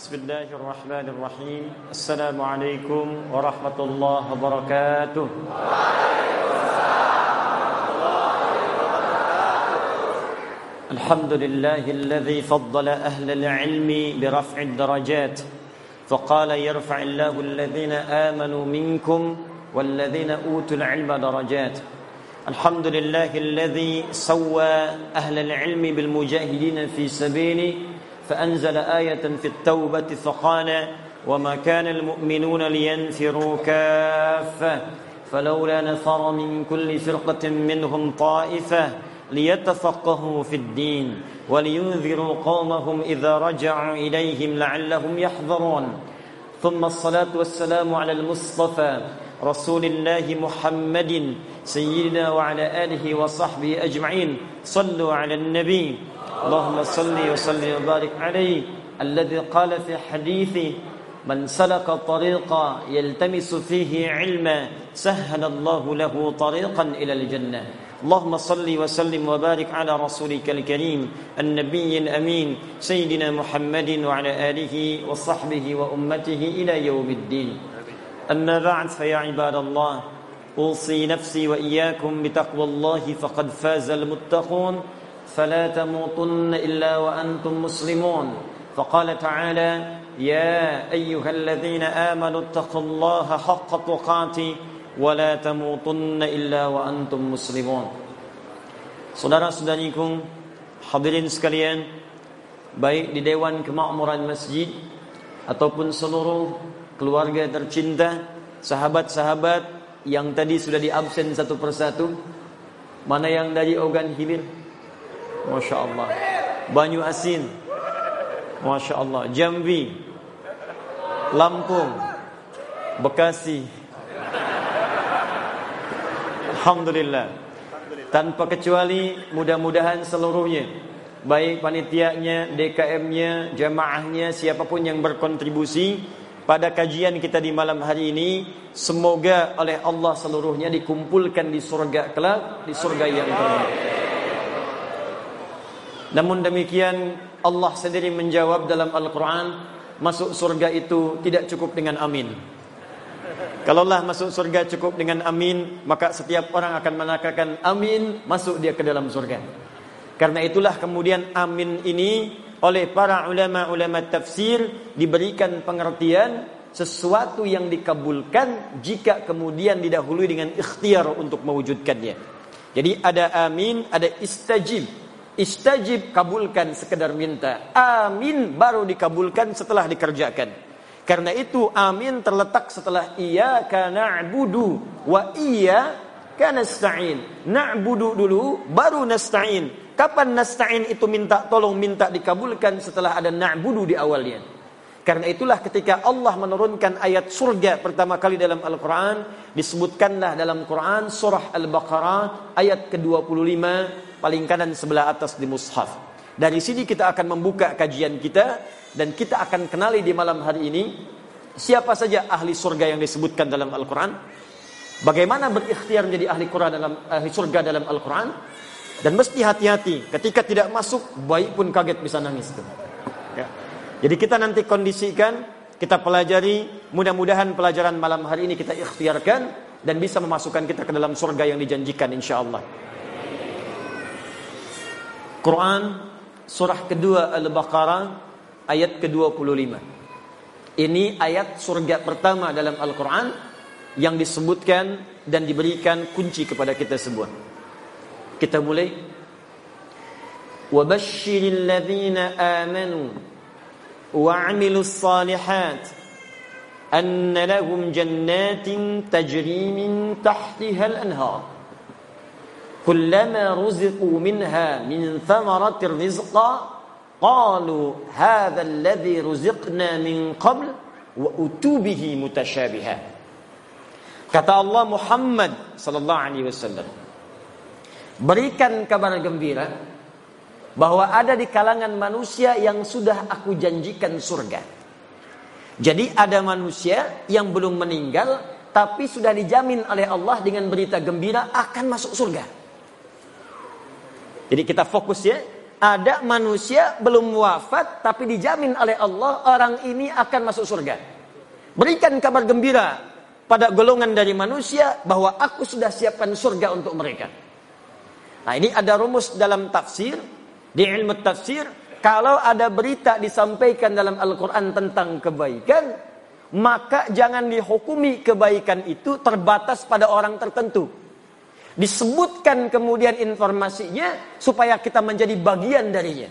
[0.00, 1.64] بسم الله الرحمن الرحيم.
[1.92, 3.06] السلام عليكم
[3.36, 5.28] ورحمة الله وبركاته.
[10.90, 13.90] الحمد لله الذي فضل أهل العلم
[14.20, 15.40] برفع الدرجات
[16.08, 19.36] فقال يرفع الله الذين آمنوا منكم
[19.74, 21.76] والذين أوتوا العلم درجات.
[22.48, 24.72] الحمد لله الذي سوى
[25.12, 27.74] أهل العلم بالمجاهدين في سبيله
[28.28, 30.88] فأنزل آية في التوبة فقال
[31.26, 34.80] وما كان المؤمنون لينفروا كافة
[35.32, 38.88] فلولا نفر من كل فرقة منهم طائفة
[39.32, 45.88] ليتفقهوا في الدين ولينذروا قومهم إذا رجعوا إليهم لعلهم يحذرون.
[46.62, 49.00] ثم الصلاة والسلام على المصطفى
[49.42, 51.34] رسول الله محمد
[51.64, 54.36] سيدنا وعلى آله وصحبه أجمعين.
[54.64, 55.98] صلوا على النبي
[56.46, 58.62] اللهم صل وسلم وبارك عليه
[59.00, 60.72] الذي قال في حديثه
[61.26, 67.62] من سلك طريقا يلتمس فيه علما سهل الله له طريقا إلى الجنة.
[68.04, 74.74] اللهم صل وسلم وبارك على رسولك الكريم النبي الأمين سيدنا محمد وعلى آله
[75.08, 77.58] وصحبه وأمته إلى يوم الدين.
[78.30, 80.02] أما بعد فيا عباد الله
[80.58, 84.80] أوصي نفسي وإياكم بتقوى الله فقد فاز المتقون.
[85.35, 88.27] فلا تموتن إلا وأنتم مسلمون
[88.75, 89.71] فقال تعالى
[90.19, 94.49] يا أيها الذين آمنوا اتقوا الله حق تقاته
[94.99, 97.85] ولا تموتن إلا وأنتم مسلمون
[99.15, 100.19] Saudara-saudariku
[100.91, 101.87] hadirin sekalian
[102.75, 104.67] baik di Dewan Kemakmuran Masjid
[105.47, 106.51] ataupun seluruh
[106.99, 108.27] keluarga tercinta,
[108.59, 109.63] sahabat-sahabat
[110.03, 112.11] yang tadi sudah diabsen satu persatu,
[113.07, 114.58] mana yang dari Ogan Hilir,
[115.48, 116.08] Masya Allah.
[116.74, 117.48] Banyu Asin.
[118.60, 119.32] Masya Allah.
[119.32, 119.94] Jambi.
[121.32, 121.96] Lampung.
[123.00, 123.64] Bekasi.
[126.60, 127.26] Alhamdulillah.
[128.12, 130.66] Tanpa kecuali mudah-mudahan seluruhnya.
[131.20, 136.00] Baik panitianya, DKM-nya, jamaahnya, siapa pun yang berkontribusi
[136.48, 142.66] pada kajian kita di malam hari ini semoga oleh Allah seluruhnya dikumpulkan di surga kelak
[142.66, 144.09] di surga yang terbaik.
[146.10, 149.46] Namun demikian Allah sendiri menjawab dalam Al-Quran
[150.00, 152.32] Masuk surga itu tidak cukup dengan amin.
[153.68, 158.80] Kalaulah masuk surga cukup dengan amin Maka setiap orang akan menakakan amin Masuk dia ke
[158.80, 159.38] dalam surga.
[160.16, 162.32] Karena itulah kemudian amin ini
[162.64, 171.44] Oleh para ulama-ulama tafsir Diberikan pengertian Sesuatu yang dikabulkan Jika kemudian didahului dengan ikhtiar untuk
[171.44, 172.14] mewujudkannya.
[172.70, 174.86] Jadi ada amin, ada istajib
[175.40, 177.72] Istajib kabulkan sekedar minta.
[177.72, 180.52] Amin baru dikabulkan setelah dikerjakan.
[181.08, 185.96] Karena itu amin terletak setelah iya karena na'budu wa iya
[186.36, 187.48] kana nasta'in.
[187.48, 189.96] Na'budu dulu baru nasta'in.
[189.96, 194.60] Kapan nasta'in itu minta tolong minta dikabulkan setelah ada na'budu di awalnya.
[195.00, 201.50] Karena itulah ketika Allah menurunkan ayat surga pertama kali dalam Al-Quran Disebutkanlah dalam Quran surah
[201.50, 203.64] Al-Baqarah ayat ke-25
[204.20, 206.12] paling kanan sebelah atas di mushaf.
[206.36, 208.60] Dari sini kita akan membuka kajian kita
[208.94, 210.82] dan kita akan kenali di malam hari ini
[211.56, 214.10] siapa saja ahli surga yang disebutkan dalam Al-Quran.
[215.00, 218.28] Bagaimana berikhtiar menjadi ahli Quran dalam ahli surga dalam Al-Quran
[219.00, 222.52] dan mesti hati-hati ketika tidak masuk baik pun kaget bisa nangis
[223.30, 223.46] Ya.
[224.02, 225.46] Jadi kita nanti kondisikan
[225.80, 229.40] kita pelajari mudah-mudahan pelajaran malam hari ini kita ikhtiarkan
[229.80, 232.60] dan bisa memasukkan kita ke dalam surga yang dijanjikan insya Allah.
[235.45, 235.83] Quran
[236.45, 238.03] surah kedua Al-Baqarah
[238.69, 239.73] ayat ke-25.
[240.75, 243.31] Ini ayat surga pertama dalam Al-Quran
[243.95, 247.31] yang disebutkan dan diberikan kunci kepada kita semua.
[248.35, 249.15] Kita mulai.
[250.65, 253.09] وَبَشِّرِ الَّذِينَ آمَنُوا
[254.17, 255.83] وَعَمِلُوا الصَّالِحَاتِ
[256.89, 258.67] أَنَّ لَهُمْ جَنَّاتٍ
[259.13, 259.91] تَجْرِي مِنْ
[260.25, 261.41] تَحْتِهَا الْأَنْهَارِ
[262.86, 266.80] kullama رزقوا minha min thamaratir rizqa
[267.20, 270.72] qalu hadha alladhi رزقنا min qabl
[271.16, 272.96] wa utubihi mutasyabiha
[274.32, 276.88] kata Allah Muhammad sallallahu alaihi wasallam
[278.20, 279.66] berikan kabar gembira
[280.76, 284.60] bahwa ada di kalangan manusia yang sudah aku janjikan surga.
[285.80, 288.38] Jadi ada manusia yang belum meninggal
[288.70, 292.59] tapi sudah dijamin oleh Allah dengan berita gembira akan masuk surga.
[294.50, 295.38] Jadi kita fokus ya
[295.80, 300.94] ada manusia belum wafat tapi dijamin oleh Allah orang ini akan masuk surga.
[301.72, 302.98] Berikan kabar gembira
[303.46, 307.30] pada golongan dari manusia bahwa aku sudah siapkan surga untuk mereka.
[308.44, 310.18] Nah, ini ada rumus dalam tafsir,
[310.74, 311.64] di ilmu tafsir,
[312.00, 315.84] kalau ada berita disampaikan dalam Al-Qur'an tentang kebaikan,
[316.56, 320.99] maka jangan dihukumi kebaikan itu terbatas pada orang tertentu.
[321.80, 326.28] Disebutkan kemudian informasinya supaya kita menjadi bagian darinya.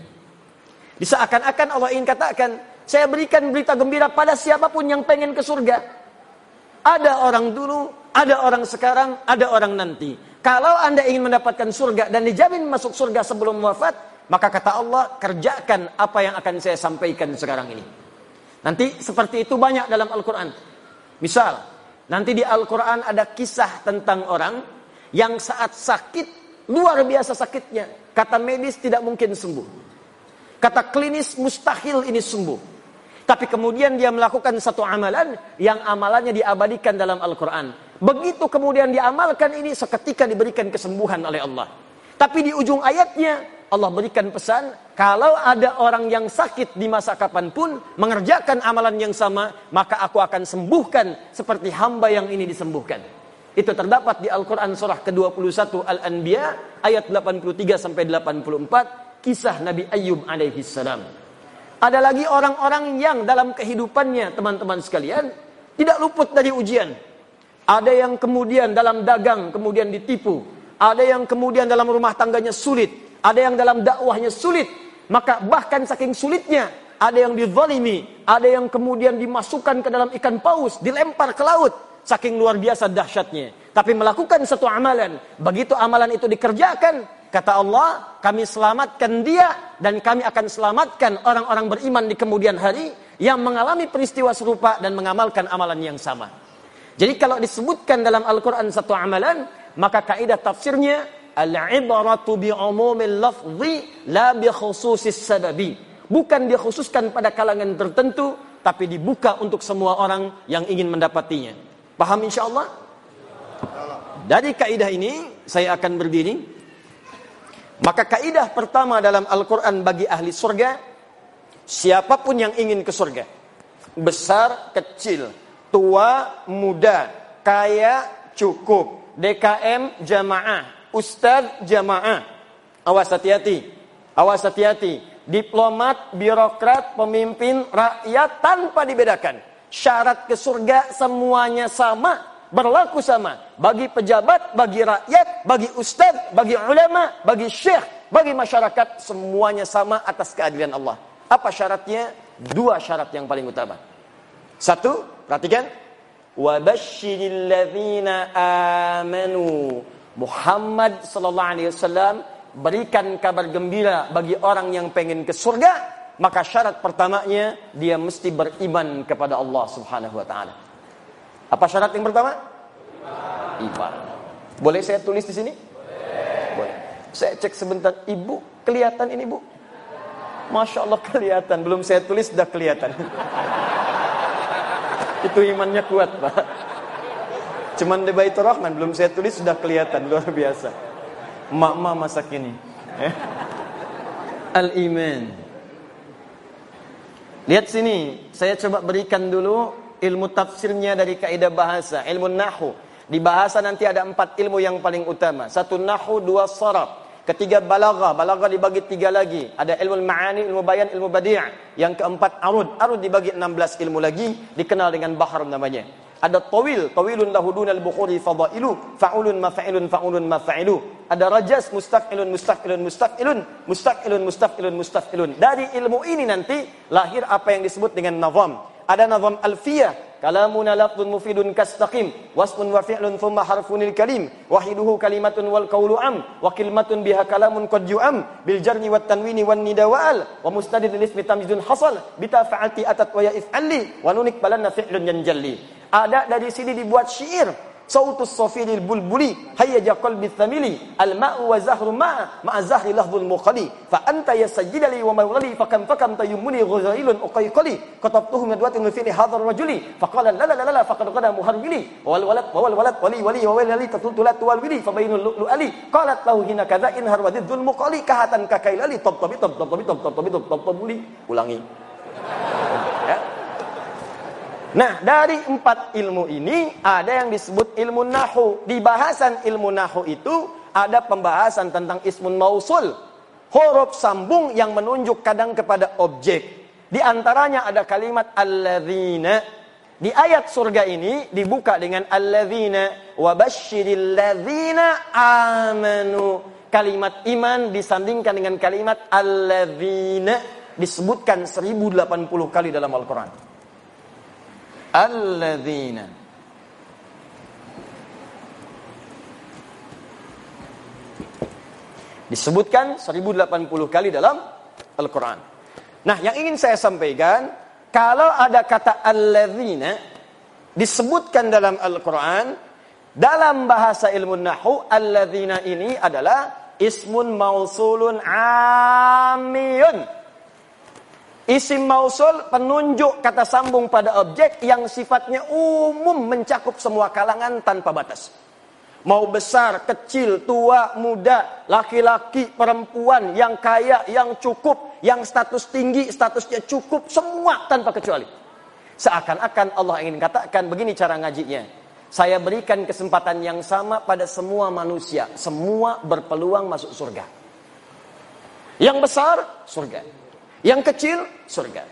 [0.94, 2.50] Diseakan-akan Allah ingin katakan,
[2.86, 5.82] saya berikan berita gembira pada siapa pun yang pengen ke surga.
[6.86, 10.14] Ada orang dulu, ada orang sekarang, ada orang nanti.
[10.38, 15.98] Kalau anda ingin mendapatkan surga dan dijamin masuk surga sebelum wafat, maka kata Allah, kerjakan
[15.98, 17.84] apa yang akan saya sampaikan sekarang ini.
[18.62, 20.48] Nanti seperti itu banyak dalam Al-Quran.
[21.18, 21.58] Misal,
[22.06, 24.79] nanti di Al-Quran ada kisah tentang orang
[25.10, 26.26] yang saat sakit
[26.70, 28.14] luar biasa sakitnya.
[28.14, 29.66] Kata medis tidak mungkin sembuh.
[30.60, 32.60] Kata klinis mustahil ini sembuh.
[33.24, 37.96] Tapi kemudian dia melakukan satu amalan yang amalannya diabadikan dalam Al-Quran.
[38.02, 41.70] Begitu kemudian diamalkan ini seketika diberikan kesembuhan oleh Allah.
[42.18, 47.54] Tapi di ujung ayatnya Allah berikan pesan, kalau ada orang yang sakit di masa kapan
[47.54, 53.19] pun mengerjakan amalan yang sama, maka aku akan sembuhkan seperti hamba yang ini disembuhkan.
[53.50, 60.62] Itu terdapat di Al-Quran surah ke-21 Al-Anbiya ayat 83 sampai 84 kisah Nabi Ayyub alaihi
[60.62, 61.02] salam.
[61.82, 65.34] Ada lagi orang-orang yang dalam kehidupannya teman-teman sekalian
[65.74, 66.94] tidak luput dari ujian.
[67.66, 70.46] Ada yang kemudian dalam dagang kemudian ditipu.
[70.78, 73.18] Ada yang kemudian dalam rumah tangganya sulit.
[73.18, 74.70] Ada yang dalam dakwahnya sulit.
[75.10, 76.70] Maka bahkan saking sulitnya
[77.02, 82.40] ada yang dizalimi, ada yang kemudian dimasukkan ke dalam ikan paus, dilempar ke laut Saking
[82.40, 83.70] luar biasa dahsyatnya.
[83.70, 85.20] Tapi melakukan satu amalan.
[85.38, 87.06] Begitu amalan itu dikerjakan.
[87.30, 89.78] Kata Allah, kami selamatkan dia.
[89.78, 92.90] Dan kami akan selamatkan orang-orang beriman di kemudian hari.
[93.20, 96.26] Yang mengalami peristiwa serupa dan mengamalkan amalan yang sama.
[96.96, 99.46] Jadi kalau disebutkan dalam Al-Quran satu amalan.
[99.78, 101.06] Maka kaidah tafsirnya.
[101.30, 105.78] Al-ibaratu bi'umumil lafzi la bi khususis sababi.
[106.10, 108.34] Bukan dikhususkan pada kalangan tertentu.
[108.60, 111.69] Tapi dibuka untuk semua orang yang ingin mendapatinya.
[112.00, 112.64] Paham insya Allah?
[114.24, 116.32] Dari kaidah ini saya akan berdiri.
[117.84, 120.80] Maka kaidah pertama dalam Al-Quran bagi ahli surga.
[121.68, 123.28] Siapa pun yang ingin ke surga.
[124.00, 125.28] Besar, kecil.
[125.68, 127.12] Tua, muda.
[127.44, 129.12] Kaya, cukup.
[129.20, 130.88] DKM, jamaah.
[130.96, 132.24] Ustadz, jamaah.
[132.88, 133.68] Awas hati-hati.
[134.16, 135.04] Awas hati-hati.
[135.28, 142.20] Diplomat, birokrat, pemimpin, rakyat tanpa dibedakan syarat ke surga semuanya sama,
[142.50, 149.62] berlaku sama bagi pejabat, bagi rakyat, bagi ustaz, bagi ulama, bagi syekh, bagi masyarakat semuanya
[149.64, 150.98] sama atas keadilan Allah.
[151.30, 152.10] Apa syaratnya?
[152.40, 153.78] Dua syarat yang paling utama.
[154.58, 155.64] Satu, perhatikan.
[156.34, 158.32] Ladzina
[159.00, 159.80] amanu.
[160.18, 162.26] Muhammad sallallahu alaihi wasallam
[162.58, 169.08] berikan kabar gembira bagi orang yang pengen ke surga maka syarat pertamanya dia mesti beriman
[169.08, 170.52] kepada Allah Subhanahu wa taala.
[171.48, 172.36] Apa syarat yang pertama?
[173.64, 173.94] Iman.
[174.60, 175.52] Boleh saya tulis di sini?
[176.52, 176.76] Boleh.
[177.16, 178.36] Saya cek sebentar, Ibu
[178.68, 179.40] kelihatan ini, Bu?
[180.52, 182.92] Masya Allah kelihatan, belum saya tulis sudah kelihatan.
[185.26, 186.44] Itu imannya kuat, Pak.
[187.80, 190.68] Cuman di Baitur Rahman belum saya tulis sudah kelihatan luar biasa.
[191.48, 192.52] Mak-mak masa kini.
[193.00, 193.12] Eh?
[194.52, 195.39] Al-iman.
[197.48, 202.72] Lihat sini, saya coba berikan dulu ilmu tafsirnya dari kaidah bahasa, ilmu nahu.
[203.08, 205.48] Di bahasa nanti ada empat ilmu yang paling utama.
[205.48, 207.08] Satu nahu, dua sarab.
[207.24, 209.50] Ketiga balagha, balagha dibagi tiga lagi.
[209.56, 211.38] Ada ilmu ma'ani, ilmu bayan, ilmu badi'.
[211.80, 215.86] Yang keempat arud, arud dibagi enam belas ilmu lagi, dikenal dengan bahar namanya.
[216.20, 220.99] Ada tawil, tawilun lahu dunal bukhuri fadailu, fa'ulun mafa'ilun fa'ulun mafa'ilu.
[221.10, 225.30] Ada rajas, mustaf'ilun mustaf'ilun mustaf'ilun, mustaf'ilun mustaf'ilun mustaf'ilun.
[225.42, 228.62] Dari ilmu ini nanti lahir apa yang disebut dengan nazam.
[228.86, 235.50] Ada nazam alfiyah, kalamuna lafdun mufidun kastaqim, wasmun wa fi'lun thumma harfunil kalim, wahiduhu kalimatun
[235.50, 239.90] wal qawlu am, wa kalimatun biha kalamun qad yu'am, bil jarni wat tanwini wan nida
[239.90, 244.70] wa'al, wa mustadid ismi tamjidun hasal, bita fa'alti atat wa ya if'alli, wa nunik balanna
[244.70, 245.58] fi'lun yanjalli.
[245.90, 247.50] Ada dari sini dibuat syair.
[247.90, 249.30] صوت الصفير البلبلي
[249.60, 255.50] هيج قلبي الثملي الماء وزهر ماء مع زهر لفظ المقلي فأنت يا سيد لي ومولي
[255.60, 259.70] فكم فكم تيمني غزيل أقيقلي كتبته من دوات في هذا الرجل
[260.00, 264.18] فقال لا لا لا لا فقد غدا مهرولي والولد والولد ولي ولي وولي لي تطلت
[264.26, 268.96] لا تولي فبين اللؤلؤ لي قالت له هنا كذا إنهر ذو المقلي كهتن ككيل لي
[269.06, 270.78] طب طب طب طب طب طب طب طب طب طب
[271.30, 271.58] ulangi
[273.06, 273.16] ya
[274.70, 278.62] Nah, dari empat ilmu ini ada yang disebut ilmu nahu.
[278.70, 282.94] Di bahasan ilmu nahu itu ada pembahasan tentang ismun mausul.
[283.50, 286.70] Huruf sambung yang menunjuk kadang kepada objek.
[286.86, 289.42] Di antaranya ada kalimat alladzina.
[289.98, 296.46] Di ayat surga ini dibuka dengan alladzina wa basyiril ladzina amanu.
[296.70, 300.38] Kalimat iman disandingkan dengan kalimat alladzina
[300.78, 302.06] disebutkan 1080
[302.54, 303.49] kali dalam Al-Qur'an
[304.92, 306.06] alladzina
[312.30, 314.38] disebutkan 1080 kali dalam
[314.94, 315.38] Al-Qur'an.
[316.06, 317.50] Nah, yang ingin saya sampaikan,
[317.90, 319.98] kalau ada kata alladzina
[320.78, 322.54] disebutkan dalam Al-Qur'an,
[323.10, 330.19] dalam bahasa ilmu nahwu alladzina ini adalah ismun mausulun amiyun
[331.50, 338.30] Isim mausul penunjuk kata sambung pada objek yang sifatnya umum mencakup semua kalangan tanpa batas.
[339.02, 346.62] Mau besar, kecil, tua, muda, laki-laki, perempuan, yang kaya, yang cukup, yang status tinggi, statusnya
[346.70, 348.28] cukup, semua tanpa kecuali.
[349.00, 351.66] Seakan-akan Allah ingin katakan begini cara ngajinya.
[352.12, 355.26] Saya berikan kesempatan yang sama pada semua manusia.
[355.34, 357.24] Semua berpeluang masuk surga.
[358.78, 360.19] Yang besar, surga.
[360.60, 361.84] Yang kecil surga.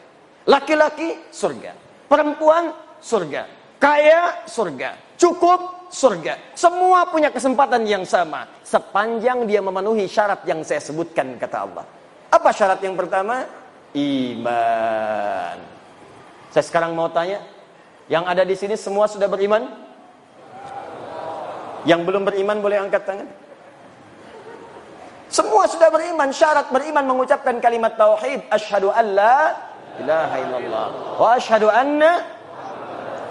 [0.49, 1.73] Laki-laki surga.
[2.09, 3.49] Perempuan surga.
[3.81, 5.17] Kaya surga.
[5.17, 6.55] Cukup surga.
[6.57, 11.85] Semua punya kesempatan yang sama sepanjang dia memenuhi syarat yang saya sebutkan kata Allah.
[12.29, 13.49] Apa syarat yang pertama?
[13.97, 15.57] Iman.
[16.53, 17.41] Saya sekarang mau tanya,
[18.09, 19.65] yang ada di sini semua sudah beriman?
[21.89, 23.29] Yang belum beriman boleh angkat tangan?
[25.29, 29.53] Semua sudah beriman, syarat beriman mengucapkan kalimat tauhid, asyhadu alla
[30.01, 30.87] ilaha illallah
[31.21, 32.39] wa asyhadu anna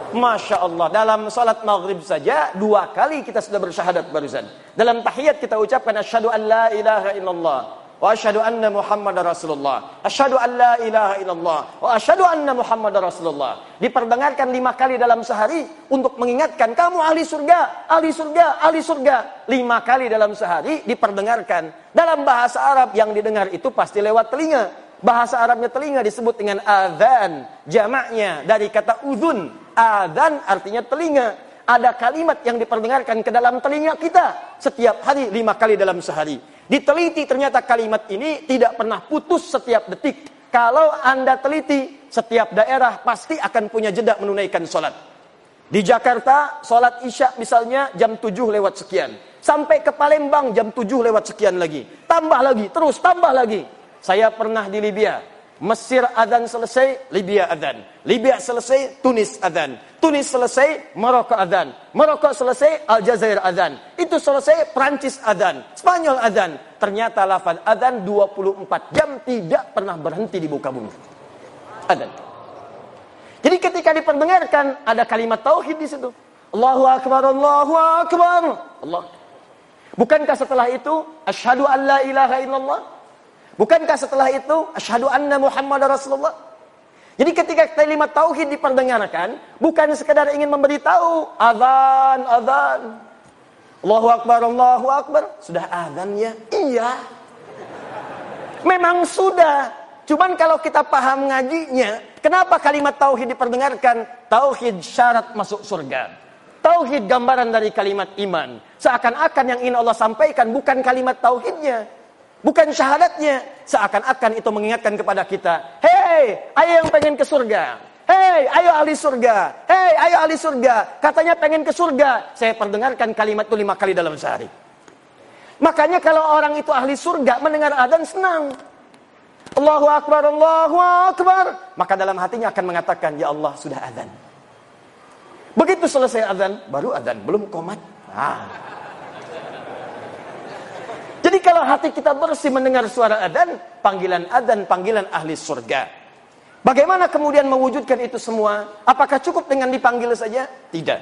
[0.07, 4.47] Masya Allah Dalam salat maghrib saja Dua kali kita sudah bersyahadat barusan.
[4.71, 7.59] Dalam tahiyat kita ucapkan Asyhadu an la ilaha illallah
[7.97, 10.05] Wa asyhadu anna Muhammad Rasulullah.
[10.05, 13.73] Asyhadu an la ilaha illallah wa asyhadu anna Muhammad Rasulullah.
[13.81, 19.49] Diperdengarkan lima kali dalam sehari untuk mengingatkan kamu ahli surga, ahli surga, ahli surga.
[19.49, 21.89] Lima kali dalam sehari diperdengarkan.
[21.89, 24.63] Dalam bahasa Arab yang didengar itu pasti lewat telinga.
[24.97, 27.49] Bahasa Arabnya telinga disebut dengan adzan.
[27.65, 29.73] Jamaknya dari kata udhun.
[29.73, 31.27] Adzan artinya telinga.
[31.67, 36.56] Ada kalimat yang diperdengarkan ke dalam telinga kita setiap hari lima kali dalam sehari.
[36.67, 40.27] Diteliti ternyata kalimat ini tidak pernah putus setiap detik.
[40.51, 44.91] Kalau Anda teliti, setiap daerah pasti akan punya jeda menunaikan sholat.
[45.67, 49.11] Di Jakarta, sholat isya misalnya jam 7 lewat sekian.
[49.43, 51.83] Sampai ke Palembang jam 7 lewat sekian lagi.
[52.07, 53.63] Tambah lagi, terus tambah lagi.
[53.99, 55.36] Saya pernah di Libya.
[55.57, 57.81] Mesir adzan selesai, Libya adzan.
[58.05, 59.73] Libya selesai, Tunis adzan.
[59.97, 61.73] Tunis selesai, Maroko adzan.
[61.97, 63.77] Maroko selesai, Aljazair adzan.
[63.97, 65.65] Itu selesai, Prancis adzan.
[65.73, 66.61] Spanyol adzan.
[66.77, 70.91] Ternyata lafaz adzan 24 jam tidak pernah berhenti di muka bumi.
[71.89, 72.11] Adzan.
[73.41, 76.13] Jadi ketika diperdengarkan ada kalimat tauhid di situ.
[76.53, 78.43] Allahu akbar, Allahu akbar.
[78.85, 79.03] Allah.
[79.97, 82.79] Bukankah setelah itu asyhadu an la ilaha illallah?
[83.57, 86.33] Bukankah setelah itu asyhadu anna Muhammad Rasulullah?
[87.17, 92.81] Jadi ketika kalimat tauhid diperdengarkan, bukan sekedar ingin memberitahu azan, azan.
[93.81, 95.23] Allahu akbar, Allahu akbar.
[95.41, 96.31] Sudah azan ya?
[96.53, 96.89] Iya.
[98.61, 99.73] Memang sudah.
[100.05, 104.05] Cuman kalau kita paham ngajinya, kenapa kalimat tauhid diperdengarkan?
[104.29, 106.13] Tauhid syarat masuk surga.
[106.61, 108.61] Tauhid gambaran dari kalimat iman.
[108.77, 111.89] Seakan-akan yang ingin Allah sampaikan bukan kalimat tauhidnya,
[112.45, 113.41] Bukan syahadatnya.
[113.65, 115.53] Seakan-akan itu mengingatkan kepada kita.
[115.81, 117.81] Hei, ayo yang pengen ke surga.
[118.07, 119.67] Hei, ayo ahli surga.
[119.67, 121.01] Hei, ayo ahli surga.
[121.03, 122.31] Katanya pengen ke surga.
[122.37, 124.47] Saya perdengarkan kalimat itu lima kali dalam sehari.
[125.57, 128.53] Makanya kalau orang itu ahli surga mendengar adzan senang.
[129.57, 130.77] Allahu Akbar, Allahu
[131.11, 131.45] Akbar.
[131.73, 134.07] Maka dalam hatinya akan mengatakan, Ya Allah sudah adzan.
[135.57, 137.81] Begitu selesai adzan, baru adzan, belum komat.
[138.13, 138.66] Nah.
[141.21, 146.07] Jadi kalau hati kita bersih mendengar suara adan, panggilan adan, panggilan ahli surga.
[146.61, 148.83] Bagaimana kemudian mewujudkan itu semua?
[148.83, 150.49] Apakah cukup dengan dipanggil saja?
[150.67, 150.99] Tidak.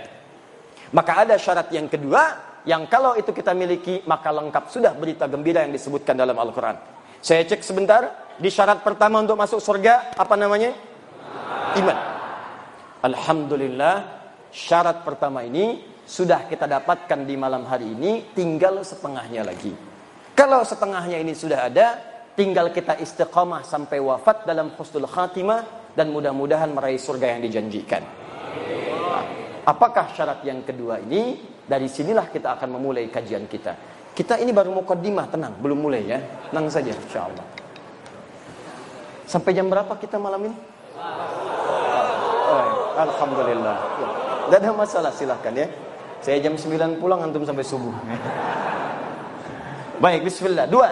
[0.94, 5.66] Maka ada syarat yang kedua yang kalau itu kita miliki maka lengkap sudah berita gembira
[5.66, 6.78] yang disebutkan dalam Al-Qur'an.
[7.22, 10.74] Saya cek sebentar di syarat pertama untuk masuk surga apa namanya?
[11.78, 11.98] Iman.
[13.02, 13.96] Alhamdulillah
[14.54, 19.95] syarat pertama ini sudah kita dapatkan di malam hari ini tinggal setengahnya lagi.
[20.36, 21.96] Kalau setengahnya ini sudah ada,
[22.36, 28.04] tinggal kita istiqamah sampai wafat dalam husnul khatimah dan mudah-mudahan meraih surga yang dijanjikan.
[29.66, 31.56] Apakah syarat yang kedua ini?
[31.66, 33.74] Dari sinilah kita akan memulai kajian kita.
[34.14, 36.20] Kita ini baru mukaddimah, tenang, belum mulai ya.
[36.52, 37.48] Tenang saja insyaallah.
[39.26, 40.58] Sampai jam berapa kita malam ini?
[42.96, 43.78] Alhamdulillah.
[44.46, 45.68] Tidak ada masalah, silahkan ya.
[46.22, 47.92] Saya jam 9 pulang, antum sampai subuh.
[50.00, 50.68] Baik, bismillah.
[50.68, 50.92] Dua.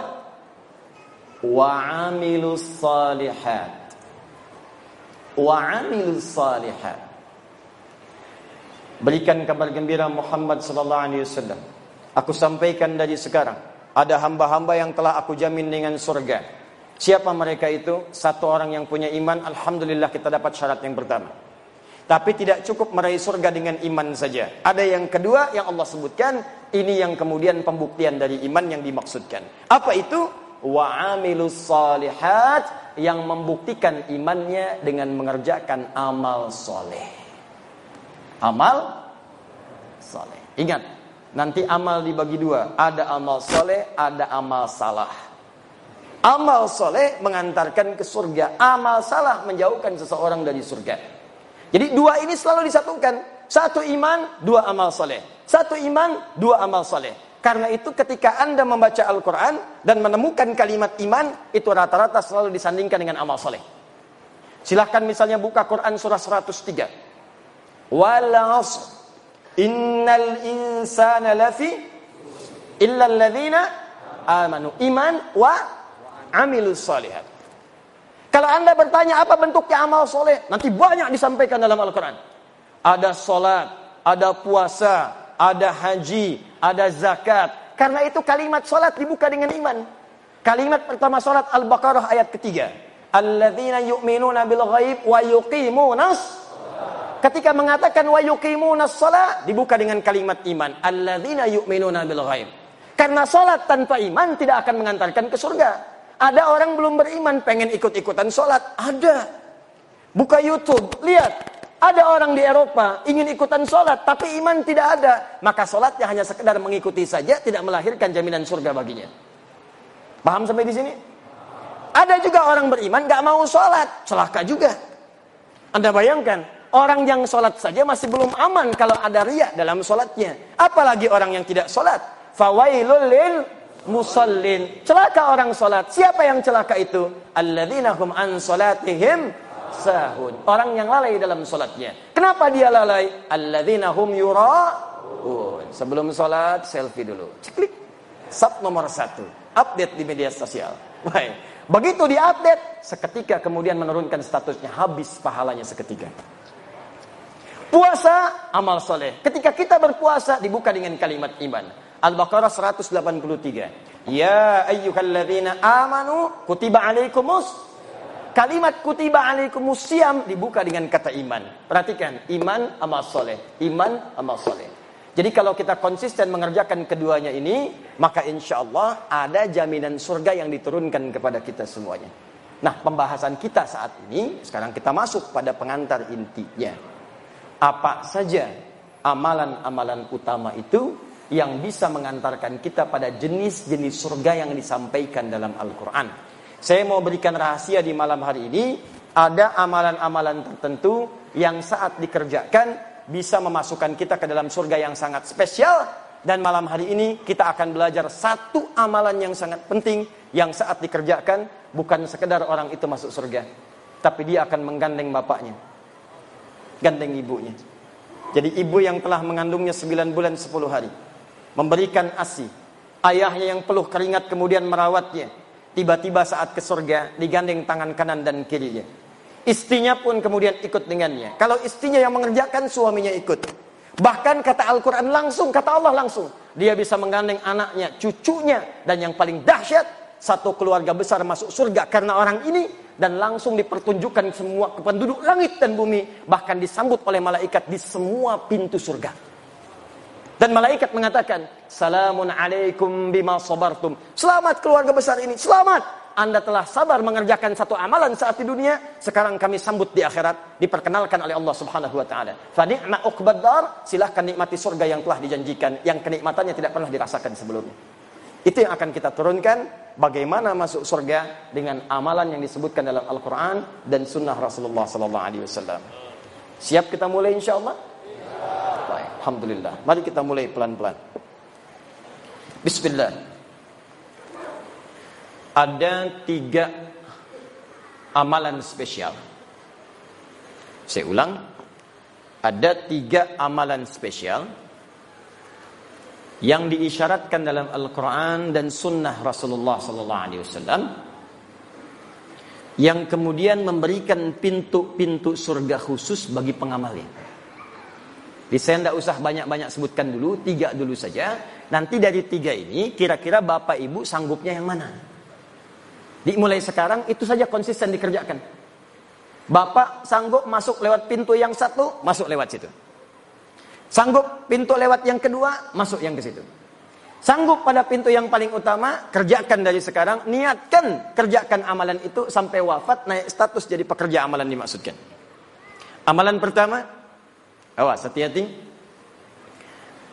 [1.44, 1.70] Wa
[2.08, 3.92] amilus salihat.
[5.36, 7.00] Wa amilus salihat.
[9.04, 11.60] Berikan kabar gembira Muhammad sallallahu alaihi wasallam.
[12.16, 13.58] Aku sampaikan dari sekarang,
[13.92, 16.40] ada hamba-hamba yang telah aku jamin dengan surga.
[16.96, 18.08] Siapa mereka itu?
[18.16, 21.28] Satu orang yang punya iman, alhamdulillah kita dapat syarat yang pertama.
[22.04, 24.62] Tapi tidak cukup meraih surga dengan iman saja.
[24.62, 26.34] Ada yang kedua yang Allah sebutkan,
[26.76, 29.70] ini yang kemudian pembuktian dari iman yang dimaksudkan.
[29.72, 30.28] Apa itu?
[30.64, 37.24] Wa amilus salihat yang membuktikan imannya dengan mengerjakan amal soleh
[38.44, 39.08] amal
[40.04, 40.60] soleh.
[40.60, 40.84] Ingat,
[41.32, 42.76] nanti amal dibagi dua.
[42.76, 45.10] Ada amal soleh, ada amal salah.
[46.24, 48.60] Amal soleh mengantarkan ke surga.
[48.60, 51.13] Amal salah menjauhkan seseorang dari surga.
[51.74, 53.34] Jadi dua ini selalu disatukan.
[53.50, 55.44] Satu iman, dua amal soleh.
[55.50, 57.18] Satu iman, dua amal soleh.
[57.42, 63.18] Karena itu ketika anda membaca Al-Quran dan menemukan kalimat iman, itu rata-rata selalu disandingkan dengan
[63.20, 63.60] amal soleh.
[64.64, 68.82] Silahkan misalnya buka Quran surah 103 wal 'asr
[69.60, 71.68] innal insana lafi
[72.80, 73.62] illa alladziina
[74.24, 75.54] amanu iman wa
[76.32, 77.33] amilus salihat
[78.34, 80.42] kalau anda bertanya apa bentuknya amal soleh?
[80.50, 82.18] Nanti banyak disampaikan dalam Al-Quran.
[82.82, 83.70] Ada solat
[84.02, 87.78] ada puasa ada haji ada zakat.
[87.78, 89.86] Karena itu kalimat solat dibuka dengan iman.
[90.42, 92.74] Kalimat pertama solat Al-Baqarah ayat ketiga.
[93.14, 96.20] Alladzina yu'minuna bil ghaib wa yuqimunas
[97.22, 98.98] ketika mengatakan wa yuqimunas
[99.46, 100.74] dibuka dengan kalimat iman.
[100.82, 102.50] Alladzina yu'minuna bil ghaib.
[102.98, 105.93] Karena salat tanpa iman tidak akan mengantarkan ke surga
[106.24, 109.28] ada orang belum beriman pengen ikut-ikutan salat ada.
[110.16, 111.52] Buka YouTube lihat.
[111.84, 115.36] Ada orang di Eropa ingin ikutan sholat tapi iman tidak ada.
[115.44, 119.04] Maka sholatnya hanya sekedar mengikuti saja tidak melahirkan jaminan surga baginya.
[120.24, 120.96] Paham sampai di sini?
[121.92, 124.08] Ada juga orang beriman gak mau sholat.
[124.08, 124.72] Celaka juga.
[125.76, 130.34] Anda bayangkan Orang yang sholat saja masih belum aman kalau ada riak dalam sholatnya.
[130.58, 132.02] Apalagi orang yang tidak sholat.
[132.34, 133.36] Fawailul lil
[133.88, 134.84] musallin.
[134.84, 135.90] Celaka orang sholat.
[135.92, 137.08] Siapa yang celaka itu?
[137.36, 139.32] Alladzina hum an sholatihim
[139.74, 140.46] sahun.
[140.48, 142.14] Orang yang lalai dalam sholatnya.
[142.14, 143.28] Kenapa dia lalai?
[143.28, 145.74] Alladzina hum yura'un.
[145.74, 147.28] Sebelum sholat, selfie dulu.
[147.42, 147.72] Ciklik.
[148.30, 149.26] Sub nomor satu.
[149.54, 150.74] Update di media sosial.
[151.06, 151.54] Baik.
[151.64, 154.74] Begitu diupdate, seketika kemudian menurunkan statusnya.
[154.74, 156.12] Habis pahalanya seketika.
[157.74, 159.18] Puasa amal soleh.
[159.26, 161.66] Ketika kita berpuasa dibuka dengan kalimat iman.
[162.04, 164.12] Al-Baqarah 183.
[164.12, 167.48] Ya ayyuhalladzina amanu kutiba alaikumus.
[168.36, 171.64] Kalimat kutiba alaikumus siam dibuka dengan kata iman.
[171.64, 173.56] Perhatikan, iman amal soleh.
[173.64, 174.68] Iman amal soleh.
[175.14, 177.70] Jadi kalau kita konsisten mengerjakan keduanya ini,
[178.02, 182.10] maka insya Allah ada jaminan surga yang diturunkan kepada kita semuanya.
[182.66, 186.74] Nah, pembahasan kita saat ini, sekarang kita masuk pada pengantar intinya
[187.64, 188.50] apa saja
[189.06, 190.92] amalan-amalan utama itu
[191.32, 196.08] yang bisa mengantarkan kita pada jenis-jenis surga yang disampaikan dalam Al-Quran.
[196.60, 198.80] Saya mau berikan rahasia di malam hari ini,
[199.14, 206.04] ada amalan-amalan tertentu yang saat dikerjakan bisa memasukkan kita ke dalam surga yang sangat spesial
[206.24, 211.46] dan malam hari ini kita akan belajar satu amalan yang sangat penting yang saat dikerjakan
[211.76, 213.44] bukan sekedar orang itu masuk surga,
[214.00, 215.52] tapi dia akan menggandeng bapaknya,
[216.80, 217.52] gandeng ibunya.
[218.34, 220.90] Jadi ibu yang telah mengandungnya 9 bulan 10 hari.
[221.54, 222.50] Memberikan ASI.
[223.04, 225.30] Ayahnya yang peluh keringat kemudian merawatnya.
[225.74, 228.86] Tiba-tiba saat ke surga digandeng tangan kanan dan kirinya.
[229.44, 231.36] Istrinya pun kemudian ikut dengannya.
[231.36, 233.44] Kalau istrinya yang mengerjakan suaminya ikut.
[233.94, 236.32] Bahkan kata Al-Quran langsung, kata Allah langsung.
[236.58, 238.82] Dia bisa menggandeng anaknya, cucunya.
[238.82, 244.32] Dan yang paling dahsyat, satu keluarga besar masuk surga karena orang ini dan langsung dipertunjukkan
[244.32, 249.33] semua ke penduduk langit dan bumi bahkan disambut oleh malaikat di semua pintu surga
[250.44, 253.96] Dan malaikat mengatakan, Salamun alaikum bima sabartum.
[254.12, 256.12] Selamat keluarga besar ini, selamat.
[256.20, 261.24] Anda telah sabar mengerjakan satu amalan saat di dunia, sekarang kami sambut di akhirat, diperkenalkan
[261.24, 262.36] oleh Allah Subhanahu wa taala.
[262.52, 267.76] Fa ni'ma uqbadar, silahkan nikmati surga yang telah dijanjikan, yang kenikmatannya tidak pernah dirasakan sebelumnya.
[268.44, 269.58] Itu yang akan kita turunkan
[269.96, 275.80] bagaimana masuk surga dengan amalan yang disebutkan dalam Al-Qur'an dan sunnah Rasulullah sallallahu alaihi wasallam.
[276.60, 277.93] Siap kita mulai insyaallah?
[278.90, 279.74] Baik, alhamdulillah.
[279.88, 280.98] Mari kita mulai pelan-pelan.
[282.64, 283.12] Bismillah.
[285.54, 286.66] Ada tiga
[288.16, 289.14] amalan spesial.
[290.88, 291.32] Saya ulang.
[292.44, 294.44] Ada tiga amalan spesial
[296.44, 300.82] yang diisyaratkan dalam Al-Quran dan Sunnah Rasulullah Sallallahu Alaihi Wasallam
[302.84, 307.23] yang kemudian memberikan pintu-pintu surga khusus bagi pengamalnya.
[308.54, 311.42] Di saya tidak usah banyak-banyak sebutkan dulu, tiga dulu saja.
[311.74, 314.94] Nanti dari tiga ini, kira-kira bapak ibu sanggupnya yang mana?
[316.22, 318.38] Dimulai sekarang, itu saja konsisten dikerjakan.
[319.50, 322.70] Bapak sanggup masuk lewat pintu yang satu, masuk lewat situ.
[323.90, 326.46] Sanggup pintu lewat yang kedua, masuk yang ke situ.
[327.26, 333.10] Sanggup pada pintu yang paling utama, kerjakan dari sekarang, niatkan kerjakan amalan itu sampai wafat,
[333.10, 334.94] naik status jadi pekerja amalan dimaksudkan.
[336.06, 337.03] Amalan pertama,
[337.74, 338.46] Awas, hati-hati.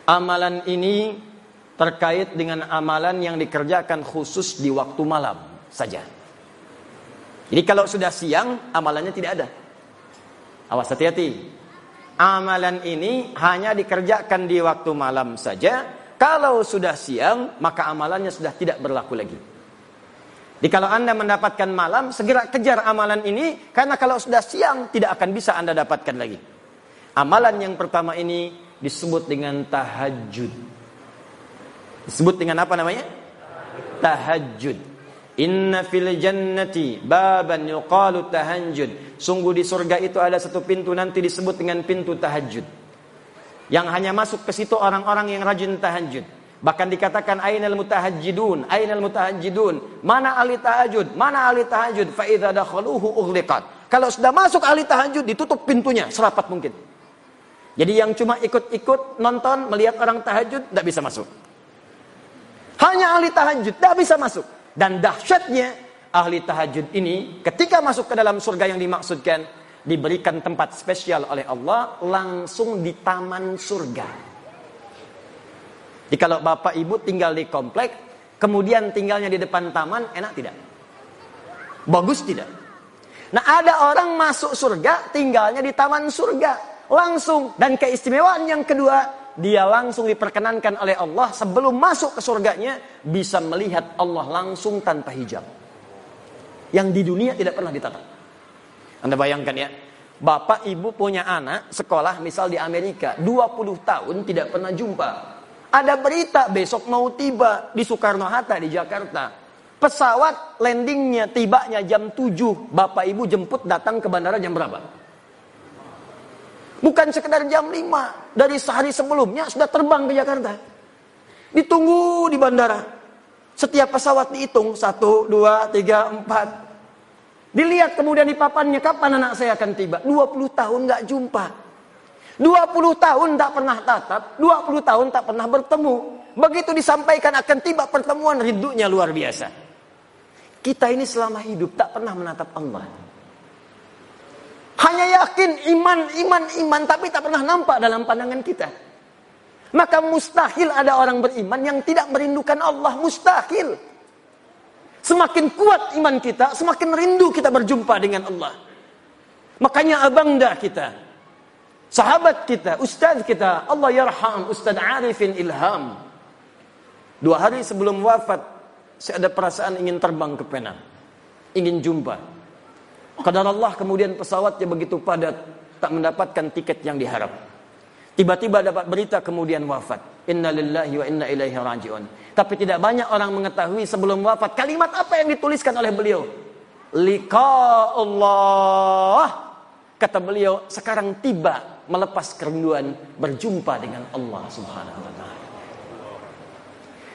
[0.09, 1.13] Amalan ini
[1.77, 5.37] terkait dengan amalan yang dikerjakan khusus di waktu malam
[5.69, 6.01] saja.
[7.51, 9.47] Jadi kalau sudah siang, amalannya tidak ada.
[10.73, 11.37] Awas, hati-hati.
[12.17, 15.85] Amalan ini hanya dikerjakan di waktu malam saja.
[16.17, 19.37] Kalau sudah siang, maka amalannya sudah tidak berlaku lagi.
[20.61, 23.73] Jadi kalau Anda mendapatkan malam, segera kejar amalan ini.
[23.73, 26.50] Karena kalau sudah siang, tidak akan bisa Anda dapatkan lagi.
[27.11, 30.51] Amalan yang pertama ini disebut dengan tahajud.
[32.07, 33.03] Disebut dengan apa namanya?
[33.99, 34.77] Tahajud.
[35.39, 39.19] Inna fil jannati baban yuqalu tahajud.
[39.19, 42.63] Sungguh di surga itu ada satu pintu nanti disebut dengan pintu tahajud.
[43.71, 46.23] Yang hanya masuk ke situ orang-orang yang rajin tahajud.
[46.61, 50.05] Bahkan dikatakan ainal mutahajjidun, ainal mutahajjidun.
[50.05, 51.17] Mana ahli tahajud?
[51.17, 52.13] Mana ahli tahajud?
[52.13, 53.89] Fa idza dakhaluhu ughliqat.
[53.89, 56.90] Kalau sudah masuk ahli tahajud ditutup pintunya serapat mungkin.
[57.71, 61.27] Jadi yang cuma ikut-ikut nonton, melihat orang tahajud, tidak bisa masuk.
[62.83, 64.43] Hanya ahli tahajud, tidak bisa masuk.
[64.75, 65.71] Dan dahsyatnya,
[66.11, 69.47] ahli tahajud ini, ketika masuk ke dalam surga yang dimaksudkan,
[69.87, 74.07] diberikan tempat spesial oleh Allah, langsung di taman surga.
[76.11, 77.95] Jadi kalau bapak ibu tinggal di komplek,
[78.35, 80.55] kemudian tinggalnya di depan taman, enak tidak?
[81.87, 82.51] Bagus tidak?
[83.31, 89.63] Nah ada orang masuk surga, tinggalnya di taman surga langsung dan keistimewaan yang kedua dia
[89.63, 95.41] langsung diperkenankan oleh Allah sebelum masuk ke surganya bisa melihat Allah langsung tanpa hijab.
[96.75, 98.03] Yang di dunia tidak pernah ditatap.
[99.07, 99.69] Anda bayangkan ya
[100.21, 103.25] Bapak ibu punya anak sekolah misal di Amerika 20
[103.81, 105.09] tahun tidak pernah jumpa.
[105.71, 109.31] Ada berita besok mau tiba di Soekarno-Hatta di Jakarta.
[109.81, 115.00] Pesawat landingnya tibanya jam 7 Bapak ibu jemput datang ke bandara jam berapa
[116.81, 118.33] Bukan sekedar jam 5.
[118.33, 120.53] Dari sehari sebelumnya sudah terbang ke Jakarta.
[121.53, 122.81] Ditunggu di bandara.
[123.53, 124.73] Setiap pesawat dihitung.
[124.73, 126.49] Satu, dua, tiga, empat.
[127.53, 128.81] Dilihat kemudian di papannya.
[128.81, 130.01] Kapan anak saya akan tiba?
[130.01, 131.45] 20 tahun nggak jumpa.
[132.41, 132.49] 20
[132.97, 134.21] tahun tak pernah tatap.
[134.41, 135.95] 20 tahun tak pernah bertemu.
[136.33, 139.51] Begitu disampaikan akan tiba pertemuan rindunya luar biasa.
[140.65, 143.00] Kita ini selama hidup tak pernah menatap Allah.
[144.81, 148.65] Hanya yakin iman, iman, iman, tapi tak pernah nampak dalam pandangan kita.
[149.77, 152.97] Maka mustahil ada orang beriman yang tidak merindukan Allah.
[152.97, 153.77] Mustahil.
[155.01, 158.53] Semakin kuat iman kita, semakin rindu kita berjumpa dengan Allah.
[159.61, 160.93] Makanya abangda kita,
[161.89, 165.97] sahabat kita, ustaz kita, Allah yarham, Ustaz Arifin Ilham.
[167.21, 168.41] Dua hari sebelum wafat,
[168.97, 170.77] saya ada perasaan ingin terbang ke Penang.
[171.53, 172.40] Ingin jumpa.
[173.21, 175.37] Kadar Allah kemudian pesawatnya begitu padat,
[175.77, 177.29] tak mendapatkan tiket yang diharap.
[178.17, 180.27] Tiba-tiba dapat berita kemudian wafat.
[180.29, 182.03] Inna lillahi wa inna ilaihi raji'un.
[182.35, 186.21] Tapi tidak banyak orang mengetahui sebelum wafat kalimat apa yang dituliskan oleh beliau.
[186.97, 187.53] Liqa
[187.97, 189.25] Allah.
[189.95, 195.39] Kata beliau, sekarang tiba melepas kerinduan berjumpa dengan Allah Subhanahu wa taala.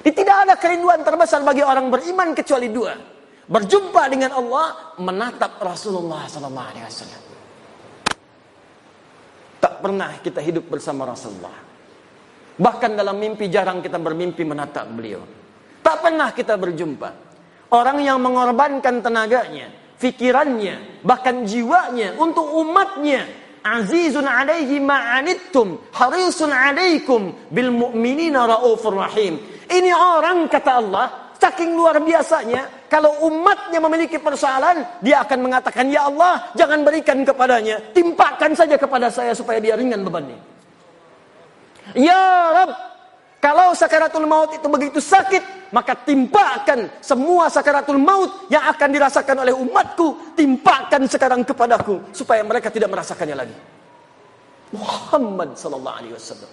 [0.06, 3.15] Tidak ada kerinduan terbesar bagi orang beriman kecuali dua
[3.46, 7.22] berjumpa dengan Allah, menatap Rasulullah sallallahu alaihi wasallam.
[9.62, 11.54] Tak pernah kita hidup bersama Rasulullah.
[12.56, 15.22] Bahkan dalam mimpi jarang kita bermimpi menatap beliau.
[15.84, 17.10] Tak pernah kita berjumpa.
[17.70, 23.46] Orang yang mengorbankan tenaganya, fikirannya, bahkan jiwanya untuk umatnya.
[23.66, 29.42] Azizun alaihi ma'anittum, harisun alaikum bil mu'minina raufur rahim.
[29.66, 36.10] Ini orang kata Allah, saking luar biasanya, kalau umatnya memiliki persoalan, dia akan mengatakan, Ya
[36.10, 40.38] Allah, jangan berikan kepadanya, timpakan saja kepada saya supaya dia ringan bebannya.
[41.94, 42.70] Ya Rab,
[43.38, 49.54] kalau sakaratul maut itu begitu sakit, maka timpakan semua sakaratul maut yang akan dirasakan oleh
[49.54, 53.56] umatku, timpakan sekarang kepadaku supaya mereka tidak merasakannya lagi.
[54.74, 56.50] Muhammad sallallahu alaihi wasallam.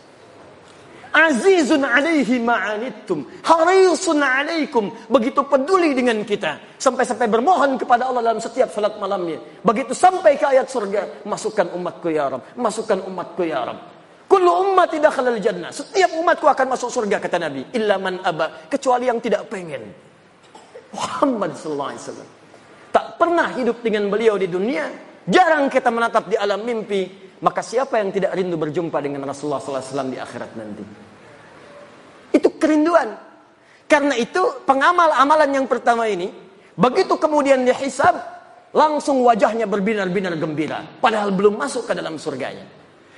[1.13, 8.73] Azizun alaihi ma'anittum, harisun alaikum, begitu peduli dengan kita sampai-sampai bermohon kepada Allah dalam setiap
[8.73, 9.37] salat malamnya.
[9.61, 13.93] Begitu sampai ke ayat surga, masukkan umatku ya Rabb, masukkan umatku ya Rabb.
[14.25, 15.69] Kullu ummati dakhalal jannah.
[15.69, 17.69] Setiap umatku akan masuk surga kata Nabi.
[17.77, 18.65] Illa man aba.
[18.65, 19.93] Kecuali yang tidak pengen.
[20.89, 22.29] Muhammad sallallahu alaihi wasallam.
[22.89, 24.89] Tak pernah hidup dengan beliau di dunia.
[25.29, 27.05] Jarang kita menatap di alam mimpi.
[27.45, 31.02] Maka siapa yang tidak rindu berjumpa dengan Rasulullah wasallam di akhirat nanti?
[32.63, 33.11] Kerinduan.
[33.91, 36.31] Karena itu pengamal amalan yang pertama ini.
[36.79, 38.15] Begitu kemudian dihisab.
[38.71, 40.81] Langsung wajahnya berbinar-binar gembira.
[41.03, 42.65] Padahal belum masuk ke dalam surganya.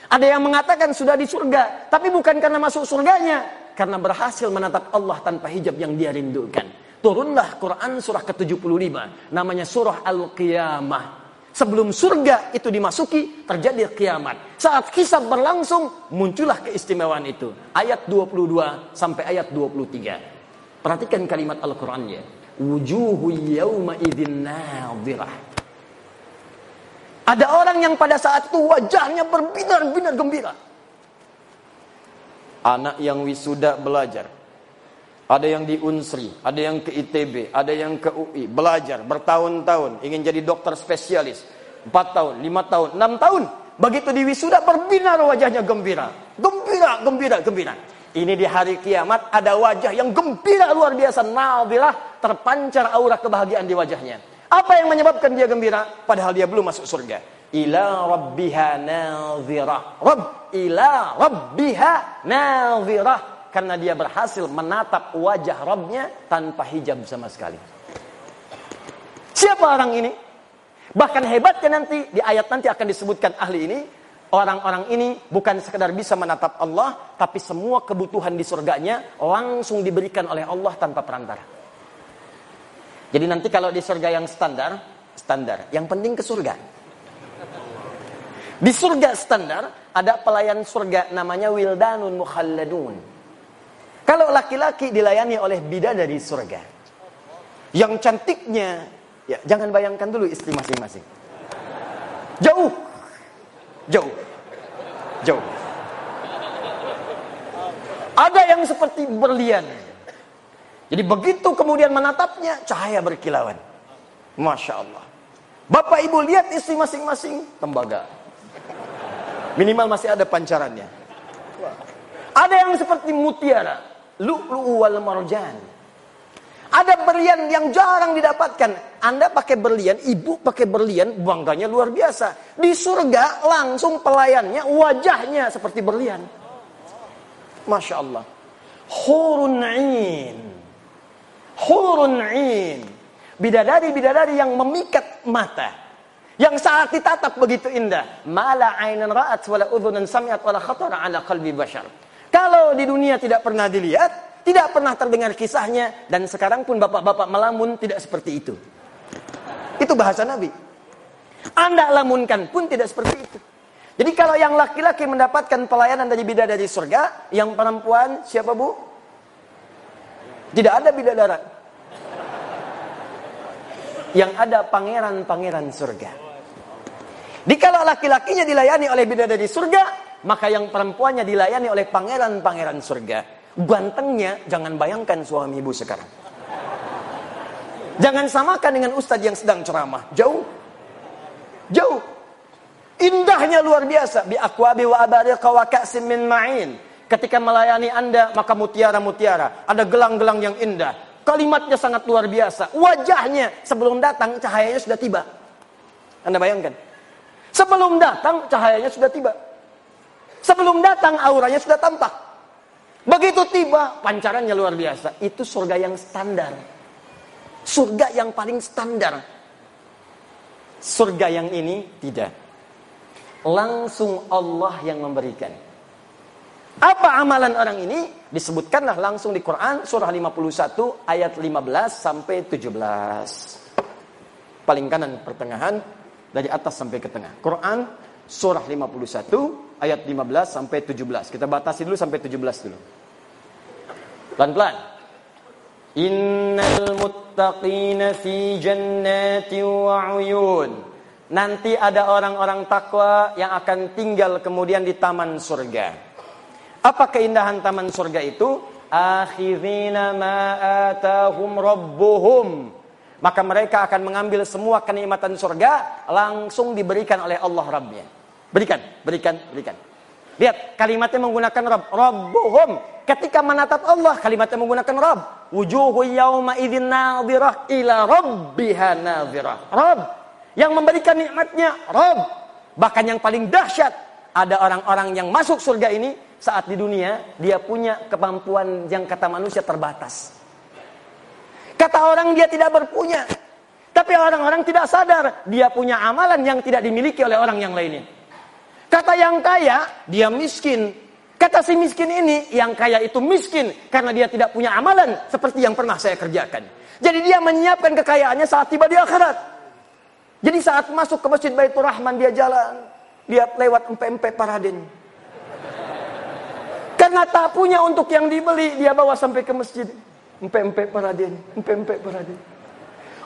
[0.09, 5.17] Ada yang mengatakan sudah di surga, tapi bukan karena masuk surganya, karena berhasil menatap Allah
[5.25, 6.65] tanpa hijab yang dia rindukan.
[7.01, 8.95] Turunlah Quran surah ke-75,
[9.33, 11.24] namanya surah Al-Qiyamah.
[11.55, 14.59] Sebelum surga itu dimasuki, terjadi kiamat.
[14.59, 17.55] Saat kisah berlangsung, muncullah keistimewaan itu.
[17.71, 20.83] Ayat 22 sampai ayat 23.
[20.83, 22.19] Perhatikan kalimat Al-Qurannya.
[22.59, 23.95] Wujuhu yawma.
[27.23, 30.51] Ada orang yang pada saat itu wajahnya berbinar-binar gembira.
[32.67, 34.27] Anak yang wisuda belajar.
[35.25, 40.21] Ada yang di Unsri, ada yang ke ITB, ada yang ke UI, belajar bertahun-tahun, ingin
[40.21, 41.41] jadi dokter spesialis.
[41.89, 43.43] 4 tahun, 5 tahun, 6 tahun.
[43.75, 46.13] Begitu di wisuda berbinar wajahnya gembira.
[46.37, 47.73] Gembira, gembira, gembira.
[48.15, 51.25] Ini di hari kiamat ada wajah yang gembira luar biasa.
[51.25, 54.21] Nadhirah terpancar aura kebahagiaan di wajahnya.
[54.47, 55.83] Apa yang menyebabkan dia gembira?
[56.07, 57.19] Padahal dia belum masuk surga.
[57.51, 59.99] Ila rabbiha nazirah.
[59.99, 63.34] Rabb ila rabbiha nazirah.
[63.55, 67.55] Karena dia berhasil menatap wajah Rabbnya tanpa hijab sama sekali.
[69.31, 70.11] Siapa orang ini?
[70.91, 73.79] Bahkan hebatnya nanti, di ayat nanti akan disebutkan ahli ini.
[74.35, 80.43] Orang-orang ini bukan sekedar bisa menatap Allah, tapi semua kebutuhan di surganya langsung diberikan oleh
[80.43, 81.39] Allah tanpa perantara.
[83.07, 84.75] Jadi nanti kalau di surga yang standar,
[85.15, 85.71] standar.
[85.71, 86.53] Yang penting ke surga.
[88.59, 93.14] Di surga standar ada pelayan surga namanya Wildanun Mukhalladun.
[94.05, 96.61] Kalau laki-laki dilayani oleh bidadari surga.
[97.73, 98.85] Yang cantiknya,
[99.25, 101.01] ya jangan bayangkan dulu istri masing-masing.
[102.39, 102.71] Jauh.
[103.89, 104.13] Jauh.
[105.25, 105.45] Jauh.
[108.15, 109.65] Ada yang seperti berlian.
[110.87, 113.57] Jadi begitu kemudian menatapnya, cahaya berkilauan.
[114.37, 115.03] Masya Allah.
[115.65, 118.05] Bapak ibu lihat istri masing-masing, tembaga.
[119.57, 120.85] Minimal masih ada pancarannya.
[122.35, 123.81] Ada yang seperti mutiara,
[124.21, 125.55] lu'lu'u wal marjan.
[126.75, 128.99] Ada berlian yang jarang didapatkan.
[128.99, 132.57] Anda pakai berlian, ibu pakai berlian, bangganya luar biasa.
[132.59, 136.19] Di surga langsung pelayannya, wajahnya seperti berlian.
[137.63, 138.23] Masya Allah.
[138.91, 139.63] Hurun
[142.19, 142.83] ain.
[143.39, 145.71] Bidadari-bidadari yang memikat mata.
[146.35, 148.27] Yang saat ditatap begitu indah.
[148.27, 151.87] Mala ainan ra'at wala udhunan sami'at wala khatara ala qalbi bashar.
[152.35, 157.79] Kalau di dunia tidak pernah dilihat, tidak pernah terdengar kisahnya, dan sekarang pun bapak-bapak melamun
[157.79, 158.53] tidak seperti itu.
[159.79, 160.51] Itu bahasa Nabi.
[161.55, 163.39] Anda lamunkan pun tidak seperti itu.
[163.95, 168.75] Jadi kalau yang laki-laki mendapatkan pelayanan dari bidadari surga, yang perempuan siapa bu?
[170.51, 171.37] Tidak ada bidadara.
[174.11, 176.11] Yang ada pangeran-pangeran surga.
[177.47, 183.19] Dikala laki-lakinya dilayani oleh bidadari surga, maka yang perempuannya dilayani oleh pangeran-pangeran surga.
[183.55, 186.09] Gantengnya jangan bayangkan suami ibu sekarang.
[187.95, 190.03] Jangan samakan dengan ustadz yang sedang ceramah.
[190.11, 190.43] Jauh.
[191.71, 192.01] Jauh.
[192.99, 194.27] Indahnya luar biasa.
[194.27, 196.75] Bi akwabi wa abariqa wa ka'sim min ma'in.
[197.05, 199.63] Ketika melayani Anda, maka mutiara-mutiara.
[199.69, 201.23] Ada gelang-gelang yang indah.
[201.23, 202.75] Kalimatnya sangat luar biasa.
[202.75, 205.21] Wajahnya sebelum datang, cahayanya sudah tiba.
[206.25, 206.73] Anda bayangkan.
[207.55, 209.31] Sebelum datang, cahayanya sudah tiba.
[210.45, 212.13] Sebelum datang, auranya sudah tampak.
[213.01, 215.17] Begitu tiba, pancarannya luar biasa.
[215.17, 216.53] Itu surga yang standar.
[217.65, 219.25] Surga yang paling standar.
[220.77, 222.29] Surga yang ini tidak.
[223.41, 225.49] Langsung Allah yang memberikan.
[226.77, 228.29] Apa amalan orang ini?
[228.29, 231.41] Disebutkanlah langsung di Quran surah 51 ayat 15
[231.89, 232.69] sampai 17.
[234.61, 235.81] Paling kanan pertengahan
[236.29, 237.33] dari atas sampai ke tengah.
[237.41, 237.89] Quran
[238.29, 240.15] surah 51 ayat 15
[240.47, 241.33] sampai 17.
[241.33, 242.79] Kita batasi dulu sampai 17 dulu.
[244.35, 244.75] Pelan-pelan.
[245.95, 250.71] Innal muttaqina fi jannati wa uyun.
[251.31, 255.87] Nanti ada orang-orang takwa yang akan tinggal kemudian di taman surga.
[256.85, 258.61] Apa keindahan taman surga itu?
[258.93, 260.37] Akhirina ma
[260.93, 262.47] atahum rabbuhum.
[263.23, 268.05] Maka mereka akan mengambil semua kenikmatan surga langsung diberikan oleh Allah Rabbnya.
[268.55, 269.75] Berikan, berikan, berikan.
[270.39, 271.91] Lihat, kalimatnya menggunakan Rabb.
[271.91, 272.71] Rabbuhum.
[273.03, 275.51] Ketika menatap Allah, kalimatnya menggunakan Rabb.
[275.51, 279.57] Wujuhu yawma idhin nadhirah ila rabbiha nadhirah.
[279.75, 279.99] Rabb.
[280.55, 282.19] Yang memberikan nikmatnya, Rabb.
[282.79, 283.91] Bahkan yang paling dahsyat,
[284.31, 289.67] ada orang-orang yang masuk surga ini saat di dunia, dia punya kemampuan yang kata manusia
[289.67, 290.31] terbatas.
[291.75, 293.27] Kata orang dia tidak berpunya.
[293.91, 298.14] Tapi orang-orang tidak sadar, dia punya amalan yang tidak dimiliki oleh orang yang lainnya.
[298.95, 300.95] Kata yang kaya, dia miskin.
[301.35, 305.75] Kata si miskin ini, yang kaya itu miskin karena dia tidak punya amalan seperti yang
[305.75, 306.63] pernah saya kerjakan.
[307.03, 309.35] Jadi dia menyiapkan kekayaannya saat tiba di akhirat.
[310.39, 312.87] Jadi saat masuk ke Masjid Baitur Rahman dia jalan,
[313.27, 314.79] dia lewat empe-empe paraden.
[316.95, 319.91] Karena tak punya untuk yang dibeli, dia bawa sampai ke masjid.
[320.39, 322.39] Empe-empe paraden, empe-empe paraden.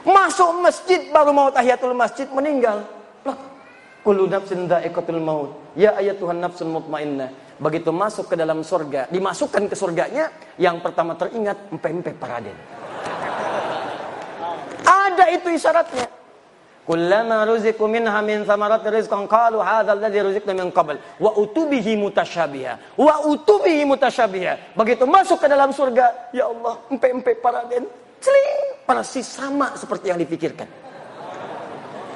[0.02, 2.82] Masuk masjid baru mau tahiyatul masjid meninggal.
[3.22, 3.38] Loh,
[4.00, 5.52] Kullu nafsin dha'iqatul maut.
[5.76, 7.30] Ya ayat Tuhan nafsun mutmainnah.
[7.60, 12.56] Begitu masuk ke dalam surga, dimasukkan ke surganya, yang pertama teringat empe-empe paraden.
[14.88, 16.08] Ada itu isyaratnya.
[16.88, 22.98] Kullama ruziku minha min thamarat rizqan qalu hadha alladhi ruziqna min qabl wa utubihi mutasyabiha
[22.98, 24.74] wa utubihi mutasyabiha.
[24.74, 27.86] Begitu masuk ke dalam surga, ya Allah, empe-empe paraden,
[28.24, 30.66] celing, persis sama seperti yang dipikirkan.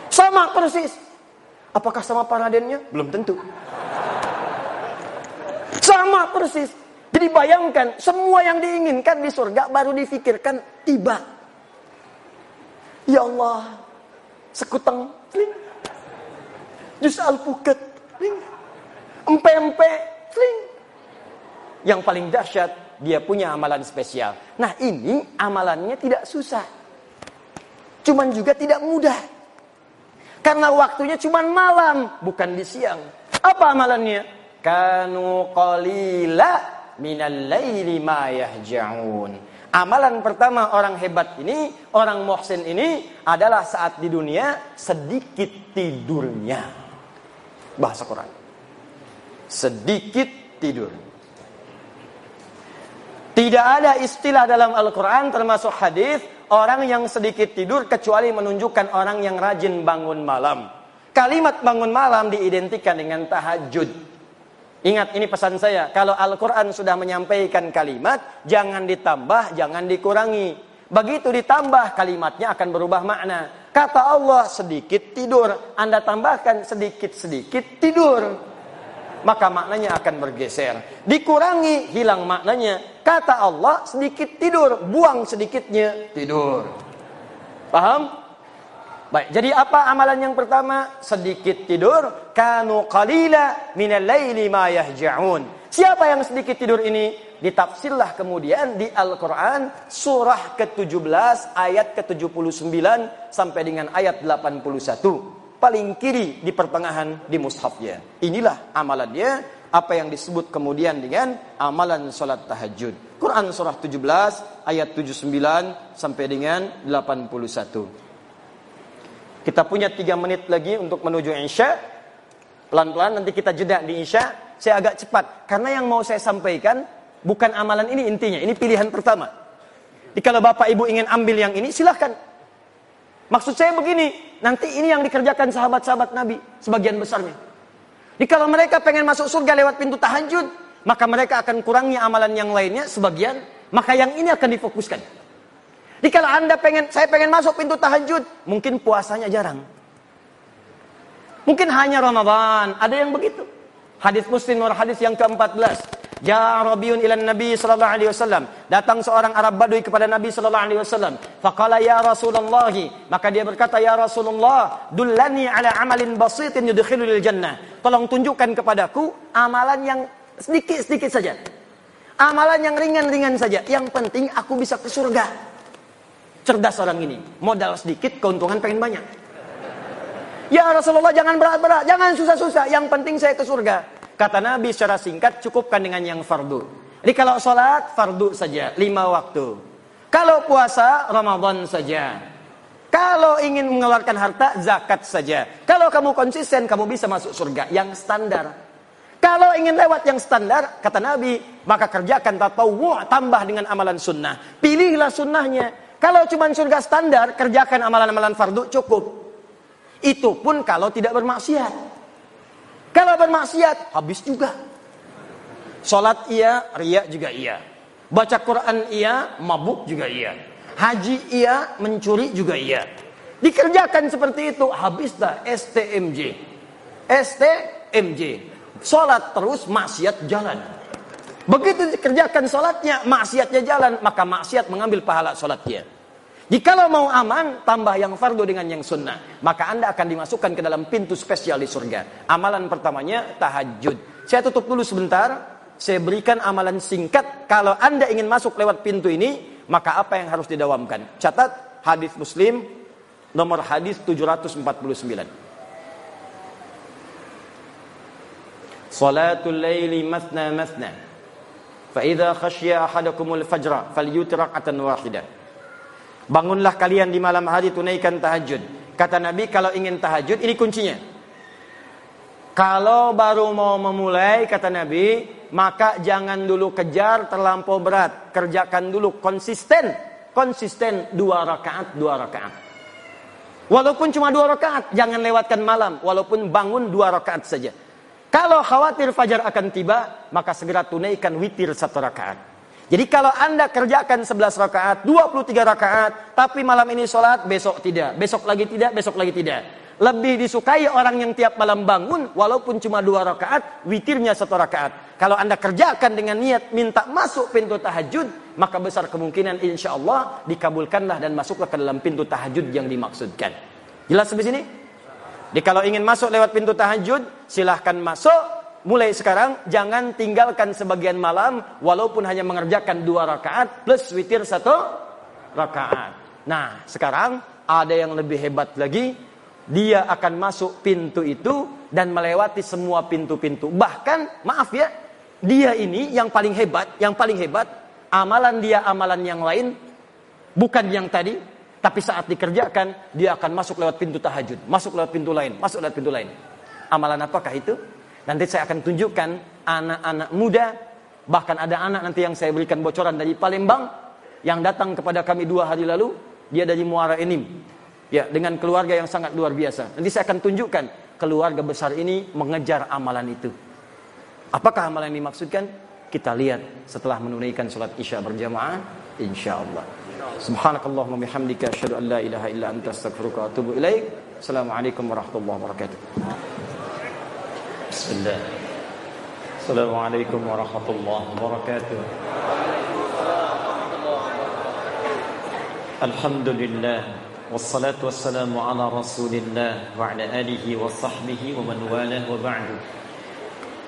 [0.10, 1.13] Sama persis.
[1.74, 2.78] Apakah sama paradennya?
[2.94, 3.34] Belum tentu.
[5.82, 6.70] Sama persis.
[7.14, 11.18] Jadi bayangkan, semua yang diinginkan di surga baru difikirkan tiba.
[13.10, 13.74] Ya Allah,
[14.54, 15.52] sekutang, sling.
[17.04, 17.76] Jus alpukat,
[18.18, 18.38] sling.
[19.30, 19.92] Empe-empe,
[20.32, 20.58] sling.
[21.84, 24.38] Yang paling dahsyat, dia punya amalan spesial.
[24.62, 26.64] Nah ini amalannya tidak susah.
[28.04, 29.33] Cuman juga tidak mudah.
[30.44, 33.00] Karena waktunya cuma malam, bukan di siang.
[33.40, 34.28] Apa amalannya?
[34.60, 36.54] Kanu qalila
[37.00, 39.32] minal laili ma yahja'un.
[39.74, 46.62] Amalan pertama orang hebat ini, orang muhsin ini adalah saat di dunia sedikit tidurnya.
[47.74, 48.30] Bahasa Quran.
[49.50, 50.92] Sedikit tidur.
[53.34, 59.40] Tidak ada istilah dalam Al-Quran termasuk hadis orang yang sedikit tidur kecuali menunjukkan orang yang
[59.40, 60.68] rajin bangun malam.
[61.14, 63.86] Kalimat bangun malam diidentikan dengan tahajud.
[64.84, 70.60] Ingat ini pesan saya, kalau Al-Quran sudah menyampaikan kalimat, jangan ditambah, jangan dikurangi.
[70.92, 73.72] Begitu ditambah, kalimatnya akan berubah makna.
[73.72, 78.53] Kata Allah sedikit tidur, Anda tambahkan sedikit-sedikit tidur
[79.24, 81.04] maka maknanya akan bergeser.
[81.04, 83.04] Dikurangi, hilang maknanya.
[83.04, 86.68] Kata Allah, sedikit tidur, buang sedikitnya tidur.
[87.74, 88.24] Paham?
[89.12, 90.98] Baik, jadi apa amalan yang pertama?
[91.04, 95.70] Sedikit tidur, kanu qalila minal laili ma yahja'un.
[95.70, 97.34] Siapa yang sedikit tidur ini?
[97.44, 102.72] Ditafsirlah kemudian di Al-Quran surah ke-17 ayat ke-79
[103.30, 108.04] sampai dengan ayat 81 paling kiri di pertengahan di mushafnya.
[108.20, 112.92] Inilah amalannya apa yang disebut kemudian dengan amalan salat tahajud.
[113.16, 119.48] Quran surah 17 ayat 79 sampai dengan 81.
[119.48, 121.80] Kita punya tiga menit lagi untuk menuju Isya.
[122.68, 124.60] Pelan-pelan nanti kita jeda di Isya.
[124.60, 126.84] Saya agak cepat karena yang mau saya sampaikan
[127.24, 128.44] bukan amalan ini intinya.
[128.44, 129.32] Ini pilihan pertama.
[130.12, 132.12] Jadi kalau Bapak Ibu ingin ambil yang ini silahkan
[133.32, 137.36] Maksud saya begini, nanti ini yang dikerjakan sahabat-sahabat Nabi sebagian besarnya.
[138.20, 140.46] Jadi kalau mereka pengen masuk surga lewat pintu tahajud,
[140.84, 143.40] maka mereka akan kurangi amalan yang lainnya sebagian,
[143.72, 145.00] maka yang ini akan difokuskan.
[146.04, 149.64] Jadi kalau Anda pengen saya pengen masuk pintu tahajud, mungkin puasanya jarang.
[151.48, 153.44] Mungkin hanya Ramadan, ada yang begitu.
[154.04, 156.03] Hadis Muslim nomor hadis yang ke-14.
[156.24, 158.48] Ja Rabiun ila Nabi sallallahu alaihi wasallam.
[158.72, 161.20] Datang seorang Arab Badui kepada Nabi sallallahu alaihi wasallam.
[161.44, 162.72] Faqala ya Rasulullah,
[163.12, 167.60] maka dia berkata ya Rasulullah, dullani ala amalin basitin yudkhilul jannah.
[167.84, 170.00] Tolong tunjukkan kepadaku amalan yang
[170.40, 171.36] sedikit-sedikit saja.
[172.16, 173.60] Amalan yang ringan-ringan saja.
[173.68, 175.28] Yang penting aku bisa ke surga.
[176.48, 177.20] Cerdas orang ini.
[177.44, 179.04] Modal sedikit, keuntungan pengen banyak.
[180.48, 182.72] Ya Rasulullah jangan berat-berat, jangan susah-susah.
[182.72, 183.93] Yang penting saya ke surga.
[184.24, 186.64] Kata Nabi secara singkat cukupkan dengan yang fardu.
[187.04, 189.60] Jadi kalau sholat fardu saja lima waktu.
[190.08, 192.24] Kalau puasa Ramadan saja.
[192.88, 195.44] Kalau ingin mengeluarkan harta zakat saja.
[195.68, 198.56] Kalau kamu konsisten kamu bisa masuk surga yang standar.
[199.20, 204.40] Kalau ingin lewat yang standar kata Nabi maka kerjakan tatawwu tambah dengan amalan sunnah.
[204.64, 206.00] Pilihlah sunnahnya.
[206.00, 209.04] Kalau cuma surga standar kerjakan amalan-amalan fardu cukup.
[210.00, 211.93] Itu pun kalau tidak bermaksiat.
[212.94, 214.54] Kalau bermaksiat, habis juga.
[215.82, 217.60] Salat iya, riya juga iya.
[218.08, 220.38] Baca Quran iya, mabuk juga iya.
[220.78, 222.86] Haji iya, mencuri juga iya.
[223.42, 226.38] Dikerjakan seperti itu, habis dah STMJ.
[227.10, 228.22] STMJ.
[228.80, 230.56] Salat terus, maksiat jalan.
[231.44, 235.84] Begitu dikerjakan salatnya, maksiatnya jalan, maka maksiat mengambil pahala salatnya.
[236.52, 239.40] Jikalau mau aman, tambah yang fardu dengan yang sunnah.
[239.40, 242.28] Maka anda akan dimasukkan ke dalam pintu spesial di surga.
[242.28, 244.28] Amalan pertamanya, tahajud.
[244.28, 245.56] Saya tutup dulu sebentar.
[245.80, 247.48] Saya berikan amalan singkat.
[247.48, 251.16] Kalau anda ingin masuk lewat pintu ini, maka apa yang harus didawamkan?
[251.16, 252.68] Catat hadis muslim,
[253.32, 254.64] nomor hadis 749.
[258.94, 260.92] Salatul laili masna masna.
[261.96, 265.43] Fa khasya ahadakumul fajra falyutir rak'atan wahidah.
[266.28, 268.62] Bangunlah kalian di malam hari tunaikan tahajud.
[268.96, 270.96] Kata Nabi kalau ingin tahajud ini kuncinya.
[272.54, 278.30] Kalau baru mau memulai kata Nabi, maka jangan dulu kejar terlampau berat.
[278.30, 279.90] Kerjakan dulu konsisten.
[280.34, 282.54] Konsisten dua rakaat, dua rakaat.
[283.70, 285.98] Walaupun cuma dua rakaat, jangan lewatkan malam.
[286.06, 287.74] Walaupun bangun dua rakaat saja.
[288.30, 292.53] Kalau khawatir fajar akan tiba, maka segera tunaikan witir satu rakaat.
[292.94, 298.14] Jadi kalau anda kerjakan 11 rakaat, 23 rakaat, tapi malam ini sholat, besok tidak.
[298.22, 299.66] Besok lagi tidak, besok lagi tidak.
[299.98, 305.18] Lebih disukai orang yang tiap malam bangun, walaupun cuma dua rakaat, witirnya satu rakaat.
[305.18, 311.18] Kalau anda kerjakan dengan niat minta masuk pintu tahajud, maka besar kemungkinan insya Allah dikabulkanlah
[311.18, 313.58] dan masuklah ke dalam pintu tahajud yang dimaksudkan.
[314.06, 314.62] Jelas sampai sini?
[315.50, 321.64] Jadi kalau ingin masuk lewat pintu tahajud, silahkan masuk mulai sekarang jangan tinggalkan sebagian malam
[321.80, 324.74] walaupun hanya mengerjakan dua rakaat plus witir satu
[325.56, 326.44] rakaat.
[326.44, 329.16] Nah, sekarang ada yang lebih hebat lagi.
[329.64, 333.72] Dia akan masuk pintu itu dan melewati semua pintu-pintu.
[333.72, 334.92] Bahkan, maaf ya,
[335.40, 337.64] dia ini yang paling hebat, yang paling hebat,
[338.12, 339.72] amalan dia amalan yang lain,
[340.52, 341.40] bukan yang tadi,
[341.80, 345.96] tapi saat dikerjakan, dia akan masuk lewat pintu tahajud, masuk lewat pintu lain, masuk lewat
[345.96, 346.28] pintu lain.
[346.92, 347.80] Amalan apakah itu?
[348.24, 349.30] Nanti saya akan tunjukkan
[349.68, 350.66] anak-anak muda,
[351.28, 353.88] bahkan ada anak nanti yang saya berikan bocoran dari Palembang,
[354.48, 356.16] yang datang kepada kami dua hari lalu,
[356.48, 357.44] dia dari Muara Enim.
[358.14, 359.98] Ya, dengan keluarga yang sangat luar biasa.
[359.98, 360.86] Nanti saya akan tunjukkan
[361.18, 363.50] keluarga besar ini mengejar amalan itu.
[364.54, 365.66] Apakah amalan yang dimaksudkan?
[366.14, 368.78] Kita lihat setelah menunaikan sholat isya berjamaah,
[369.18, 369.82] insya Allah.
[370.38, 374.38] Subhanakallahumma bihamdika asyhadu an la ilaha illa anta astaghfiruka wa atubu ilaik.
[374.38, 376.53] Assalamualaikum warahmatullahi wabarakatuh.
[377.93, 378.41] بسم الله
[379.61, 382.01] السلام عليكم ورحمة الله وبركاته
[386.03, 387.01] الحمد لله
[387.53, 392.69] والصلاة والسلام على رسول الله وعلى آله وصحبه ومن والاه وبعد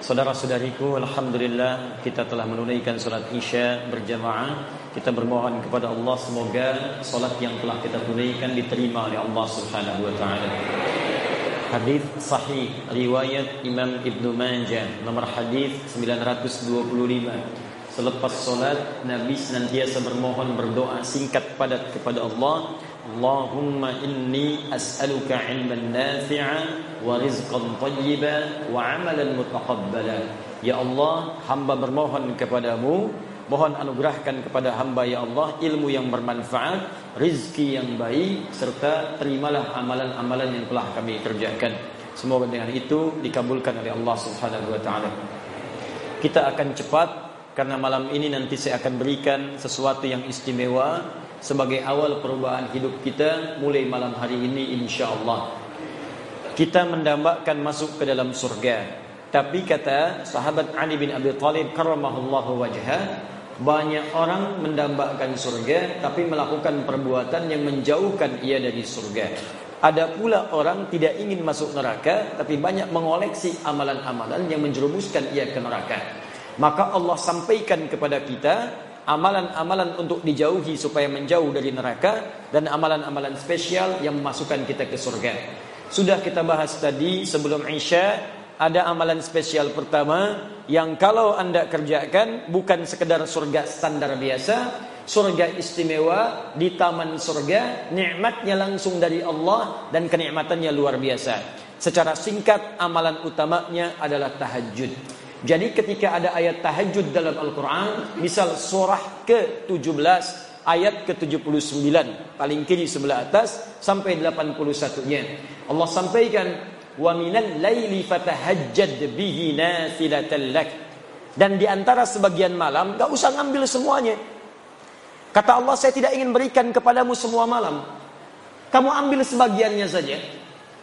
[0.01, 4.65] Saudara-saudariku, Alhamdulillah kita telah menunaikan salat Isya berjamaah.
[4.97, 6.69] Kita bermohon kepada Allah semoga
[7.05, 10.49] salat yang telah kita tunaikan diterima oleh Allah Subhanahu wa taala.
[11.66, 16.70] Hadis sahih riwayat Imam Ibnu Majah nomor hadis 925.
[17.90, 22.78] Selepas solat Nabi senantiasa bermohon berdoa singkat padat kepada Allah.
[23.06, 30.22] Allahumma inni as'aluka ilman nafi'a wa rizqan tayyiban wa amalan mutaqabbala.
[30.62, 33.10] Ya Allah, hamba bermohon kepadamu
[33.46, 40.50] Mohon anugerahkan kepada hamba ya Allah ilmu yang bermanfaat, rizki yang baik, serta terimalah amalan-amalan
[40.50, 41.78] yang telah kami kerjakan.
[42.18, 45.12] Semoga dengan itu dikabulkan oleh Allah Subhanahu wa taala.
[46.18, 47.10] Kita akan cepat
[47.54, 51.06] karena malam ini nanti saya akan berikan sesuatu yang istimewa
[51.38, 55.54] sebagai awal perubahan hidup kita mulai malam hari ini insya Allah.
[56.58, 59.06] Kita mendambakan masuk ke dalam surga.
[59.30, 66.84] Tapi kata sahabat Ali bin Abi Thalib karramallahu wajhah, banyak orang mendambakan surga tapi melakukan
[66.84, 69.26] perbuatan yang menjauhkan ia dari surga.
[69.80, 75.60] Ada pula orang tidak ingin masuk neraka tapi banyak mengoleksi amalan-amalan yang menjerumuskan ia ke
[75.64, 76.00] neraka.
[76.60, 78.56] Maka Allah sampaikan kepada kita
[79.06, 85.34] amalan-amalan untuk dijauhi supaya menjauh dari neraka dan amalan-amalan spesial yang memasukkan kita ke surga.
[85.88, 92.88] Sudah kita bahas tadi sebelum Isya ada amalan spesial pertama yang kalau Anda kerjakan bukan
[92.88, 94.56] sekedar surga standar biasa,
[95.06, 101.64] surga istimewa di taman surga, nikmatnya langsung dari Allah dan kenikmatannya luar biasa.
[101.76, 104.92] Secara singkat amalan utamanya adalah tahajud.
[105.46, 110.26] Jadi ketika ada ayat tahajud dalam Al-Qur'an, misal surah ke-17
[110.66, 111.94] ayat ke-79
[112.34, 115.22] paling kiri sebelah atas sampai 81-nya.
[115.70, 117.12] Allah sampaikan wa
[117.60, 119.56] laili fatahajjad bihi.
[121.36, 124.16] Dan di antara sebagian malam gak usah ngambil semuanya.
[125.36, 127.84] Kata Allah saya tidak ingin berikan kepadamu semua malam.
[128.72, 130.16] Kamu ambil sebagiannya saja.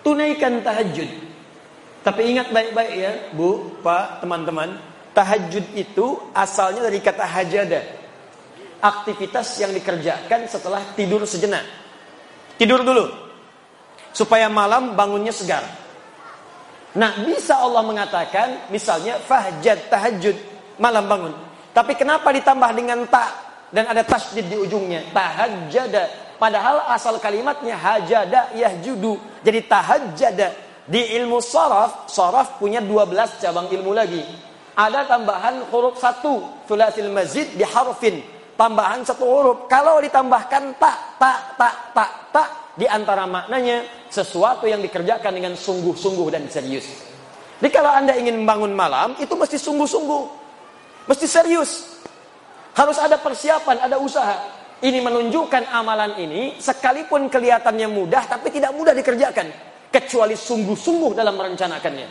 [0.04, 1.08] Tunaikan tahajud.
[2.04, 4.76] Tapi ingat baik-baik ya, Bu, Pak, teman-teman.
[5.16, 7.80] Tahajud itu asalnya dari kata hajada.
[8.82, 11.64] Aktivitas yang dikerjakan setelah tidur sejenak.
[12.60, 13.08] Tidur dulu.
[14.12, 15.64] Supaya malam bangunnya segar.
[16.93, 20.36] Nah, bisa Allah mengatakan misalnya fahjad tahajud
[20.76, 21.32] malam bangun.
[21.72, 23.32] Tapi kenapa ditambah dengan tak
[23.72, 25.01] dan ada tasdid di ujungnya?
[25.16, 26.36] Tahajjada.
[26.36, 29.16] Padahal asal kalimatnya hajada yahjudu.
[29.40, 30.53] Jadi tahajjada.
[30.84, 34.20] Di ilmu saraf, saraf punya 12 cabang ilmu lagi.
[34.76, 38.20] Ada tambahan huruf satu, thulathil mazid di harfin.
[38.59, 39.57] Tambahan satu huruf.
[39.64, 46.28] Kalau ditambahkan tak, tak, tak, tak, tak, di antara maknanya sesuatu yang dikerjakan dengan sungguh-sungguh
[46.32, 46.88] dan serius.
[47.60, 50.22] Jadi kalau Anda ingin membangun malam, itu mesti sungguh-sungguh.
[51.06, 52.00] Mesti serius.
[52.72, 54.62] Harus ada persiapan, ada usaha.
[54.82, 59.46] Ini menunjukkan amalan ini sekalipun kelihatannya mudah tapi tidak mudah dikerjakan
[59.94, 62.08] kecuali sungguh-sungguh dalam merencanakannya.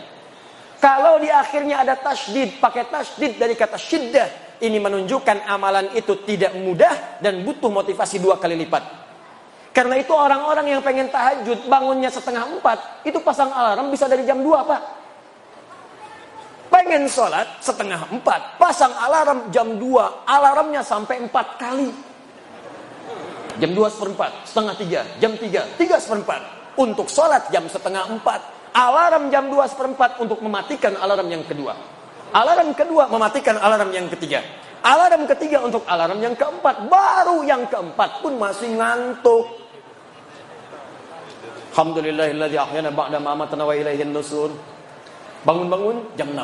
[0.79, 6.55] Kalau di akhirnya ada tasdid, pakai tasdid dari kata syiddah, ini menunjukkan amalan itu tidak
[6.55, 9.00] mudah dan butuh motivasi dua kali lipat.
[9.71, 14.43] Karena itu orang-orang yang pengen tahajud bangunnya setengah empat, itu pasang alarm bisa dari jam
[14.43, 14.81] dua pak.
[16.67, 21.91] Pengen sholat setengah empat, pasang alarm jam dua, alarmnya sampai empat kali.
[23.59, 26.59] Jam dua seperempat, setengah tiga, jam tiga, tiga seperempat.
[26.75, 28.39] Untuk sholat jam setengah empat,
[28.75, 31.75] alarm jam dua seperempat untuk mematikan alarm yang kedua.
[32.31, 34.39] Alarm kedua mematikan alarm yang ketiga.
[34.81, 36.87] Alarm ketiga untuk alarm yang keempat.
[36.89, 39.60] Baru yang keempat pun masih ngantuk.
[41.71, 44.51] Alhamdulillahilladzi ahyana ba'da ma amatna wa ilaihin nusur.
[45.47, 46.43] Bangun-bangun jam 6.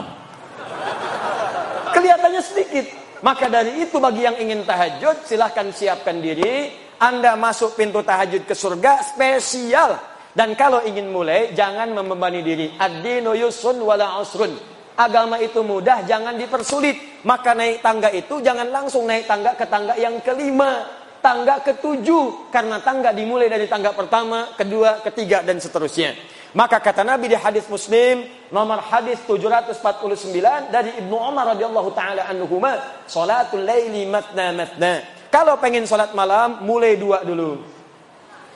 [1.91, 2.87] Kelihatannya sedikit.
[3.19, 6.71] Maka dari itu bagi yang ingin tahajud silahkan siapkan diri.
[6.97, 9.99] Anda masuk pintu tahajud ke surga spesial.
[10.31, 12.71] Dan kalau ingin mulai jangan membebani diri.
[12.79, 14.55] Ad-dinu yusun wala usrun.
[14.97, 17.21] Agama itu mudah, jangan dipersulit.
[17.27, 20.87] Maka naik tangga itu jangan langsung naik tangga ke tangga yang kelima
[21.27, 26.15] tangga ketujuh karena tangga dimulai dari tangga pertama, kedua, ketiga dan seterusnya.
[26.55, 33.03] Maka kata Nabi di hadis Muslim nomor hadis 749 dari Ibnu Umar radhiyallahu taala anhuma,
[33.11, 35.03] salatul laili matna matna.
[35.27, 37.59] Kalau pengen salat malam mulai dua dulu.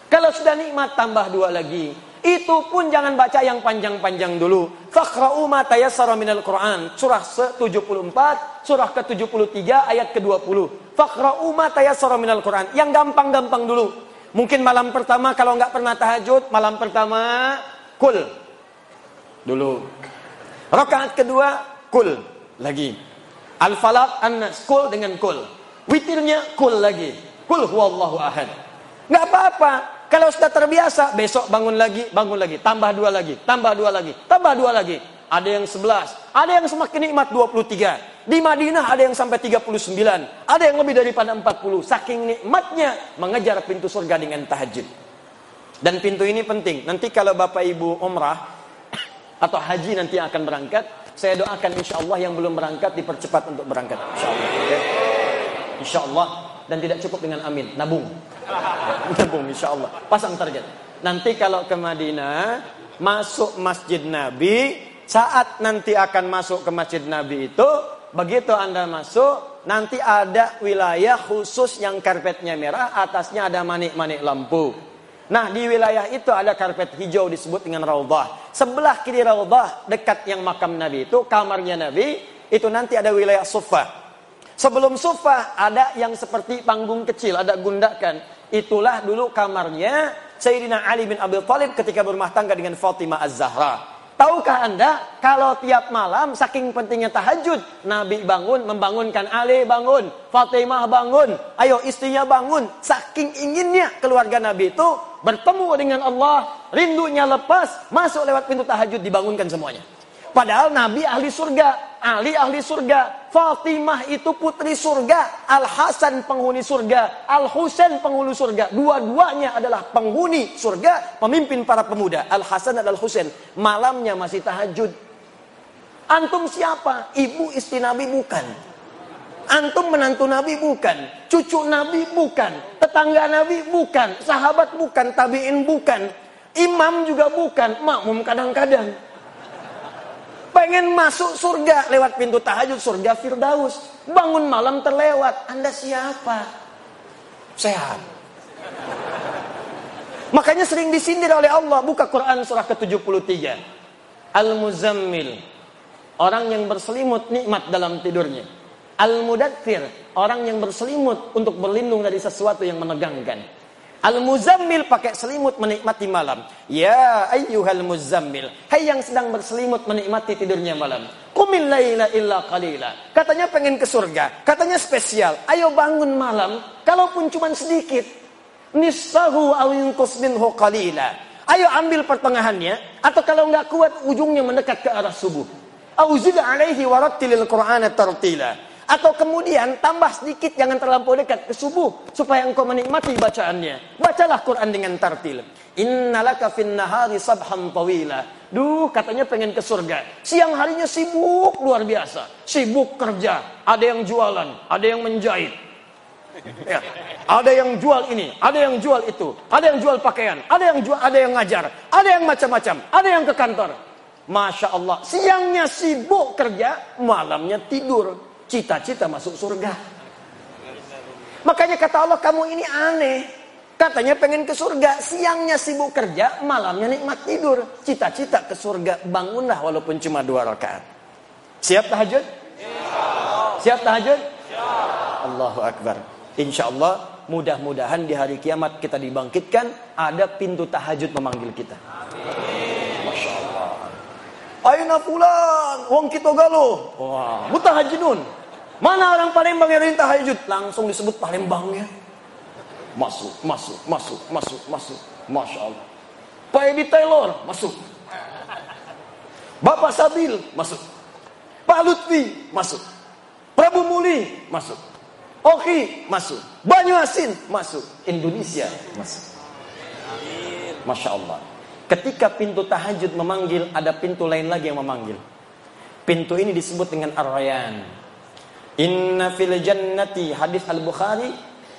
[0.07, 1.91] Kalau sudah nikmat tambah dua lagi.
[2.21, 4.69] Itu pun jangan baca yang panjang-panjang dulu.
[4.93, 6.93] Faqra'u ma tayassara minal Qur'an.
[6.93, 7.25] Surah
[7.57, 10.80] 74, surah ke-73 ayat ke-20.
[10.95, 12.71] Faqra'u ma tayassara minal Qur'an.
[12.75, 13.87] Yang gampang-gampang dulu.
[14.31, 17.19] Mungkin malam pertama kalau nggak pernah tahajud, malam pertama
[17.99, 18.15] kul.
[19.43, 19.71] Dulu.
[20.71, 21.59] Rakaat kedua
[21.91, 22.15] kul
[22.63, 22.95] lagi.
[23.59, 25.43] Al-Falaq An-Nas kul dengan kul.
[25.91, 27.11] Witirnya kul lagi.
[27.43, 28.47] Kul huwallahu ahad.
[29.11, 29.73] Nggak apa-apa.
[30.11, 34.53] Kalau sudah terbiasa, besok bangun lagi, bangun lagi, tambah dua lagi, tambah dua lagi, tambah
[34.59, 34.99] dua lagi.
[35.31, 38.10] Ada yang sebelas, ada yang semakin nikmat 23.
[38.21, 39.97] Di Madinah ada yang sampai 39,
[40.45, 41.41] ada yang lebih daripada 40.
[41.81, 44.85] Saking nikmatnya mengejar pintu surga dengan tahajud.
[45.81, 46.85] Dan pintu ini penting.
[46.85, 48.37] Nanti kalau Bapak Ibu umrah
[49.45, 50.83] atau haji nanti akan berangkat,
[51.17, 53.97] saya doakan insya Allah yang belum berangkat dipercepat untuk berangkat.
[53.97, 54.47] Insya Allah.
[54.61, 54.81] Okay?
[55.81, 56.27] Insya Allah
[56.69, 58.05] dan tidak cukup dengan amin, nabung.
[59.17, 59.89] Nabung insya Allah.
[60.05, 60.63] Pasang target.
[61.01, 62.61] Nanti kalau ke Madinah,
[63.01, 64.77] masuk Masjid Nabi,
[65.09, 67.69] saat nanti akan masuk ke Masjid Nabi itu,
[68.11, 74.75] begitu Anda masuk, nanti ada wilayah khusus yang karpetnya merah, atasnya ada manik-manik lampu.
[75.31, 78.51] Nah, di wilayah itu ada karpet hijau disebut dengan raudhah.
[78.51, 82.19] Sebelah kiri raudhah dekat yang makam Nabi itu, kamarnya Nabi,
[82.51, 83.87] itu nanti ada wilayah sofa.
[84.59, 88.19] Sebelum sofa ada yang seperti panggung kecil, ada gundakan.
[88.51, 93.90] Itulah dulu kamarnya Sayyidina Ali bin Abi Thalib ketika berumah tangga dengan Fatimah Az-Zahra.
[94.21, 101.33] Tahukah anda kalau tiap malam saking pentingnya tahajud Nabi bangun membangunkan Ali bangun Fatimah bangun
[101.57, 104.89] ayo istrinya bangun saking inginnya keluarga Nabi itu
[105.25, 109.81] bertemu dengan Allah rindunya lepas masuk lewat pintu tahajud dibangunkan semuanya
[110.31, 117.29] Padahal Nabi ahli surga, Ali ahli surga, Fatimah itu putri surga, Al Hasan penghuni surga,
[117.29, 118.73] Al Husain penghuni surga.
[118.73, 122.25] Dua-duanya adalah penghuni surga, pemimpin para pemuda.
[122.25, 123.29] Al Hasan dan Al Husain.
[123.59, 124.89] Malamnya masih tahajud.
[126.09, 127.13] Antum siapa?
[127.13, 128.71] Ibu istri Nabi bukan.
[129.51, 136.07] Antum menantu Nabi bukan, cucu Nabi bukan, tetangga Nabi bukan, sahabat bukan, tabiin bukan,
[136.55, 139.10] imam juga bukan, makmum kadang-kadang.
[140.51, 144.03] Pengen masuk surga lewat pintu tahajud surga Firdaus.
[144.07, 145.47] Bangun malam terlewat.
[145.47, 146.43] Anda siapa?
[147.55, 147.99] Sehat.
[150.31, 151.79] Makanya sering disindir oleh Allah.
[151.83, 153.31] Buka Quran surah ke-73.
[154.35, 155.39] Al-Muzammil.
[156.19, 158.43] Orang yang berselimut nikmat dalam tidurnya.
[158.99, 159.87] Al-Mudathir.
[160.19, 163.60] Orang yang berselimut untuk berlindung dari sesuatu yang menegangkan.
[164.01, 166.41] Al-muzammil pakai selimut menikmati malam.
[166.65, 168.49] Ya ayyuhal muzammil.
[168.65, 171.05] Hai yang sedang berselimut menikmati tidurnya malam.
[171.37, 173.13] Qumil laila illa qalila.
[173.13, 174.41] Katanya pengen ke surga.
[174.41, 175.37] Katanya spesial.
[175.45, 176.65] Ayo bangun malam.
[176.81, 178.01] Kalaupun cuma sedikit.
[178.73, 181.13] Nisfahu aw yunqus minhu qalila.
[181.45, 183.05] Ayo ambil pertengahannya.
[183.05, 185.45] Atau kalau nggak kuat ujungnya mendekat ke arah subuh.
[186.01, 188.70] Auzid alaihi warattilil qur'ana tartila.
[188.91, 193.95] Atau kemudian tambah sedikit jangan terlampau dekat ke subuh supaya engkau menikmati bacaannya.
[193.95, 195.39] Bacalah Quran dengan tartil.
[195.79, 198.51] Innalaka fin nahari sabhan tawila.
[198.51, 200.03] Duh, katanya pengen ke surga.
[200.27, 202.43] Siang harinya sibuk luar biasa.
[202.43, 203.63] Sibuk kerja.
[203.63, 205.55] Ada yang jualan, ada yang menjahit.
[206.67, 206.83] Ya.
[207.31, 210.99] Ada yang jual ini, ada yang jual itu, ada yang jual pakaian, ada yang jual,
[210.99, 213.69] ada yang ngajar, ada yang macam-macam, ada yang ke kantor.
[214.31, 219.71] Masya Allah, siangnya sibuk kerja, malamnya tidur cita-cita masuk surga.
[221.47, 223.19] Makanya kata Allah kamu ini aneh.
[223.79, 227.65] Katanya pengen ke surga, siangnya sibuk kerja, malamnya nikmat tidur.
[227.81, 230.85] Cita-cita ke surga, bangunlah walaupun cuma dua rakaat.
[231.65, 232.21] Siap tahajud?
[233.65, 234.19] Siap tahajud?
[235.25, 235.97] Allahu Akbar.
[236.37, 241.73] Insya Allah mudah-mudahan di hari kiamat kita dibangkitkan, ada pintu tahajud memanggil kita.
[243.01, 243.89] Masya Allah.
[244.61, 246.93] Aina fulan, wong kita galuh.
[247.01, 248.40] Wah, mutahajidun.
[248.81, 250.37] Mana orang Palembang yang rinta tahajud?
[250.49, 251.85] Langsung disebut Palembang ya.
[252.97, 254.99] Masuk, masuk, masuk, masuk, masuk.
[255.29, 255.85] Masya Allah.
[256.51, 257.71] Pak Edi Taylor, masuk.
[259.61, 260.81] Bapak Sabil, masuk.
[261.63, 262.81] Pak Lutfi, masuk.
[263.53, 264.75] Prabu Muli, masuk.
[265.45, 266.41] Oki, masuk.
[266.65, 267.85] Banyu Asin, masuk.
[268.09, 268.65] Indonesia,
[268.97, 269.23] masuk.
[270.83, 271.39] Masya Allah.
[271.85, 275.15] Ketika pintu tahajud memanggil, ada pintu lain lagi yang memanggil.
[276.01, 278.00] Pintu ini disebut dengan Ar-Rayyan.
[278.81, 281.29] Inna fil jannati hadis Al-Bukhari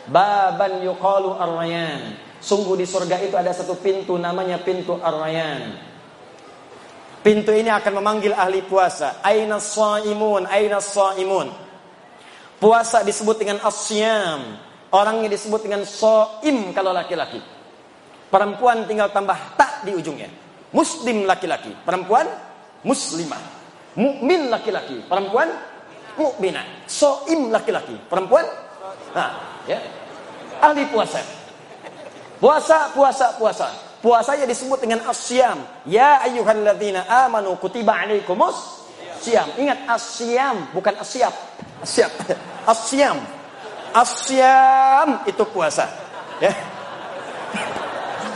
[0.07, 2.15] baban yuqalu ar-rayyan.
[2.39, 5.91] Sungguh di surga itu ada satu pintu namanya pintu ar-rayyan.
[7.23, 9.23] Pintu ini akan memanggil ahli puasa.
[9.23, 11.51] Aina shaimun, aina shaimun.
[12.59, 14.59] Puasa disebut dengan asyam.
[14.91, 17.39] Orangnya disebut dengan soim kalau laki-laki.
[18.31, 20.31] Perempuan tinggal tambah tak di ujungnya.
[20.75, 22.27] Muslim laki-laki, perempuan
[22.83, 23.41] muslimah.
[23.93, 25.53] Mukmin laki-laki, perempuan
[26.17, 26.85] mukminah.
[26.89, 28.45] Soim laki-laki, perempuan
[29.17, 29.79] nah, ya.
[30.63, 31.19] Ahli puasa.
[32.39, 33.69] Puasa, puasa, puasa.
[34.03, 35.63] Puasanya disebut dengan asyam.
[35.87, 38.83] Ya ayyuhalladzina amanu kutiba alaikumus
[39.23, 39.47] siam.
[39.55, 41.31] Ingat asyam bukan asyap.
[41.87, 42.11] Asyap.
[42.67, 43.23] Asyam.
[43.95, 45.87] Asyam itu puasa.
[46.43, 46.51] Ya.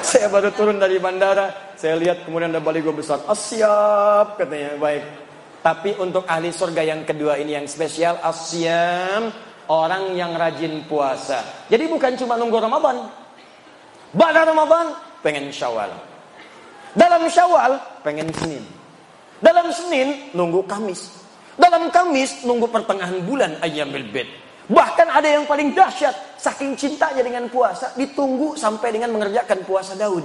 [0.06, 3.26] Saya baru turun dari bandara, saya lihat kemudian ada baligo besar.
[3.26, 4.78] Asyap katanya.
[4.78, 5.25] Baik.
[5.66, 9.34] Tapi untuk ahli surga yang kedua ini yang spesial asyam
[9.66, 11.66] orang yang rajin puasa.
[11.66, 13.10] Jadi bukan cuma nunggu Ramadan.
[14.14, 14.94] Pada Ramadan
[15.26, 15.90] pengen Syawal.
[16.94, 18.62] Dalam Syawal pengen Senin.
[19.42, 21.10] Dalam Senin nunggu Kamis.
[21.58, 24.30] Dalam Kamis nunggu pertengahan bulan ayam bid.
[24.70, 30.22] Bahkan ada yang paling dahsyat saking cintanya dengan puasa ditunggu sampai dengan mengerjakan puasa Daud.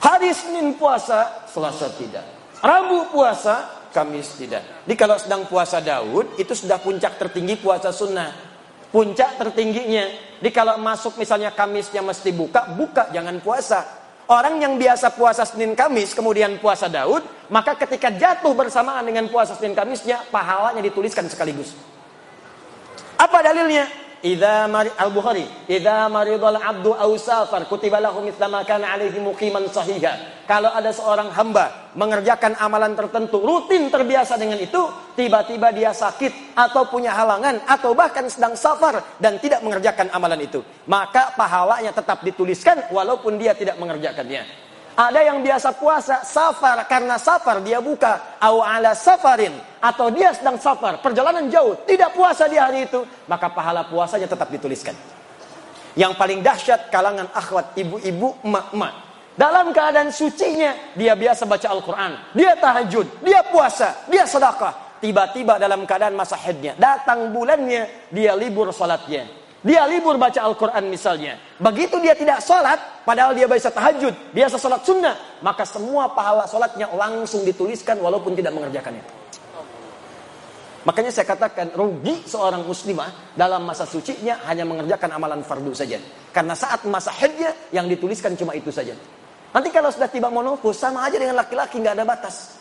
[0.00, 2.41] Hari Senin puasa, Selasa tidak.
[2.62, 4.86] Rabu puasa, Kamis tidak.
[4.86, 8.30] Jadi kalau sedang puasa Daud, itu sudah puncak tertinggi puasa sunnah.
[8.88, 10.06] Puncak tertingginya.
[10.38, 13.82] Di kalau masuk misalnya Kamisnya mesti buka, buka jangan puasa.
[14.30, 19.58] Orang yang biasa puasa Senin Kamis kemudian puasa Daud, maka ketika jatuh bersamaan dengan puasa
[19.58, 21.74] Senin Kamisnya, pahalanya dituliskan sekaligus.
[23.18, 24.01] Apa dalilnya?
[24.22, 29.66] Idza mari Al-Bukhari, idza maridal abdu aw safar kutiba lahu mithla ma kana alaihi muqiman
[29.66, 30.46] sahiha.
[30.46, 34.78] Kalau ada seorang hamba mengerjakan amalan tertentu, rutin terbiasa dengan itu,
[35.18, 40.62] tiba-tiba dia sakit atau punya halangan atau bahkan sedang safar dan tidak mengerjakan amalan itu,
[40.86, 44.46] maka pahalanya tetap dituliskan walaupun dia tidak mengerjakannya.
[44.92, 50.60] Ada yang biasa puasa safar karena safar dia buka au ala safarin atau dia sedang
[50.60, 54.92] safar perjalanan jauh tidak puasa di hari itu maka pahala puasanya tetap dituliskan.
[55.96, 62.52] Yang paling dahsyat kalangan akhwat ibu-ibu emak-emak dalam keadaan sucinya dia biasa baca Al-Qur'an, dia
[62.52, 65.00] tahajud, dia puasa, dia sedekah.
[65.02, 69.26] Tiba-tiba dalam keadaan masa haidnya, datang bulannya, dia libur salatnya.
[69.62, 71.38] Dia libur baca Al-Quran misalnya.
[71.62, 75.14] Begitu dia tidak sholat, padahal dia biasa tahajud, biasa sholat sunnah.
[75.38, 79.22] Maka semua pahala sholatnya langsung dituliskan walaupun tidak mengerjakannya.
[80.82, 86.02] Makanya saya katakan rugi seorang muslimah dalam masa sucinya hanya mengerjakan amalan fardu saja.
[86.34, 88.98] Karena saat masa haidnya yang dituliskan cuma itu saja.
[89.54, 92.58] Nanti kalau sudah tiba monofus sama aja dengan laki-laki nggak ada batas.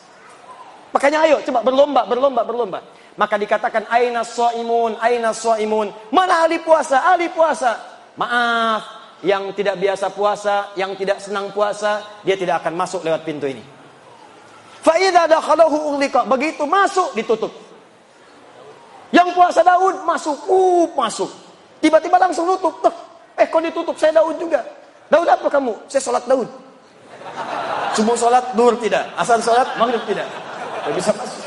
[0.93, 2.79] Makanya ayo coba berlomba, berlomba, berlomba.
[3.21, 5.93] Maka dikatakan aina soimun, aina soimun.
[6.09, 7.77] Mana ahli puasa, ahli puasa.
[8.17, 8.81] Maaf,
[9.21, 13.61] yang tidak biasa puasa, yang tidak senang puasa, dia tidak akan masuk lewat pintu ini.
[14.81, 16.25] Faidah dakhalahu ughliqa.
[16.25, 17.53] Begitu masuk ditutup.
[19.13, 21.29] Yang puasa Daud masuk, uh masuk.
[21.77, 22.81] Tiba-tiba langsung tutup.
[22.81, 22.95] Tuh,
[23.37, 23.93] eh kok ditutup?
[24.01, 24.65] Saya Daud juga.
[25.13, 25.77] Daud apa kamu?
[25.85, 26.49] Saya sholat Daud.
[27.93, 29.13] Subuh sholat, dur tidak.
[29.13, 30.25] Asal sholat, maghrib tidak.
[30.25, 31.40] Tidak bisa masuk.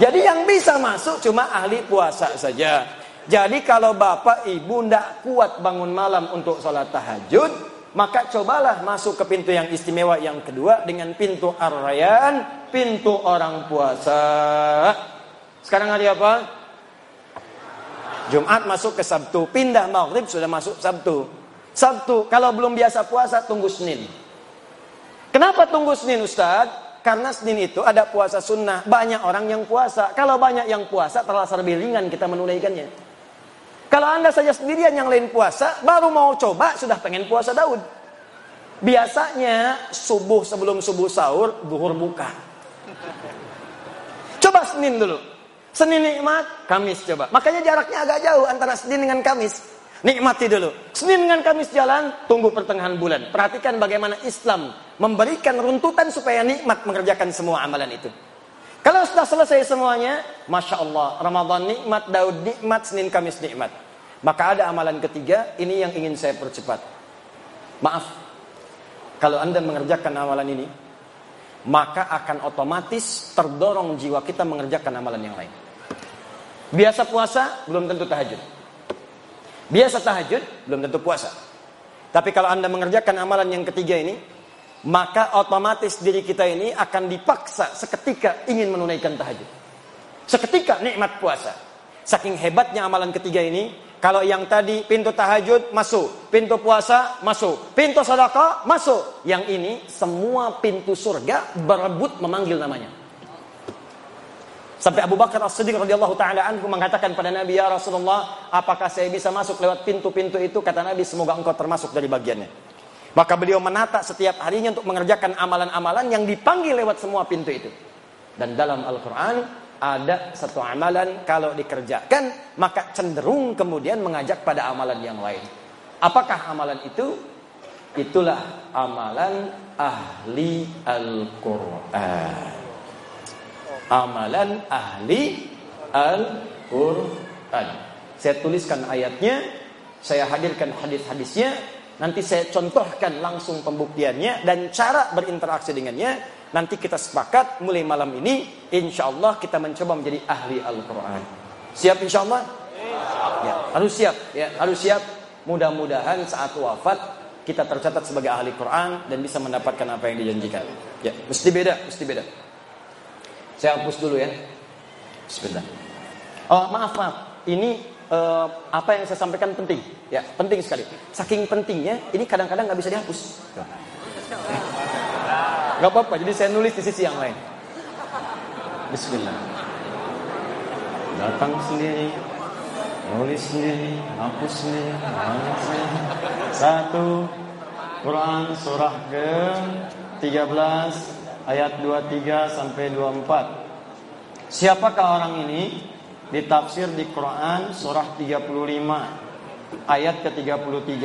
[0.00, 2.88] Jadi yang bisa masuk cuma ahli puasa saja.
[3.28, 7.52] Jadi kalau bapak ibu tidak kuat bangun malam untuk sholat tahajud,
[7.92, 14.24] maka cobalah masuk ke pintu yang istimewa yang kedua dengan pintu ar-rayan, pintu orang puasa.
[15.60, 16.48] Sekarang hari apa?
[18.32, 21.28] Jumat masuk ke Sabtu, pindah maghrib sudah masuk Sabtu.
[21.76, 24.08] Sabtu, kalau belum biasa puasa tunggu Senin.
[25.28, 26.89] Kenapa tunggu Senin Ustadz?
[27.00, 28.84] Karena Senin itu ada puasa sunnah.
[28.84, 30.12] Banyak orang yang puasa.
[30.12, 33.10] Kalau banyak yang puasa, terasa lebih ringan kita menunaikannya.
[33.90, 37.80] Kalau anda saja sendirian yang lain puasa, baru mau coba sudah pengen puasa Daud.
[38.80, 42.28] Biasanya subuh sebelum subuh sahur, duhur buka.
[44.40, 45.18] Coba Senin dulu.
[45.70, 47.30] Senin nikmat, Kamis coba.
[47.30, 49.69] Makanya jaraknya agak jauh antara Senin dengan Kamis.
[50.00, 50.72] Nikmati dulu.
[50.96, 53.28] Senin dengan Kamis jalan, tunggu pertengahan bulan.
[53.28, 58.08] Perhatikan bagaimana Islam memberikan runtutan supaya nikmat mengerjakan semua amalan itu.
[58.80, 63.68] Kalau sudah selesai semuanya, Masya Allah, Ramadan nikmat, Daud nikmat, Senin Kamis nikmat.
[64.24, 66.80] Maka ada amalan ketiga, ini yang ingin saya percepat.
[67.84, 68.08] Maaf,
[69.20, 70.66] kalau Anda mengerjakan amalan ini,
[71.68, 75.52] maka akan otomatis terdorong jiwa kita mengerjakan amalan yang lain.
[76.72, 78.59] Biasa puasa, belum tentu tahajud.
[79.70, 81.30] Biasa tahajud, belum tentu puasa.
[82.10, 84.18] Tapi kalau Anda mengerjakan amalan yang ketiga ini,
[84.90, 89.46] maka otomatis diri kita ini akan dipaksa seketika ingin menunaikan tahajud.
[90.26, 91.54] Seketika nikmat puasa.
[92.02, 93.70] Saking hebatnya amalan ketiga ini,
[94.02, 99.22] kalau yang tadi pintu tahajud masuk, pintu puasa masuk, pintu sedekah masuk.
[99.22, 102.99] Yang ini semua pintu surga berebut memanggil namanya.
[104.80, 109.28] Sampai Abu Bakar As-Siddiq radhiyallahu taala anhu mengatakan pada Nabi ya Rasulullah, apakah saya bisa
[109.28, 110.64] masuk lewat pintu-pintu itu?
[110.64, 112.48] Kata Nabi, semoga engkau termasuk dari bagiannya.
[113.12, 117.68] Maka beliau menata setiap harinya untuk mengerjakan amalan-amalan yang dipanggil lewat semua pintu itu.
[118.32, 119.36] Dan dalam Al-Qur'an
[119.84, 125.44] ada satu amalan kalau dikerjakan maka cenderung kemudian mengajak pada amalan yang lain.
[126.00, 127.20] Apakah amalan itu?
[128.00, 132.59] Itulah amalan ahli Al-Qur'an
[133.90, 135.50] amalan ahli
[135.90, 137.68] Al-Quran.
[138.14, 139.42] Saya tuliskan ayatnya,
[139.98, 141.50] saya hadirkan hadis-hadisnya,
[141.98, 146.38] nanti saya contohkan langsung pembuktiannya dan cara berinteraksi dengannya.
[146.50, 151.22] Nanti kita sepakat mulai malam ini, insya Allah kita mencoba menjadi ahli Al-Quran.
[151.78, 152.42] Siap insya Allah?
[153.40, 155.02] Ya, harus siap, ya, harus siap.
[155.46, 156.98] Mudah-mudahan saat wafat
[157.46, 160.66] kita tercatat sebagai ahli Quran dan bisa mendapatkan apa yang dijanjikan.
[161.06, 162.22] Ya, mesti beda, mesti beda.
[163.60, 164.32] Saya hapus dulu ya.
[165.28, 165.60] Sebentar.
[166.48, 167.44] Oh, maaf, maaf.
[167.44, 167.76] Ini
[168.08, 169.84] uh, apa yang saya sampaikan penting.
[170.08, 170.88] Ya, penting sekali.
[171.12, 173.20] Saking pentingnya, ini kadang-kadang nggak bisa dihapus.
[175.80, 177.36] Gak apa-apa, jadi saya nulis di sisi yang lain.
[178.92, 179.36] Bismillah.
[181.20, 182.08] Datang sendiri,
[183.10, 185.98] Tulis sendiri, hapus sendiri, hapus sendiri.
[186.54, 187.26] Satu,
[188.06, 189.30] Quran surah ke
[190.22, 194.50] 13 ayat 23 sampai 24.
[194.50, 195.62] Siapakah orang ini?
[196.30, 201.04] Ditafsir di Quran surah 35 ayat ke-33.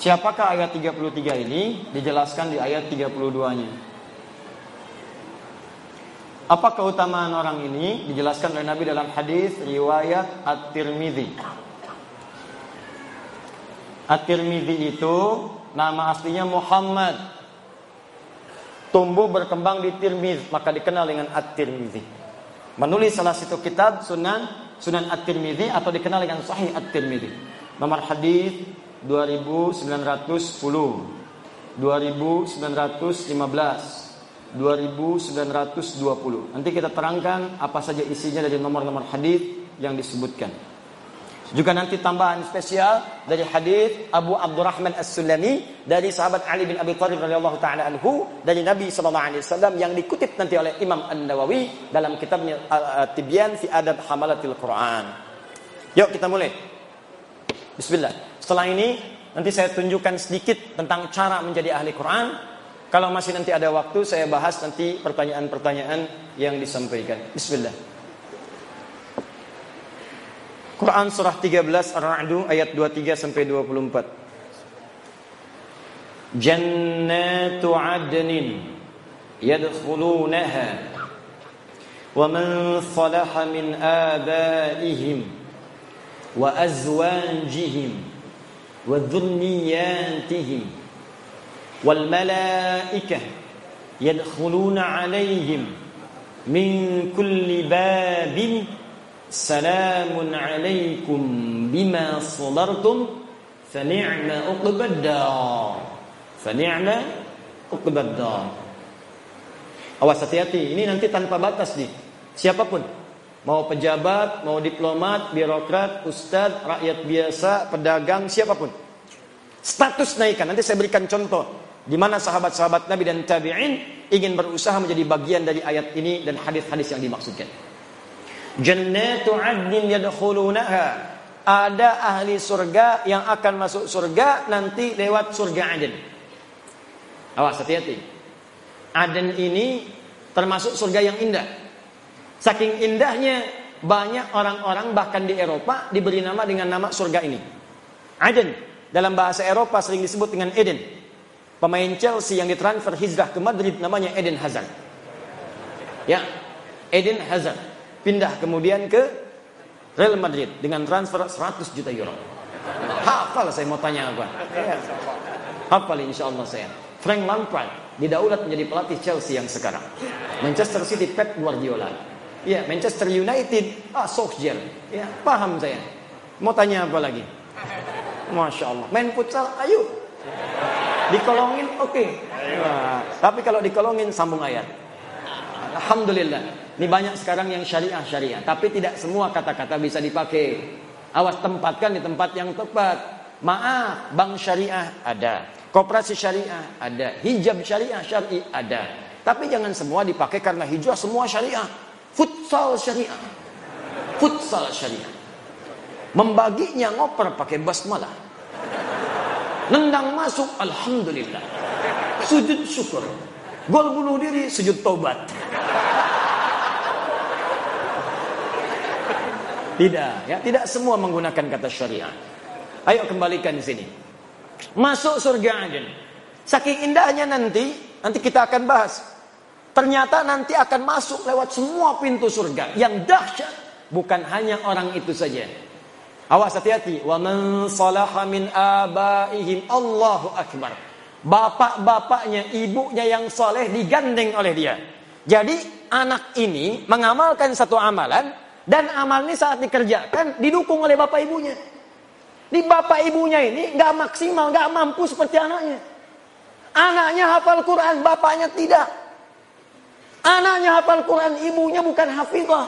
[0.00, 1.92] Siapakah ayat 33 ini?
[1.92, 3.68] Dijelaskan di ayat 32-nya.
[6.50, 8.10] Apa keutamaan orang ini?
[8.10, 11.38] Dijelaskan oleh Nabi dalam hadis riwayat At-Tirmidzi.
[14.10, 15.16] At-Tirmidzi itu
[15.78, 17.39] nama aslinya Muhammad.
[18.90, 22.02] Tumbuh berkembang di Tirmidz, maka dikenal dengan At-Tirmidzi.
[22.74, 27.30] Menulis salah satu kitab Sunan Sunan At-Tirmidzi atau dikenal dengan Sahih At-Tirmidzi.
[27.78, 28.66] Nomor hadis
[29.06, 29.86] 2910,
[31.78, 31.78] 2915,
[34.58, 36.50] 2920.
[36.50, 39.42] Nanti kita terangkan apa saja isinya dari nomor-nomor hadis
[39.78, 40.69] yang disebutkan.
[41.50, 47.18] Juga nanti tambahan spesial dari hadis Abu Abdurrahman As-Sulami dari sahabat Ali bin Abi Thalib
[47.18, 52.14] radhiyallahu taala anhu dari Nabi sallallahu alaihi wasallam yang dikutip nanti oleh Imam An-Nawawi dalam
[52.22, 52.54] kitabnya
[53.18, 55.04] Tibyan fi Adab Hamalatil Quran.
[55.98, 56.54] Yuk kita mulai.
[57.74, 58.38] Bismillah.
[58.38, 58.94] Setelah ini
[59.34, 62.26] nanti saya tunjukkan sedikit tentang cara menjadi ahli Quran
[62.94, 66.06] kalau masih nanti ada waktu saya bahas nanti pertanyaan-pertanyaan
[66.38, 67.18] yang disampaikan.
[67.34, 67.74] Bismillah.
[70.80, 76.40] Quran surah 13 Ar-Ra'd ayat 23 sampai 24.
[76.40, 78.64] Jannatu 'adnin
[79.44, 80.88] yadkhulunaha
[82.16, 85.28] wa man salaha min abaihim
[86.32, 88.00] wa azwajihim
[88.88, 90.80] wa dhurriyyatihim
[91.84, 93.20] والملائكة
[94.00, 95.66] يدخلون عليهم
[96.46, 96.68] من
[97.16, 98.36] كل باب
[99.30, 101.22] Salamun alaikum
[101.70, 103.22] bima sabartum
[103.70, 105.78] fani'ma uqbad dar.
[106.42, 106.96] Fani'ma
[107.70, 108.50] uqbad dar.
[110.02, 111.86] Awas hati-hati, ini nanti tanpa batas nih.
[112.34, 112.82] Siapa pun,
[113.46, 118.72] mau pejabat, mau diplomat, birokrat, ustadz, rakyat biasa, pedagang, siapa pun.
[119.62, 121.46] Status naikkan, nanti saya berikan contoh
[121.86, 123.72] di mana sahabat-sahabat Nabi dan tabi'in
[124.10, 127.69] ingin berusaha menjadi bagian dari ayat ini dan hadis-hadis yang dimaksudkan.
[128.60, 130.86] Jannatu 'adnin yadkhulunaha.
[131.40, 135.94] Ada ahli surga yang akan masuk surga nanti lewat surga Aden.
[137.40, 137.96] Awas hati-hati.
[138.92, 139.88] Aden ini
[140.36, 141.42] termasuk surga yang indah.
[142.38, 143.42] Saking indahnya
[143.80, 147.40] banyak orang-orang bahkan di Eropa diberi nama dengan nama surga ini.
[148.20, 148.48] Aden
[148.92, 150.76] dalam bahasa Eropa sering disebut dengan Eden.
[151.56, 154.68] Pemain Chelsea yang ditransfer hijrah ke Madrid namanya Eden Hazard.
[156.04, 156.20] Ya,
[156.92, 157.69] Eden Hazard
[158.02, 159.02] pindah kemudian ke
[159.98, 162.14] Real Madrid dengan transfer 100 juta euro.
[163.04, 164.26] Hafal saya mau tanya apa?
[164.54, 164.76] Ya.
[165.68, 166.68] Hafal insya Allah saya.
[167.00, 169.82] Frank Lampard didaulat menjadi pelatih Chelsea yang sekarang.
[170.44, 171.88] Manchester City Pep Guardiola.
[172.44, 174.56] Ya, Manchester United ah Solskjaer.
[174.88, 175.76] Ya, paham saya.
[176.40, 177.20] Mau tanya apa lagi?
[178.32, 178.86] Masya Allah.
[178.88, 180.00] Main futsal, ayo
[181.10, 181.90] Dikolongin oke.
[181.90, 182.08] Okay.
[182.62, 184.64] Nah, tapi kalau dikolongin sambung ayat.
[185.74, 186.69] Alhamdulillah.
[186.80, 190.80] Ini banyak sekarang yang syariah syariah, tapi tidak semua kata-kata bisa dipakai.
[191.12, 193.20] Awas tempatkan di tempat yang tepat.
[193.44, 195.44] Maaf, bank syariah ada,
[195.76, 198.88] koperasi syariah ada, hijab syariah syari ada.
[199.20, 201.68] Tapi jangan semua dipakai karena hijab semua syariah.
[202.16, 203.20] Futsal syariah.
[204.16, 205.12] Futsal syariah.
[206.16, 208.12] Membaginya ngoper pakai basmalah.
[209.68, 211.44] Nendang masuk, Alhamdulillah.
[212.24, 213.04] Sujud syukur.
[213.68, 215.28] Gol bunuh diri, sujud tobat.
[219.80, 222.12] Tidak, ya, tidak semua menggunakan kata syariah.
[222.84, 223.84] Ayo kembalikan di sini.
[224.76, 225.88] Masuk surga Aden.
[226.44, 227.72] Saking indahnya nanti,
[228.04, 229.00] nanti kita akan bahas.
[229.72, 232.76] Ternyata nanti akan masuk lewat semua pintu surga.
[232.76, 233.54] Yang dahsyat
[233.88, 235.48] bukan hanya orang itu saja.
[236.28, 237.00] Awas hati-hati.
[237.00, 240.76] Wa man salaha min abaihim Allahu akbar.
[241.24, 244.76] Bapak-bapaknya, ibunya yang soleh digandeng oleh dia.
[245.24, 248.32] Jadi anak ini mengamalkan satu amalan
[248.70, 251.58] dan amal ini saat dikerjakan didukung oleh bapak ibunya.
[252.46, 255.82] Di bapak ibunya ini nggak maksimal, nggak mampu seperti anaknya.
[256.70, 258.86] Anaknya hafal Quran, bapaknya tidak.
[260.22, 262.66] Anaknya hafal Quran, ibunya bukan hafizah.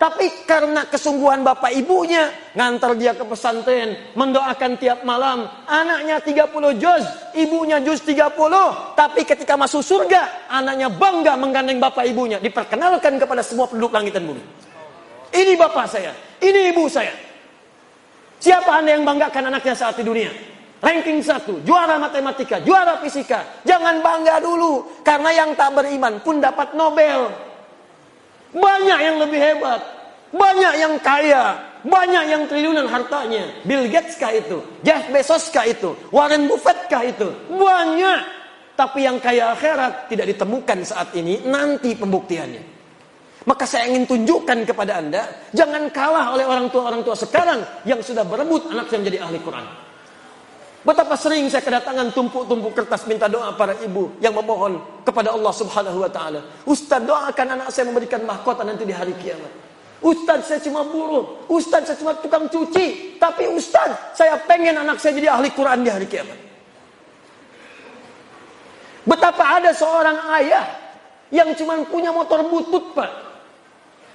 [0.00, 5.46] Tapi karena kesungguhan bapak ibunya, ngantar dia ke pesantren, mendoakan tiap malam.
[5.68, 7.04] Anaknya 30 juz,
[7.36, 8.96] ibunya juz 30.
[8.96, 12.40] Tapi ketika masuk surga, anaknya bangga menggandeng bapak ibunya.
[12.40, 14.71] Diperkenalkan kepada semua penduduk langit dan bumi.
[15.32, 16.12] Ini bapak saya,
[16.44, 17.16] ini ibu saya.
[18.42, 20.28] Siapa Anda yang banggakan anaknya saat di dunia?
[20.82, 23.62] Ranking satu, juara matematika, juara fisika.
[23.62, 24.98] Jangan bangga dulu.
[25.06, 27.30] Karena yang tak beriman pun dapat Nobel.
[28.50, 29.78] Banyak yang lebih hebat.
[30.34, 31.54] Banyak yang kaya.
[31.86, 33.62] Banyak yang triliunan hartanya.
[33.62, 34.58] Bill Gates kah itu?
[34.82, 35.94] Jeff Bezos kah itu?
[36.10, 37.30] Warren Buffett kah itu?
[37.46, 38.20] Banyak.
[38.74, 41.46] Tapi yang kaya akhirat tidak ditemukan saat ini.
[41.46, 42.71] Nanti pembuktiannya.
[43.42, 45.22] Maka saya ingin tunjukkan kepada anda.
[45.50, 47.62] Jangan kalah oleh orang tua-orang tua sekarang.
[47.82, 49.66] Yang sudah berebut anak saya menjadi ahli Quran.
[50.82, 56.02] Betapa sering saya kedatangan tumpuk-tumpuk kertas minta doa para ibu yang memohon kepada Allah Subhanahu
[56.02, 56.42] wa taala.
[56.66, 59.46] Ustaz doakan anak saya memberikan mahkota nanti di hari kiamat.
[60.02, 65.14] Ustaz saya cuma buruh, Ustaz saya cuma tukang cuci, tapi Ustaz saya pengen anak saya
[65.14, 66.38] jadi ahli Quran di hari kiamat.
[69.06, 70.66] Betapa ada seorang ayah
[71.30, 73.10] yang cuma punya motor butut pak,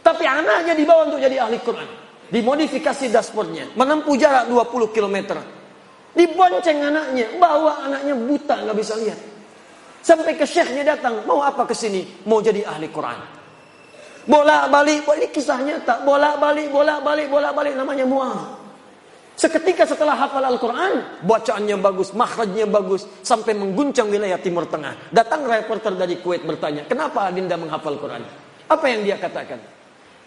[0.07, 2.07] tapi anaknya dibawa untuk jadi ahli Quran.
[2.31, 5.39] Dimodifikasi dashboardnya, menempuh jarak 20 kilometer
[6.17, 9.19] Dibonceng anaknya, bawa anaknya buta, nggak bisa lihat.
[10.01, 12.25] Sampai ke syekhnya datang, mau apa ke sini?
[12.25, 13.21] Mau jadi ahli Quran.
[14.25, 16.01] Bolak balik, ini kisah nyata.
[16.01, 18.57] Bolak balik, bolak balik, bolak balik, namanya muah.
[19.37, 25.13] Seketika setelah hafal Al-Quran, bacaannya bagus, makhrajnya bagus, sampai mengguncang wilayah Timur Tengah.
[25.13, 28.25] Datang reporter dari Kuwait bertanya, kenapa Adinda menghafal Quran?
[28.65, 29.76] Apa yang dia katakan?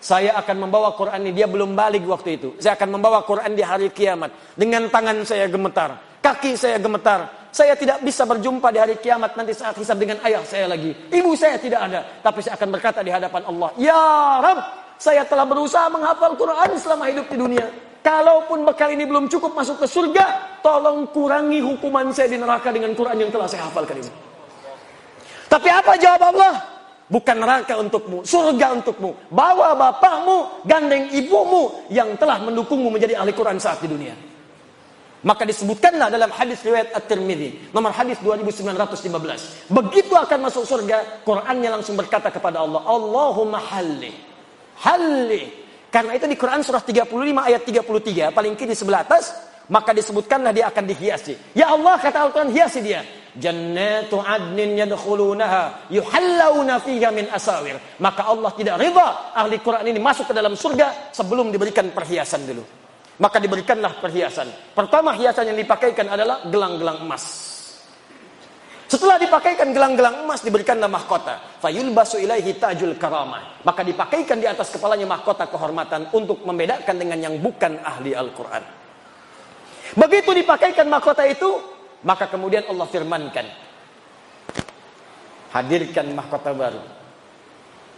[0.00, 1.32] Saya akan membawa Quran ini.
[1.36, 2.48] Dia belum balik waktu itu.
[2.56, 4.56] Saya akan membawa Quran di hari kiamat.
[4.56, 6.20] Dengan tangan saya gemetar.
[6.24, 7.48] Kaki saya gemetar.
[7.52, 10.94] Saya tidak bisa berjumpa di hari kiamat nanti saat hisab dengan ayah saya lagi.
[11.12, 12.00] Ibu saya tidak ada.
[12.24, 13.68] Tapi saya akan berkata di hadapan Allah.
[13.76, 14.02] Ya
[14.40, 14.58] Rab,
[14.96, 17.66] saya telah berusaha menghafal Quran selama hidup di dunia.
[18.00, 20.24] Kalaupun bekal ini belum cukup masuk ke surga,
[20.64, 24.12] tolong kurangi hukuman saya di neraka dengan Quran yang telah saya hafalkan ini.
[25.50, 26.54] Tapi apa jawab Allah?
[27.10, 29.10] Bukan neraka untukmu, surga untukmu.
[29.34, 34.14] Bawa bapakmu, gandeng ibumu yang telah mendukungmu menjadi ahli Quran saat di dunia.
[35.20, 39.68] Maka disebutkanlah dalam hadis riwayat At-Tirmidzi, nomor hadis 2915.
[39.68, 44.14] Begitu akan masuk surga, Qurannya langsung berkata kepada Allah, Allahumma halli.
[44.80, 45.50] Halli.
[45.90, 47.10] Karena itu di Quran surah 35
[47.42, 49.34] ayat 33, paling kiri sebelah atas,
[49.66, 51.58] maka disebutkanlah dia akan dihiasi.
[51.58, 53.02] Ya Allah kata Al-Quran hiasi dia.
[53.38, 57.78] Jannatu adnin yadkhulunaha yuhallawna fiha min asawir.
[58.02, 62.64] Maka Allah tidak rida ahli Quran ini masuk ke dalam surga sebelum diberikan perhiasan dulu.
[63.20, 64.74] Maka diberikanlah perhiasan.
[64.74, 67.24] Pertama hiasan yang dipakaikan adalah gelang-gelang emas.
[68.90, 71.62] Setelah dipakaikan gelang-gelang emas diberikanlah mahkota.
[71.62, 73.62] Fayulbasu ilaihi tajul karamah.
[73.62, 78.62] Maka dipakaikan di atas kepalanya mahkota kehormatan untuk membedakan dengan yang bukan ahli Al-Quran.
[79.94, 81.62] Begitu dipakaikan mahkota itu,
[82.00, 83.46] maka kemudian Allah firmankan.
[85.50, 86.82] Hadirkan mahkota baru.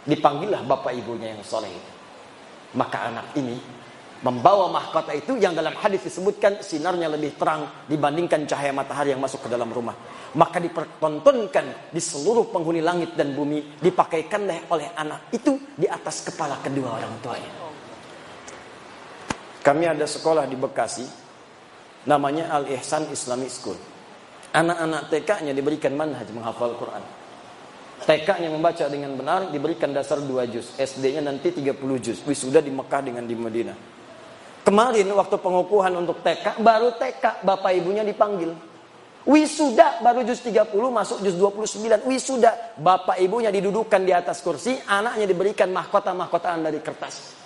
[0.03, 1.91] Dipanggillah bapak ibunya yang soleh itu.
[2.73, 3.55] Maka anak ini
[4.23, 9.45] membawa mahkota itu yang dalam hadis disebutkan sinarnya lebih terang dibandingkan cahaya matahari yang masuk
[9.45, 9.93] ke dalam rumah.
[10.33, 16.57] Maka dipertontonkan di seluruh penghuni langit dan bumi dipakaikan oleh anak itu di atas kepala
[16.59, 17.51] kedua orang tuanya.
[19.63, 21.05] Kami ada sekolah di Bekasi
[22.09, 23.92] namanya Al Ihsan Islamic School.
[24.53, 27.01] Anak-anak TK-nya diberikan manhaj menghafal Quran.
[28.05, 30.77] TK-nya membaca dengan benar diberikan dasar 2 juz.
[30.77, 32.21] SD-nya nanti 30 juz.
[32.21, 33.77] Wisuda di Mekah dengan di Madinah.
[34.61, 38.53] Kemarin waktu pengukuhan untuk TK, baru TK bapak ibunya dipanggil.
[39.25, 42.05] Wisuda baru juz 30 masuk juz 29.
[42.05, 47.41] Wisuda bapak ibunya didudukan di atas kursi, anaknya diberikan mahkota-mahkotaan dari kertas.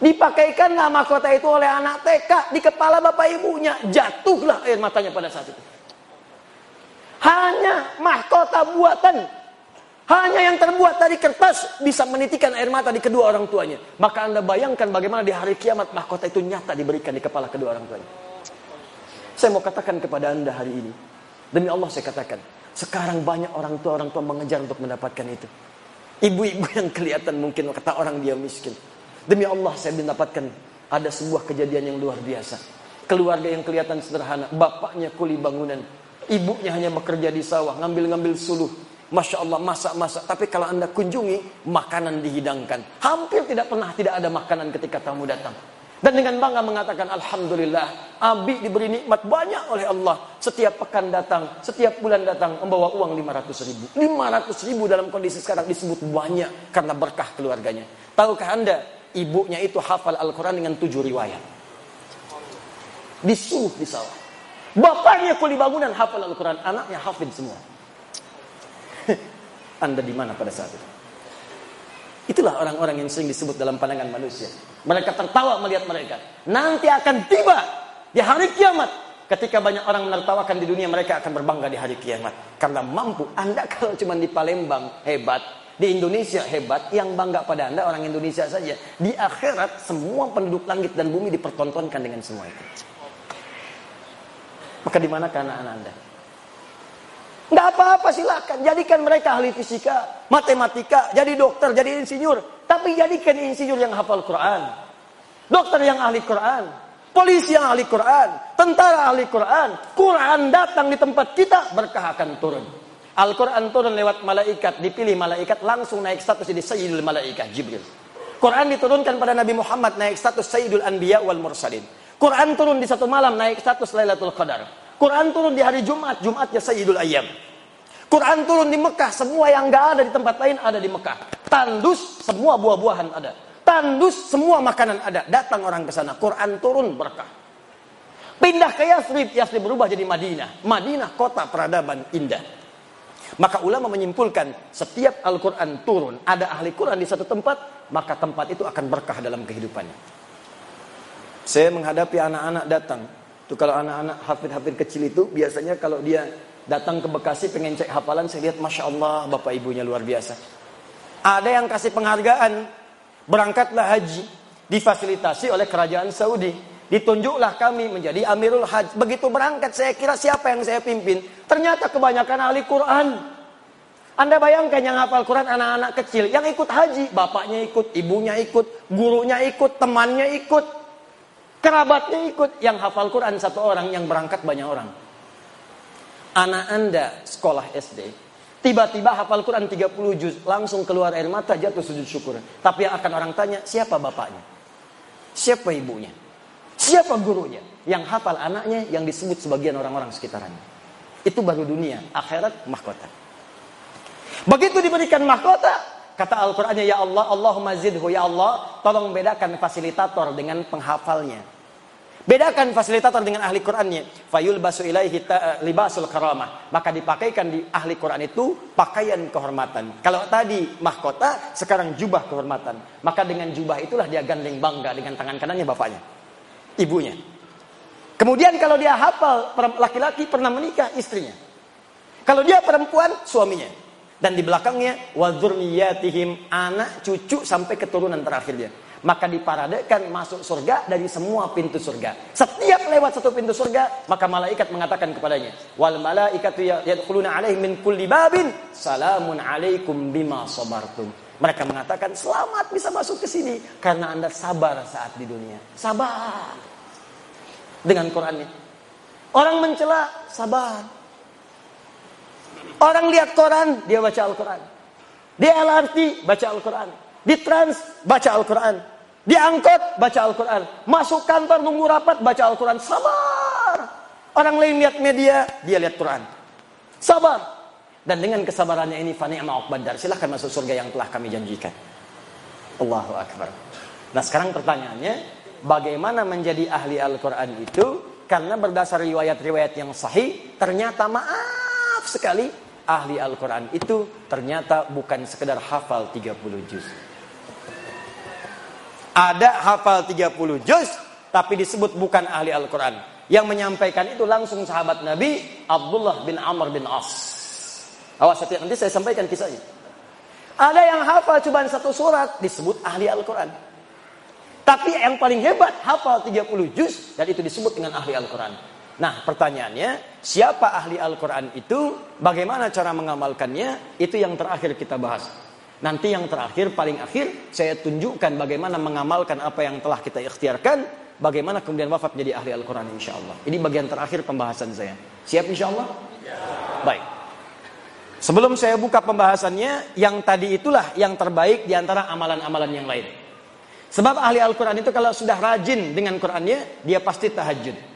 [0.00, 3.76] Dipakaikanlah mahkota itu oleh anak TK di kepala bapak ibunya.
[3.88, 5.79] Jatuhlah air matanya pada saat itu.
[7.20, 9.16] Hanya mahkota buatan.
[10.10, 13.78] Hanya yang terbuat dari kertas bisa menitikan air mata di kedua orang tuanya.
[14.02, 17.86] Maka anda bayangkan bagaimana di hari kiamat mahkota itu nyata diberikan di kepala kedua orang
[17.86, 18.08] tuanya.
[19.38, 20.92] Saya mau katakan kepada anda hari ini.
[21.54, 22.42] Demi Allah saya katakan.
[22.74, 25.46] Sekarang banyak orang tua orang tua mengejar untuk mendapatkan itu.
[26.26, 28.74] Ibu-ibu yang kelihatan mungkin kata orang dia miskin.
[29.30, 30.42] Demi Allah saya mendapatkan
[30.90, 32.58] ada sebuah kejadian yang luar biasa.
[33.06, 34.50] Keluarga yang kelihatan sederhana.
[34.50, 35.99] Bapaknya kuli bangunan
[36.30, 38.70] Ibunya hanya bekerja di sawah, ngambil-ngambil suluh.
[39.10, 40.22] Masya Allah, masak-masak.
[40.30, 43.02] Tapi kalau anda kunjungi, makanan dihidangkan.
[43.02, 45.50] Hampir tidak pernah tidak ada makanan ketika tamu datang.
[46.00, 52.00] Dan dengan bangga mengatakan Alhamdulillah Abi diberi nikmat banyak oleh Allah Setiap pekan datang Setiap
[52.00, 57.36] bulan datang Membawa uang 500 ribu 500 ribu dalam kondisi sekarang disebut banyak Karena berkah
[57.36, 57.84] keluarganya
[58.16, 58.80] Tahukah anda
[59.12, 61.42] Ibunya itu hafal Al-Quran dengan tujuh riwayat
[63.20, 64.19] Disuruh di sawah
[64.76, 66.62] Bapaknya kuli bangunan hafal Al-Quran.
[66.62, 67.58] Anaknya hafid semua.
[69.84, 70.86] Anda di mana pada saat itu?
[72.30, 74.46] Itulah orang-orang yang sering disebut dalam pandangan manusia.
[74.86, 76.22] Mereka tertawa melihat mereka.
[76.46, 77.58] Nanti akan tiba
[78.14, 79.10] di hari kiamat.
[79.26, 82.58] Ketika banyak orang menertawakan di dunia, mereka akan berbangga di hari kiamat.
[82.58, 83.30] Karena mampu.
[83.34, 85.42] Anda kalau cuma di Palembang, hebat.
[85.78, 88.74] Di Indonesia hebat, yang bangga pada Anda orang Indonesia saja.
[88.74, 92.89] Di akhirat, semua penduduk langit dan bumi dipertontonkan dengan semua itu.
[94.80, 95.92] Maka di mana anak-anak Anda?
[97.50, 98.58] Nggak apa-apa silakan.
[98.62, 102.64] Jadikan mereka ahli fisika, matematika, jadi dokter, jadi insinyur.
[102.64, 104.70] Tapi jadikan insinyur yang hafal Quran.
[105.50, 106.70] Dokter yang ahli Quran.
[107.10, 108.54] Polisi yang ahli Quran.
[108.54, 109.98] Tentara ahli Quran.
[109.98, 112.64] Quran datang di tempat kita, berkah akan turun.
[113.18, 114.78] Al-Quran turun lewat malaikat.
[114.78, 117.82] Dipilih malaikat langsung naik status jadi Sayyidul Malaikat, Jibril.
[118.38, 121.82] Quran diturunkan pada Nabi Muhammad naik status Sayyidul Anbiya wal Mursalin.
[122.20, 124.68] Quran turun di satu malam naik status Lailatul Qadar.
[125.00, 127.24] Quran turun di hari Jumat, Jumatnya Sayyidul Ayyam.
[128.12, 131.48] Quran turun di Mekah, semua yang nggak ada di tempat lain ada di Mekah.
[131.48, 133.32] Tandus, semua buah-buahan ada.
[133.64, 135.24] Tandus, semua makanan ada.
[135.32, 137.24] Datang orang ke sana, Quran turun berkah.
[138.36, 140.60] Pindah ke Yasrib, Yasrib berubah jadi Madinah.
[140.68, 142.44] Madinah kota peradaban indah.
[143.40, 148.68] Maka ulama menyimpulkan setiap Al-Quran turun, ada ahli Quran di satu tempat, maka tempat itu
[148.68, 150.19] akan berkah dalam kehidupannya.
[151.44, 153.02] Saya menghadapi anak-anak datang,
[153.50, 156.22] Tuh kalau anak-anak hafid-hafid kecil itu biasanya kalau dia
[156.70, 160.38] datang ke Bekasi pengen cek hafalan saya lihat Masya Allah Bapak Ibunya luar biasa.
[161.26, 162.70] Ada yang kasih penghargaan
[163.26, 164.22] berangkatlah haji
[164.70, 166.54] difasilitasi oleh kerajaan Saudi.
[166.86, 168.94] Ditunjuklah kami menjadi Amirul Hajj.
[168.94, 171.18] Begitu berangkat saya kira siapa yang saya pimpin.
[171.50, 173.18] Ternyata kebanyakan ahli Quran.
[174.14, 176.30] Anda bayangkan yang hafal Quran anak-anak kecil.
[176.30, 177.04] Yang ikut haji.
[177.10, 180.79] Bapaknya ikut, ibunya ikut, gurunya ikut, temannya ikut.
[181.60, 184.88] Kerabatnya ikut yang hafal Quran satu orang, yang berangkat banyak orang.
[186.32, 188.00] Anak Anda sekolah SD,
[188.64, 192.40] tiba-tiba hafal Quran 30 juz, langsung keluar air mata, jatuh sujud syukur.
[192.64, 194.40] Tapi yang akan orang tanya, siapa bapaknya?
[195.36, 196.08] Siapa ibunya?
[196.80, 197.60] Siapa gurunya?
[197.84, 200.60] Yang hafal anaknya yang disebut sebagian orang-orang sekitarnya.
[201.28, 203.04] Itu baru dunia, akhirat mahkota.
[204.48, 210.60] Begitu diberikan mahkota, kata Al-Qur'annya ya Allah, Allahumma zidhu ya Allah, tolong bedakan fasilitator dengan
[210.68, 211.40] penghafalnya.
[212.20, 214.28] Bedakan fasilitator dengan ahli Qur'annya.
[214.28, 215.24] Fayul basu ilaihi
[215.64, 216.68] libasul karamah.
[216.68, 220.04] Maka dipakaikan di ahli Qur'an itu pakaian kehormatan.
[220.04, 223.00] Kalau tadi mahkota, sekarang jubah kehormatan.
[223.00, 226.00] Maka dengan jubah itulah dia gandeng bangga dengan tangan kanannya bapaknya.
[226.76, 227.16] Ibunya.
[228.20, 231.32] Kemudian kalau dia hafal laki-laki pernah menikah istrinya.
[232.28, 233.79] Kalau dia perempuan suaminya.
[234.20, 241.08] Dan di belakangnya wadzurriyatihim anak cucu sampai keturunan terakhir dia maka diparadekan masuk surga dari
[241.08, 242.36] semua pintu surga.
[242.36, 247.80] Setiap lewat satu pintu surga, maka malaikat mengatakan kepadanya, "Wal malaikatu ya-, yadkhuluna alaihi min
[247.80, 251.08] kulli babin, salamun alaikum bima sabartum."
[251.40, 256.52] Mereka mengatakan, "Selamat bisa masuk ke sini karena Anda sabar saat di dunia." Sabar.
[257.80, 258.48] Dengan Qur'annya.
[259.32, 260.99] Orang mencela, sabar.
[262.80, 264.60] Orang lihat Quran, dia baca Al-Quran.
[265.36, 266.88] Di LRT, baca Al-Quran.
[267.20, 267.76] Di trans,
[268.08, 268.76] baca Al-Quran.
[269.20, 270.62] Di angkot, baca Al-Quran.
[270.88, 272.80] Masuk kantor, nunggu rapat, baca Al-Quran.
[272.80, 273.78] Sabar.
[274.32, 276.24] Orang lain lihat media, dia lihat Quran.
[276.96, 277.60] Sabar.
[278.00, 280.00] Dan dengan kesabarannya ini, fani'ma uqbadar.
[280.00, 281.72] Silahkan masuk surga yang telah kami janjikan.
[282.80, 283.52] Allahu Akbar.
[284.16, 285.14] Nah sekarang pertanyaannya,
[285.68, 287.86] bagaimana menjadi ahli Al-Quran itu?
[288.24, 291.69] Karena berdasar riwayat-riwayat yang sahih, ternyata maaf
[292.06, 292.48] sekali,
[292.90, 296.34] ahli Al-Quran itu ternyata bukan sekedar hafal 30
[296.66, 296.86] juz.
[299.14, 300.88] Ada hafal 30 juz
[301.30, 302.98] tapi disebut bukan ahli Al-Quran.
[303.30, 305.38] Yang menyampaikan itu langsung sahabat Nabi
[305.70, 307.10] Abdullah bin Amr bin As.
[308.18, 309.62] Awas setiap nanti saya sampaikan kisahnya.
[310.60, 313.48] Ada yang hafal cuma satu surat disebut ahli Al-Quran.
[314.66, 318.69] Tapi yang paling hebat hafal 30 juz dan itu disebut dengan ahli Al-Quran.
[319.00, 325.32] Nah pertanyaannya siapa ahli Al-Quran itu Bagaimana cara mengamalkannya Itu yang terakhir kita bahas
[325.80, 330.84] Nanti yang terakhir, paling akhir, saya tunjukkan bagaimana mengamalkan apa yang telah kita ikhtiarkan,
[331.16, 333.32] bagaimana kemudian wafat menjadi ahli Al-Quran insya Allah.
[333.48, 334.92] Ini bagian terakhir pembahasan saya.
[335.24, 335.88] Siap insya Allah?
[336.84, 337.00] Baik.
[338.20, 343.08] Sebelum saya buka pembahasannya, yang tadi itulah yang terbaik di antara amalan-amalan yang lain.
[343.88, 347.89] Sebab ahli Al-Quran itu kalau sudah rajin dengan Qurannya, dia pasti tahajud.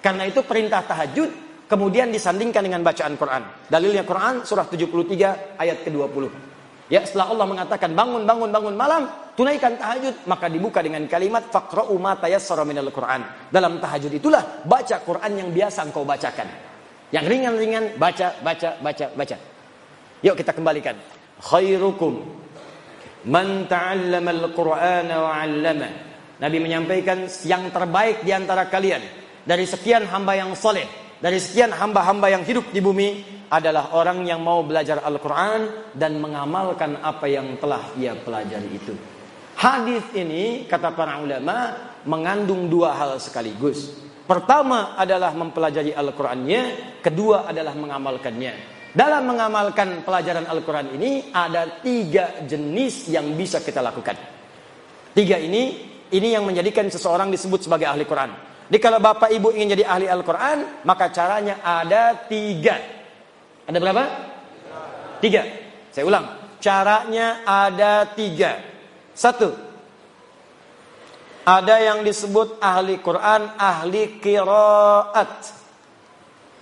[0.00, 1.28] Karena itu perintah tahajud,
[1.68, 3.68] kemudian disandingkan dengan bacaan Quran.
[3.68, 6.50] Dalilnya Quran surah 73 ayat ke-20.
[6.90, 9.06] Ya setelah Allah mengatakan bangun bangun bangun malam,
[9.38, 13.46] tunaikan tahajud, maka dibuka dengan kalimat faqra'u ma tayassara minal Qur'an.
[13.46, 16.50] Dalam tahajud itulah baca Quran yang biasa engkau bacakan.
[17.14, 19.36] Yang ringan-ringan baca baca baca baca.
[20.26, 20.98] Yuk kita kembalikan.
[21.38, 22.42] Khairukum
[23.30, 25.88] Man ta'allama al-Qur'ana wa 'allama.
[26.40, 30.86] Nabi menyampaikan yang terbaik di antara kalian dari sekian hamba yang soleh,
[31.20, 33.08] dari sekian hamba-hamba yang hidup di bumi
[33.50, 38.94] adalah orang yang mau belajar Al-Quran dan mengamalkan apa yang telah ia pelajari itu.
[39.58, 41.76] Hadis ini kata para ulama
[42.08, 43.92] mengandung dua hal sekaligus.
[44.24, 48.80] Pertama adalah mempelajari Al-Qur'annya, kedua adalah mengamalkannya.
[48.90, 54.18] Dalam mengamalkan pelajaran Al-Quran ini ada tiga jenis yang bisa kita lakukan.
[55.14, 58.49] Tiga ini, ini yang menjadikan seseorang disebut sebagai ahli Quran.
[58.70, 62.78] Jadi kalau bapak ibu ingin jadi ahli Al-Quran, maka caranya ada tiga.
[63.66, 64.04] Ada berapa?
[65.18, 65.42] Tiga.
[65.90, 66.26] Saya ulang.
[66.62, 68.62] Caranya ada tiga.
[69.10, 69.50] Satu,
[71.42, 75.34] ada yang disebut ahli Quran, ahli kiraat.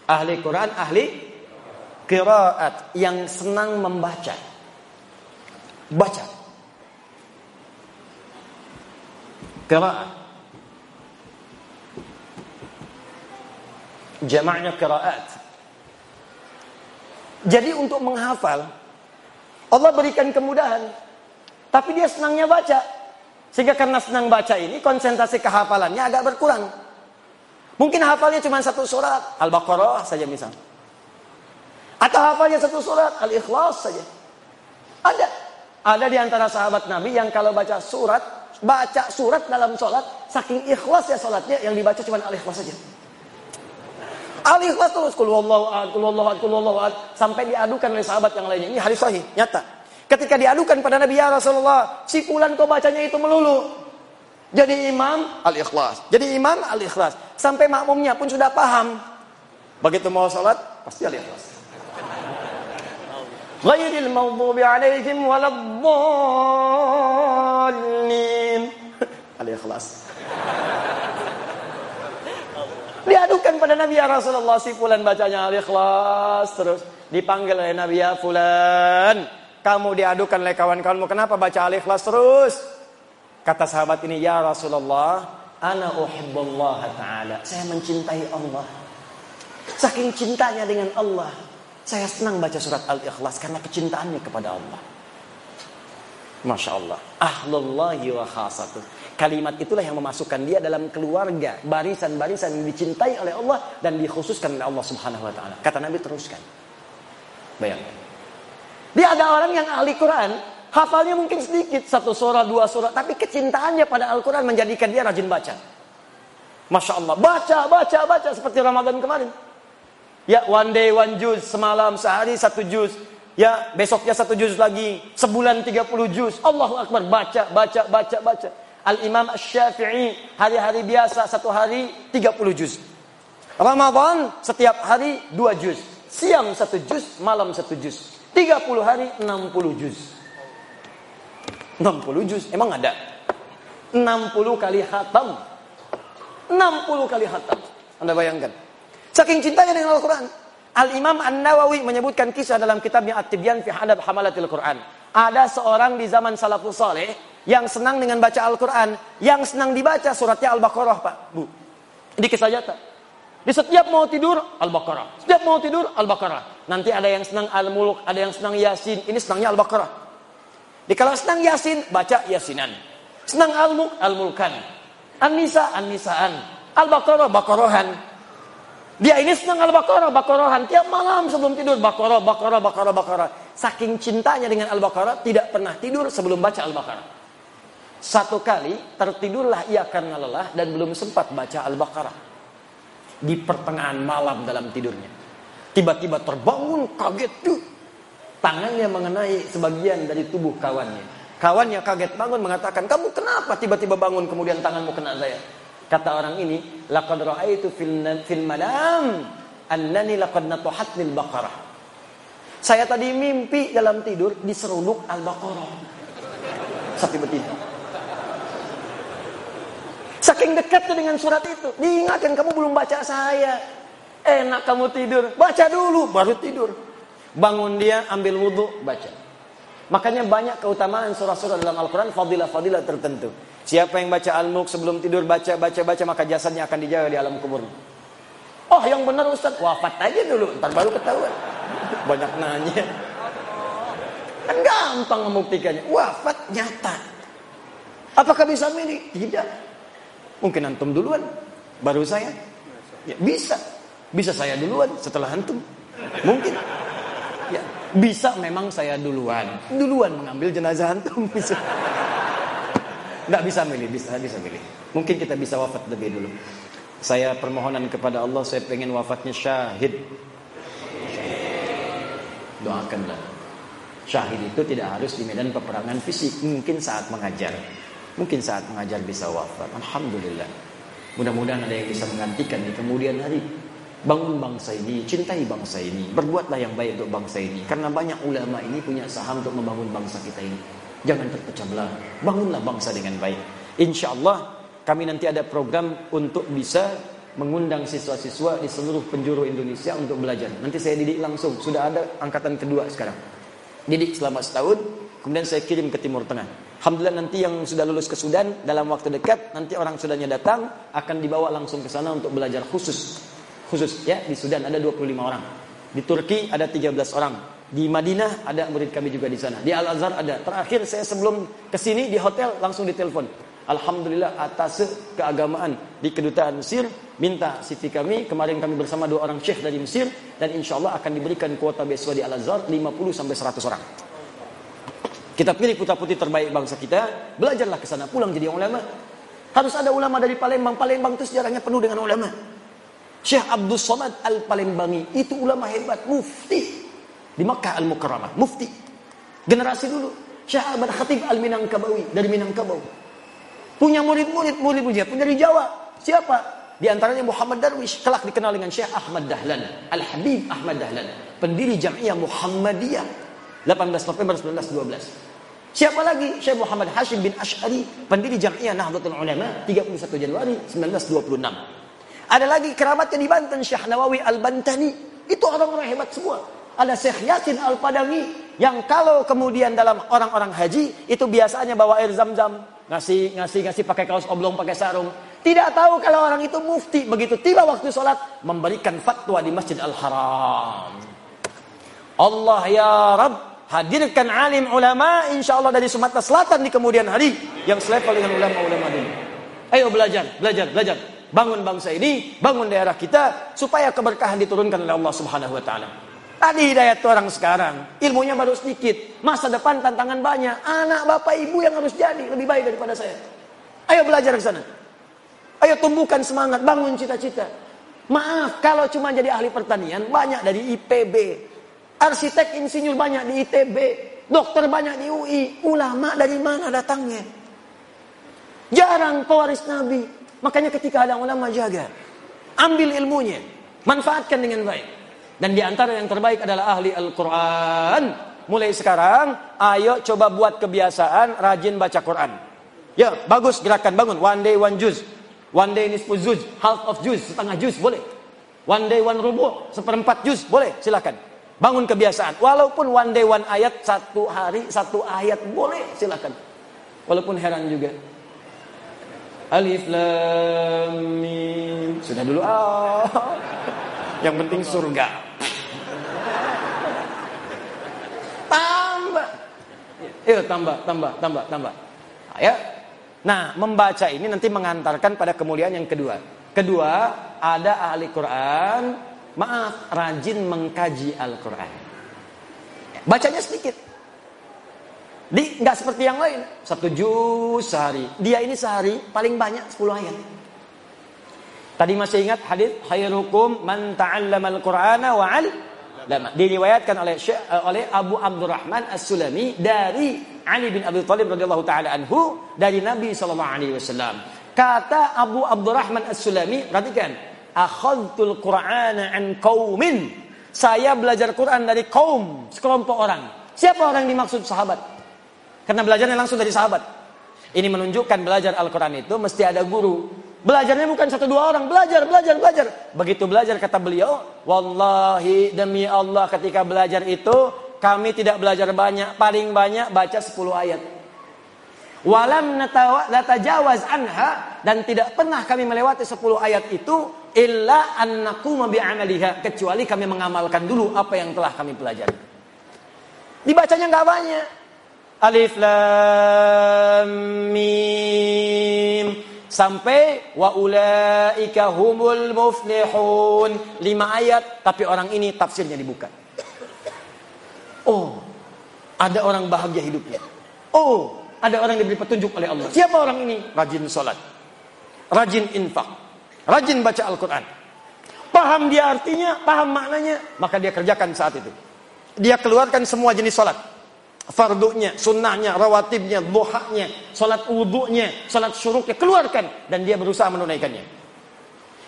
[0.09, 1.05] Ahli Quran, ahli
[2.09, 4.33] kiraat yang senang membaca.
[5.93, 6.25] Baca.
[9.69, 10.28] Kiraat.
[14.25, 15.39] Jamaknya kiraat.
[17.47, 18.67] Jadi untuk menghafal,
[19.71, 20.91] Allah berikan kemudahan.
[21.71, 22.83] Tapi dia senangnya baca.
[23.55, 26.67] Sehingga karena senang baca ini konsentrasi kehafalannya agak berkurang.
[27.79, 30.51] Mungkin hafalnya cuma satu surat, Al-Baqarah saja misal.
[32.03, 34.03] Atau hafalnya satu surat, Al-Ikhlas saja.
[35.07, 35.29] Ada.
[35.87, 41.07] Ada di antara sahabat Nabi yang kalau baca surat, baca surat dalam sholat, saking ikhlas
[41.07, 42.75] ya sholatnya, yang dibaca cuma Al-Ikhlas saja.
[44.49, 48.69] Al-Ikhlas terus, ahad, kulullahu ahad, kulullahu ahad, sampai diadukan oleh sahabat yang lainnya.
[48.73, 49.61] Ini hadis sahih, nyata.
[50.09, 53.69] Ketika diadukan pada Nabi ya Rasulullah, si fulan kau bacanya itu melulu.
[54.57, 56.01] Jadi imam al-ikhlas.
[56.09, 57.13] Jadi imam al-ikhlas.
[57.37, 58.97] Sampai makmumnya pun sudah paham.
[59.85, 60.57] Begitu mau sholat,
[60.89, 61.61] pasti al-ikhlas.
[63.69, 65.83] Ghairil maghdubi alaihim waladdallin.
[69.45, 70.09] Al-ikhlas.
[73.09, 79.39] Diadukan pada Nabi ya Rasulullah si fulan bacanya al-ikhlas terus dipanggil oleh Nabi ya fulan
[79.69, 82.57] kamu diadukan oleh kawan-kawanmu, kenapa baca al-ikhlas terus?
[83.43, 85.27] Kata sahabat ini, ya Rasulullah,
[85.61, 87.37] ana uhibbullah ta'ala.
[87.43, 88.65] Saya mencintai Allah.
[89.69, 91.29] Saking cintanya dengan Allah,
[91.85, 94.81] saya senang baca surat al-ikhlas karena kecintaannya kepada Allah.
[96.49, 96.99] Masya Allah.
[97.19, 98.81] Ahlullahi wa khasatuh.
[99.19, 104.63] Kalimat itulah yang memasukkan dia dalam keluarga, barisan-barisan yang dicintai oleh Allah dan dikhususkan oleh
[104.63, 105.59] Allah Subhanahu wa taala.
[105.59, 106.39] Kata Nabi teruskan.
[107.59, 107.95] Bayangkan.
[108.95, 110.39] Dia ada orang yang ahli Quran,
[110.71, 115.59] hafalnya mungkin sedikit, satu surah, dua surah, tapi kecintaannya pada Al-Quran menjadikan dia rajin baca.
[116.71, 119.35] Masya Allah, baca, baca, baca, seperti Ramadan kemarin.
[120.31, 122.95] Ya, one day, one juz, semalam, sehari, satu juz.
[123.35, 126.39] Ya, besoknya satu juz lagi, sebulan tiga puluh juz.
[126.39, 128.51] Allahu Akbar, baca, baca, baca, baca.
[128.85, 132.79] Al-Imam Syafi'i, hari-hari biasa, satu hari tiga puluh juz.
[133.59, 135.83] Ramadan, setiap hari dua juz.
[136.09, 138.17] Siang satu juz, malam satu juz.
[138.33, 140.15] 30 hari 60 juz.
[141.83, 142.95] 60 juz, emang ada?
[143.91, 145.37] 60 kali khatam.
[146.49, 147.59] 60 kali khatam.
[147.99, 148.53] Anda bayangkan.
[149.11, 150.25] Saking cintanya dengan Al-Quran.
[150.79, 154.79] Al-Imam An-Nawawi menyebutkan kisah dalam kitabnya At-Tibyan fi Hadab Hamalatil Quran.
[155.11, 157.11] Ada seorang di zaman salafus saleh
[157.49, 158.93] yang senang dengan baca Al-Quran.
[159.25, 161.17] Yang senang dibaca suratnya Al-Baqarah, Pak.
[161.33, 161.49] Bu.
[162.21, 162.77] Ini kisah nyata.
[163.41, 165.25] Di setiap mau tidur Al-Baqarah.
[165.25, 166.69] Setiap mau tidur Al-Baqarah.
[166.69, 169.09] Nanti ada yang senang Al-Mulk, ada yang senang Yasin.
[169.09, 169.89] Ini senangnya Al-Baqarah.
[170.85, 172.69] Di kalau senang Yasin, baca Yasinan.
[173.25, 174.53] Senang Al-Mulk, Al-Mulkan.
[175.25, 176.37] An-Nisa, An-Nisaan.
[176.77, 177.89] Al-Baqarah, Baqarahan.
[179.01, 180.69] Dia ini senang Al-Baqarah, Baqarahan.
[180.69, 183.29] Tiap malam sebelum tidur, Baqarah, Baqarah, Baqarah, Baqarah.
[183.57, 187.18] Saking cintanya dengan Al-Baqarah, tidak pernah tidur sebelum baca Al-Baqarah.
[187.99, 192.17] Satu kali tertidurlah ia karena lelah dan belum sempat baca Al-Baqarah
[193.19, 195.11] di pertengahan malam dalam tidurnya.
[195.75, 197.61] Tiba-tiba terbangun kaget tuh.
[198.39, 201.03] Tangannya mengenai sebagian dari tubuh kawannya.
[201.43, 205.39] Kawannya kaget bangun mengatakan, "Kamu kenapa tiba-tiba bangun kemudian tanganmu kena saya?"
[205.91, 209.27] Kata orang ini, "Laqad ra'aitu fil fil manam
[209.67, 211.55] annani laqad natuhatnil baqarah."
[212.63, 215.71] Saya tadi mimpi dalam tidur diseruduk Al-Baqarah.
[216.99, 217.68] Sapi betina.
[220.19, 221.71] Saking dekatnya dengan surat itu.
[221.79, 223.63] Diingatkan kamu belum baca saya.
[224.27, 225.25] Enak kamu tidur.
[225.39, 226.71] Baca dulu baru tidur.
[227.39, 229.09] Bangun dia ambil wudhu baca.
[229.89, 233.33] Makanya banyak keutamaan surah-surah dalam Al-Quran fadilah-fadilah tertentu.
[233.65, 237.41] Siapa yang baca Al-Mulk sebelum tidur baca baca baca maka jasadnya akan dijaga di alam
[237.41, 237.65] kubur.
[238.69, 241.33] Oh yang benar Ustaz wafat aja dulu ntar baru ketahuan.
[242.05, 242.85] Banyak nanya.
[244.45, 245.85] Kan gampang membuktikannya.
[245.89, 246.97] Wafat nyata.
[248.17, 249.09] Apakah bisa milih?
[249.13, 249.68] Tidak.
[250.39, 251.23] Mungkin antum duluan,
[251.83, 252.31] baru saya.
[253.07, 253.59] Ya, bisa.
[254.15, 255.59] Bisa saya duluan setelah antum.
[256.23, 256.55] Mungkin.
[257.49, 257.63] Ya,
[257.97, 259.47] bisa memang saya duluan.
[259.73, 261.59] Duluan mengambil jenazah antum bisa.
[263.29, 264.61] Nggak bisa milih, bisa bisa milih.
[264.97, 266.31] Mungkin kita bisa wafat lebih dulu.
[266.99, 270.01] Saya permohonan kepada Allah saya pengen wafatnya syahid.
[272.65, 273.21] Doakanlah.
[274.09, 277.53] Syahid itu tidak harus di medan peperangan fisik, mungkin saat mengajar.
[278.19, 279.71] Mungkin saat mengajar bisa wafat.
[279.79, 280.51] Alhamdulillah.
[281.15, 283.39] Mudah-mudahan ada yang bisa menggantikan di kemudian hari.
[283.99, 287.67] Bangun bangsa ini, cintai bangsa ini, berbuatlah yang baik untuk bangsa ini.
[287.67, 290.55] Karena banyak ulama ini punya saham untuk membangun bangsa kita ini.
[291.03, 291.91] Jangan terpecah belah.
[292.23, 293.39] Bangunlah bangsa dengan baik.
[293.83, 294.55] Insya Allah
[294.87, 296.95] kami nanti ada program untuk bisa
[297.39, 300.51] mengundang siswa-siswa di seluruh penjuru Indonesia untuk belajar.
[300.63, 301.59] Nanti saya didik langsung.
[301.59, 303.15] Sudah ada angkatan kedua sekarang.
[303.87, 304.79] Didik selama setahun.
[305.27, 306.68] Kemudian saya kirim ke Timur Tengah.
[306.79, 311.17] Alhamdulillah nanti yang sudah lulus ke Sudan dalam waktu dekat nanti orang Sudannya datang akan
[311.19, 313.19] dibawa langsung ke sana untuk belajar khusus.
[313.67, 315.43] Khusus ya di Sudan ada 25 orang.
[315.91, 317.35] Di Turki ada 13 orang.
[317.67, 319.59] Di Madinah ada murid kami juga di sana.
[319.59, 320.39] Di Al Azhar ada.
[320.39, 323.27] Terakhir saya sebelum ke sini di hotel langsung ditelepon.
[323.69, 324.87] Alhamdulillah atas
[325.19, 326.87] keagamaan di kedutaan Mesir
[327.19, 331.11] minta CV kami kemarin kami bersama dua orang syekh dari Mesir dan insya Allah akan
[331.11, 332.71] diberikan kuota beasiswa di Al Azhar 50
[333.11, 334.08] sampai 100 orang.
[335.39, 338.83] Kita pilih putra putri terbaik bangsa kita, belajarlah ke sana, pulang jadi ulama.
[339.55, 340.75] Harus ada ulama dari Palembang.
[340.75, 342.27] Palembang itu sejarahnya penuh dengan ulama.
[343.23, 346.83] Syekh Abdul Somad Al-Palembangi itu ulama hebat, mufti
[347.39, 348.67] di Makkah Al-Mukarramah, mufti.
[349.47, 350.11] Generasi dulu,
[350.43, 352.83] Syekh Ahmad Khatib Al-Minangkabawi dari Minangkabau.
[353.79, 355.95] Punya murid-murid, murid-muridnya pun dari Jawa.
[356.03, 356.59] Siapa?
[356.83, 361.07] Di antaranya Muhammad Darwish, kelak dikenal dengan Syekh Ahmad Dahlan, Al-Habib Ahmad Dahlan,
[361.39, 363.07] pendiri Jamiah Muhammadiyah
[363.71, 365.28] 18 November 1912.
[365.73, 366.41] Siapa lagi?
[366.43, 371.39] Syekh Muhammad Hashim bin Ash'ari, pendiri Jamiah Nahdlatul Ulama 31 Januari 1926.
[372.29, 374.91] Ada lagi kerabatnya di Banten, Syekh Nawawi Al-Bantani.
[375.29, 381.25] Itu orang-orang hebat semua ada Syekh Yasin Al-Padami yang kalau kemudian dalam orang-orang haji itu
[381.27, 385.11] biasanya bawa air zam-zam, ngasih ngasih ngasih pakai kaos oblong, pakai sarung.
[385.43, 390.95] Tidak tahu kalau orang itu mufti begitu tiba waktu sholat memberikan fatwa di Masjid Al-Haram.
[392.19, 397.37] Allah ya Rabb hadirkan alim ulama insya Allah dari Sumatera Selatan di kemudian hari
[397.69, 399.11] yang selevel dengan ulama-ulama dulu.
[399.69, 400.97] Ayo belajar, belajar, belajar.
[401.29, 405.89] Bangun bangsa ini, bangun daerah kita supaya keberkahan diturunkan oleh Allah Subhanahu wa taala.
[406.39, 407.99] Tadi hidayat orang sekarang.
[407.99, 409.21] Ilmunya baru sedikit.
[409.27, 410.57] Masa depan tantangan banyak.
[410.63, 412.31] Anak bapak ibu yang harus jadi.
[412.31, 413.19] Lebih baik daripada saya.
[413.91, 414.63] Ayo belajar ke sana.
[415.59, 416.63] Ayo tumbuhkan semangat.
[416.63, 417.43] Bangun cita-cita.
[418.07, 420.07] Maaf kalau cuma jadi ahli pertanian.
[420.07, 421.15] Banyak dari IPB.
[421.99, 423.77] Arsitek insinyur banyak di ITB.
[424.31, 425.43] Dokter banyak di UI.
[425.67, 427.23] Ulama dari mana datangnya?
[428.71, 430.05] Jarang pewaris Nabi.
[430.39, 431.91] Makanya ketika ada ulama jaga.
[432.59, 433.43] Ambil ilmunya.
[433.83, 434.87] Manfaatkan dengan baik.
[435.39, 438.03] Dan di antara yang terbaik adalah ahli Al-Quran.
[438.49, 442.31] Mulai sekarang, ayo coba buat kebiasaan rajin baca Quran.
[442.99, 444.19] Ya, bagus gerakan bangun.
[444.19, 445.05] One day one juz.
[445.55, 446.43] One day nisfu juz.
[446.59, 447.23] Half of juz.
[447.23, 447.79] Setengah juz.
[447.79, 448.03] Boleh.
[448.67, 449.71] One day one rubu.
[449.71, 450.43] Seperempat juz.
[450.49, 450.75] Boleh.
[450.83, 451.28] Silakan.
[451.59, 452.39] Bangun kebiasaan.
[452.39, 453.83] Walaupun one day one ayat.
[453.83, 455.43] Satu hari satu ayat.
[455.51, 455.83] Boleh.
[455.99, 456.31] Silakan.
[457.11, 457.91] Walaupun heran juga.
[459.49, 461.99] Alif lam mim.
[462.05, 462.41] Sudah dulu.
[462.45, 463.05] Ah.
[464.23, 465.07] Yang penting surga.
[468.49, 469.27] Tambah.
[470.29, 471.73] Yuk tambah, tambah, tambah, tambah.
[472.37, 472.55] Ya.
[473.25, 476.21] Nah, membaca ini nanti mengantarkan pada kemuliaan yang kedua.
[476.55, 476.91] Kedua,
[477.41, 478.83] ada ahli Quran,
[479.39, 481.73] maaf, rajin mengkaji Al-Quran.
[483.07, 483.73] Bacanya sedikit.
[485.29, 488.05] Di nggak seperti yang lain, satu juz sehari.
[488.19, 490.17] Dia ini sehari paling banyak 10 ayat.
[491.79, 495.47] Tadi masih ingat hadis khairukum man ta'allamal Qur'ana wa 'al
[496.09, 496.29] lama.
[496.33, 501.93] Diriwayatkan oleh Syekh, eh, oleh Abu Abdurrahman As-Sulami dari Ali bin Abi Thalib radhiyallahu taala
[501.93, 504.17] anhu dari Nabi sallallahu alaihi wasallam.
[504.57, 507.13] Kata Abu Abdurrahman As-Sulami, perhatikan,
[507.59, 510.15] akhadtul Qur'ana an qaumin.
[510.55, 513.23] Saya belajar Quran dari kaum, sekelompok orang.
[513.59, 514.79] Siapa orang yang dimaksud sahabat?
[515.67, 516.83] Karena belajarnya langsung dari sahabat.
[517.53, 520.09] Ini menunjukkan belajar Al-Quran itu mesti ada guru.
[520.39, 522.67] Belajarnya bukan satu dua orang, belajar, belajar, belajar.
[522.95, 527.51] Begitu belajar kata beliau, wallahi demi Allah ketika belajar itu
[527.83, 530.81] kami tidak belajar banyak, paling banyak baca 10 ayat.
[532.07, 532.63] Walam
[533.11, 540.11] natajawaz anha dan tidak pernah kami melewati 10 ayat itu illa annakum bi'amaliha kecuali kami
[540.11, 542.19] mengamalkan dulu apa yang telah kami pelajari.
[543.47, 544.47] Dibacanya nggak banyak.
[545.19, 547.11] Alif lam
[547.51, 549.07] mim
[549.51, 553.83] sampai wa ulaika humul muflihun.
[553.83, 556.11] Lima ayat tapi orang ini tafsirnya dibuka.
[557.87, 558.21] Oh,
[558.99, 560.21] ada orang bahagia hidupnya.
[560.75, 562.69] Oh, ada orang diberi petunjuk oleh Allah.
[562.69, 563.37] Siapa orang ini?
[563.55, 564.19] Rajin sholat.
[565.09, 566.08] Rajin infak.
[566.49, 567.45] Rajin baca Al-Quran.
[568.33, 571.53] Paham dia artinya, paham maknanya, maka dia kerjakan saat itu.
[572.17, 573.57] Dia keluarkan semua jenis sholat.
[574.29, 579.69] Fardunya, sunnahnya, rawatibnya, duhanya, sholat wudhunya, sholat syuruknya, keluarkan.
[579.69, 580.85] Dan dia berusaha menunaikannya.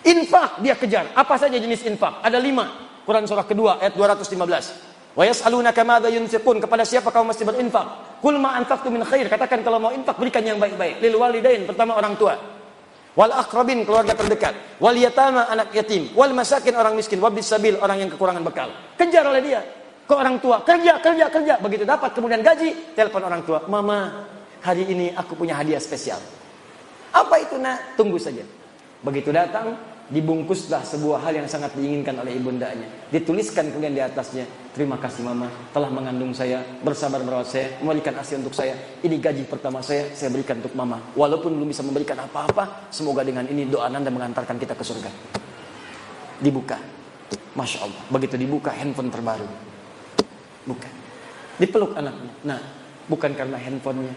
[0.01, 1.13] Infak dia kejar.
[1.13, 2.21] Apa saja jenis infak?
[2.25, 2.89] Ada lima.
[3.05, 5.13] Quran surah kedua ayat 215.
[5.13, 6.57] Wa yas'alunaka madza yunfiqun?
[6.57, 8.17] Kepada siapa kau mesti berinfak?
[8.21, 9.29] Kul ma anfaqtu min khair.
[9.29, 10.97] Katakan kalau mau infak berikan yang baik-baik.
[11.01, 12.33] Lil walidain pertama orang tua.
[13.11, 14.79] Wal akrabin keluarga terdekat.
[14.79, 16.15] Wal yatama anak yatim.
[16.15, 17.19] Wal masakin orang miskin.
[17.19, 18.71] Wabis sabil orang yang kekurangan bekal.
[18.95, 19.61] Kejar oleh dia
[20.11, 21.53] ke orang tua, kerja, kerja, kerja.
[21.63, 24.27] Begitu dapat kemudian gaji, telepon orang tua, "Mama,
[24.59, 26.19] hari ini aku punya hadiah spesial."
[27.15, 27.95] Apa itu, Nak?
[27.95, 28.43] Tunggu saja.
[28.99, 29.71] Begitu datang,
[30.11, 32.83] dibungkuslah sebuah hal yang sangat diinginkan oleh ibundanya.
[33.07, 34.43] Dituliskan kemudian di atasnya,
[34.75, 38.75] "Terima kasih Mama telah mengandung saya, bersabar merawat saya, memberikan ASI untuk saya.
[38.99, 40.99] Ini gaji pertama saya, saya berikan untuk Mama.
[41.15, 45.11] Walaupun belum bisa memberikan apa-apa, semoga dengan ini doa Anda mengantarkan kita ke surga."
[46.43, 46.75] Dibuka.
[47.55, 48.01] Masya Allah.
[48.07, 49.47] Begitu dibuka handphone terbaru
[50.67, 50.93] Bukan.
[51.59, 52.31] Dipeluk anaknya.
[52.47, 52.59] Nah,
[53.07, 54.15] bukan karena handphonenya,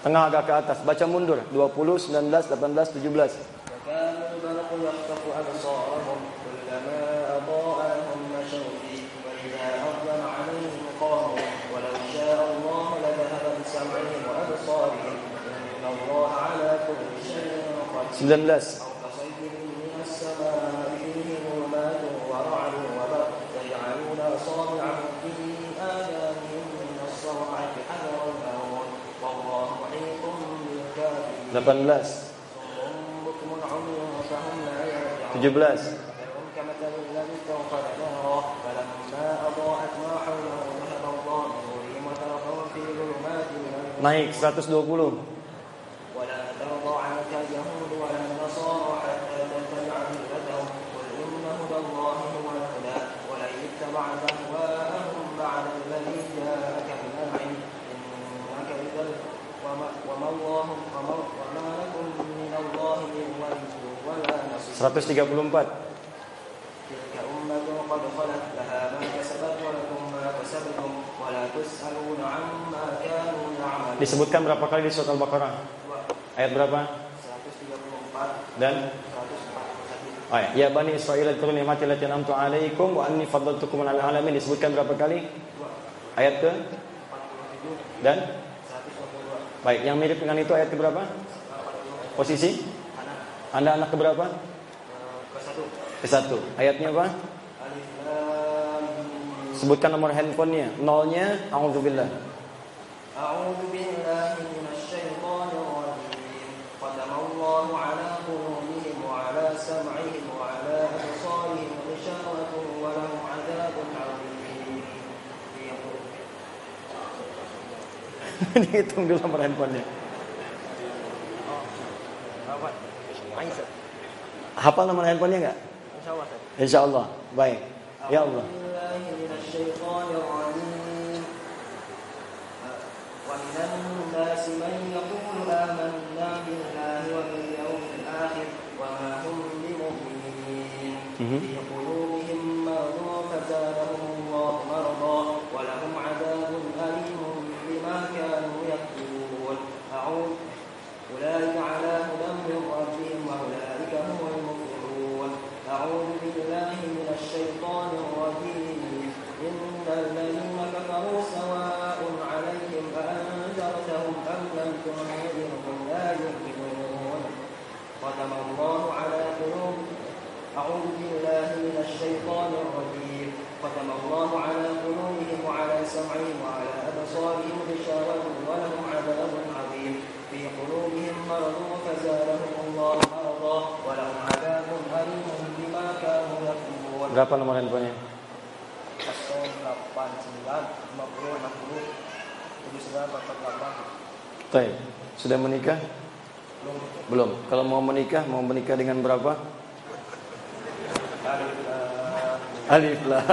[0.04, 0.84] Tengah agak ke atas.
[0.84, 1.40] Baca mundur.
[1.56, 3.32] 20, 19, 18, 17.
[18.20, 18.89] Sembilan belas.
[31.60, 32.32] Delapan belas.
[35.36, 35.82] Tujuh belas.
[44.00, 45.39] Naik 120.
[64.80, 65.12] 134
[74.00, 75.52] Disebutkan berapa kali di surat Al-Baqarah?
[76.40, 76.80] Ayat berapa?
[76.88, 78.76] 134 dan
[80.30, 83.98] Oh ya, ya Bani Israel adkuru nikmati ya, allati an'amtu 'alaikum wa anni faddaltukum 'alal
[83.98, 85.26] 'alamin disebutkan berapa kali?
[86.14, 86.52] Ayat ke
[88.06, 88.18] dan
[89.60, 91.04] Baik, yang mirip dengan itu ayat ke berapa?
[92.16, 92.64] Posisi?
[93.52, 94.49] Anda anak ke berapa?
[96.00, 96.32] Ke-1.
[96.56, 97.06] Ayatnya apa?
[99.60, 100.72] Sebutkan nomor handphonenya.
[100.80, 102.08] Nolnya, Alhamdulillah.
[118.56, 119.84] Dihitung dulu nomor handphonenya.
[124.56, 125.69] Hafal nomor handphonenya nggak?
[126.60, 127.06] Insya Allah.
[127.36, 127.60] Baik.
[128.10, 128.46] Ya Allah.
[157.40, 159.14] الشيطان الرجيم.
[159.48, 162.00] إن الذين كفروا سواء
[162.32, 167.22] عليهم أأنذرتهم أم لم تنذرهم لا يؤمنون.
[168.02, 169.78] ختم الله على قلوب.
[170.58, 173.30] أعوذ بالله من الشيطان الرجيم.
[173.64, 179.94] ختم الله على قلوبهم وعلى سمعهم وعلى أبصارهم غشاوة ولهم عذاب عظيم.
[180.32, 183.58] في قلوبهم مرض فزادهم الله مرضا
[183.88, 184.68] ولهم عذاب
[185.00, 185.49] أليم.
[187.10, 188.20] Berapa nomor handphonenya?
[192.90, 194.74] 089 Baik.
[195.18, 195.78] Sudah menikah?
[197.10, 197.30] Belum.
[197.50, 199.36] Kalau mau menikah, mau menikah dengan berapa?
[202.70, 203.26] Alif lam.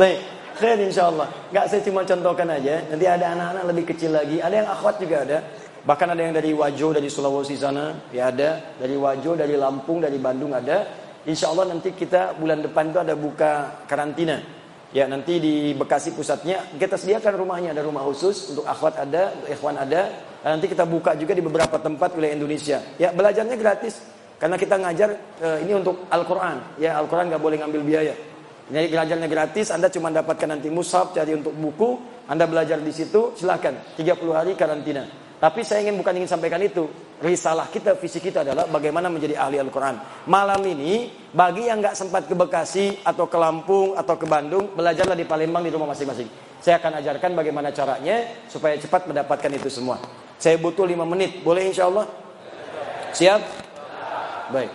[0.00, 0.20] Baik.
[0.54, 1.26] Khair insyaallah.
[1.50, 2.78] Enggak saya cuma contohkan aja.
[2.86, 4.38] Nanti ada anak-anak lebih kecil lagi.
[4.38, 5.42] Ada yang akhwat juga ada.
[5.84, 8.08] Bahkan ada yang dari Wajo, dari Sulawesi sana.
[8.08, 8.76] Ya ada.
[8.80, 10.88] Dari Wajo, dari Lampung, dari Bandung ada.
[11.28, 14.40] Insya Allah nanti kita bulan depan itu ada buka karantina.
[14.96, 19.48] Ya nanti di Bekasi pusatnya kita sediakan rumahnya ada rumah khusus untuk akhwat ada, untuk
[19.52, 20.02] ikhwan ada.
[20.40, 22.78] Dan nanti kita buka juga di beberapa tempat wilayah Indonesia.
[22.96, 24.00] Ya belajarnya gratis
[24.40, 26.80] karena kita ngajar eh, ini untuk Al-Quran.
[26.80, 28.14] Ya Al-Quran nggak boleh ngambil biaya.
[28.64, 33.36] Jadi belajarnya gratis, Anda cuma dapatkan nanti mushaf, cari untuk buku, Anda belajar di situ,
[33.36, 35.23] silakan 30 hari karantina.
[35.40, 36.88] Tapi saya ingin bukan ingin sampaikan itu.
[37.20, 40.26] Risalah kita, visi kita adalah bagaimana menjadi ahli Al-Quran.
[40.30, 45.16] Malam ini, bagi yang nggak sempat ke Bekasi, atau ke Lampung, atau ke Bandung, belajarlah
[45.16, 46.28] di Palembang di rumah masing-masing.
[46.60, 50.00] Saya akan ajarkan bagaimana caranya, supaya cepat mendapatkan itu semua.
[50.40, 52.08] Saya butuh 5 menit, boleh insya Allah?
[53.14, 53.40] Siap?
[54.50, 54.72] Baik.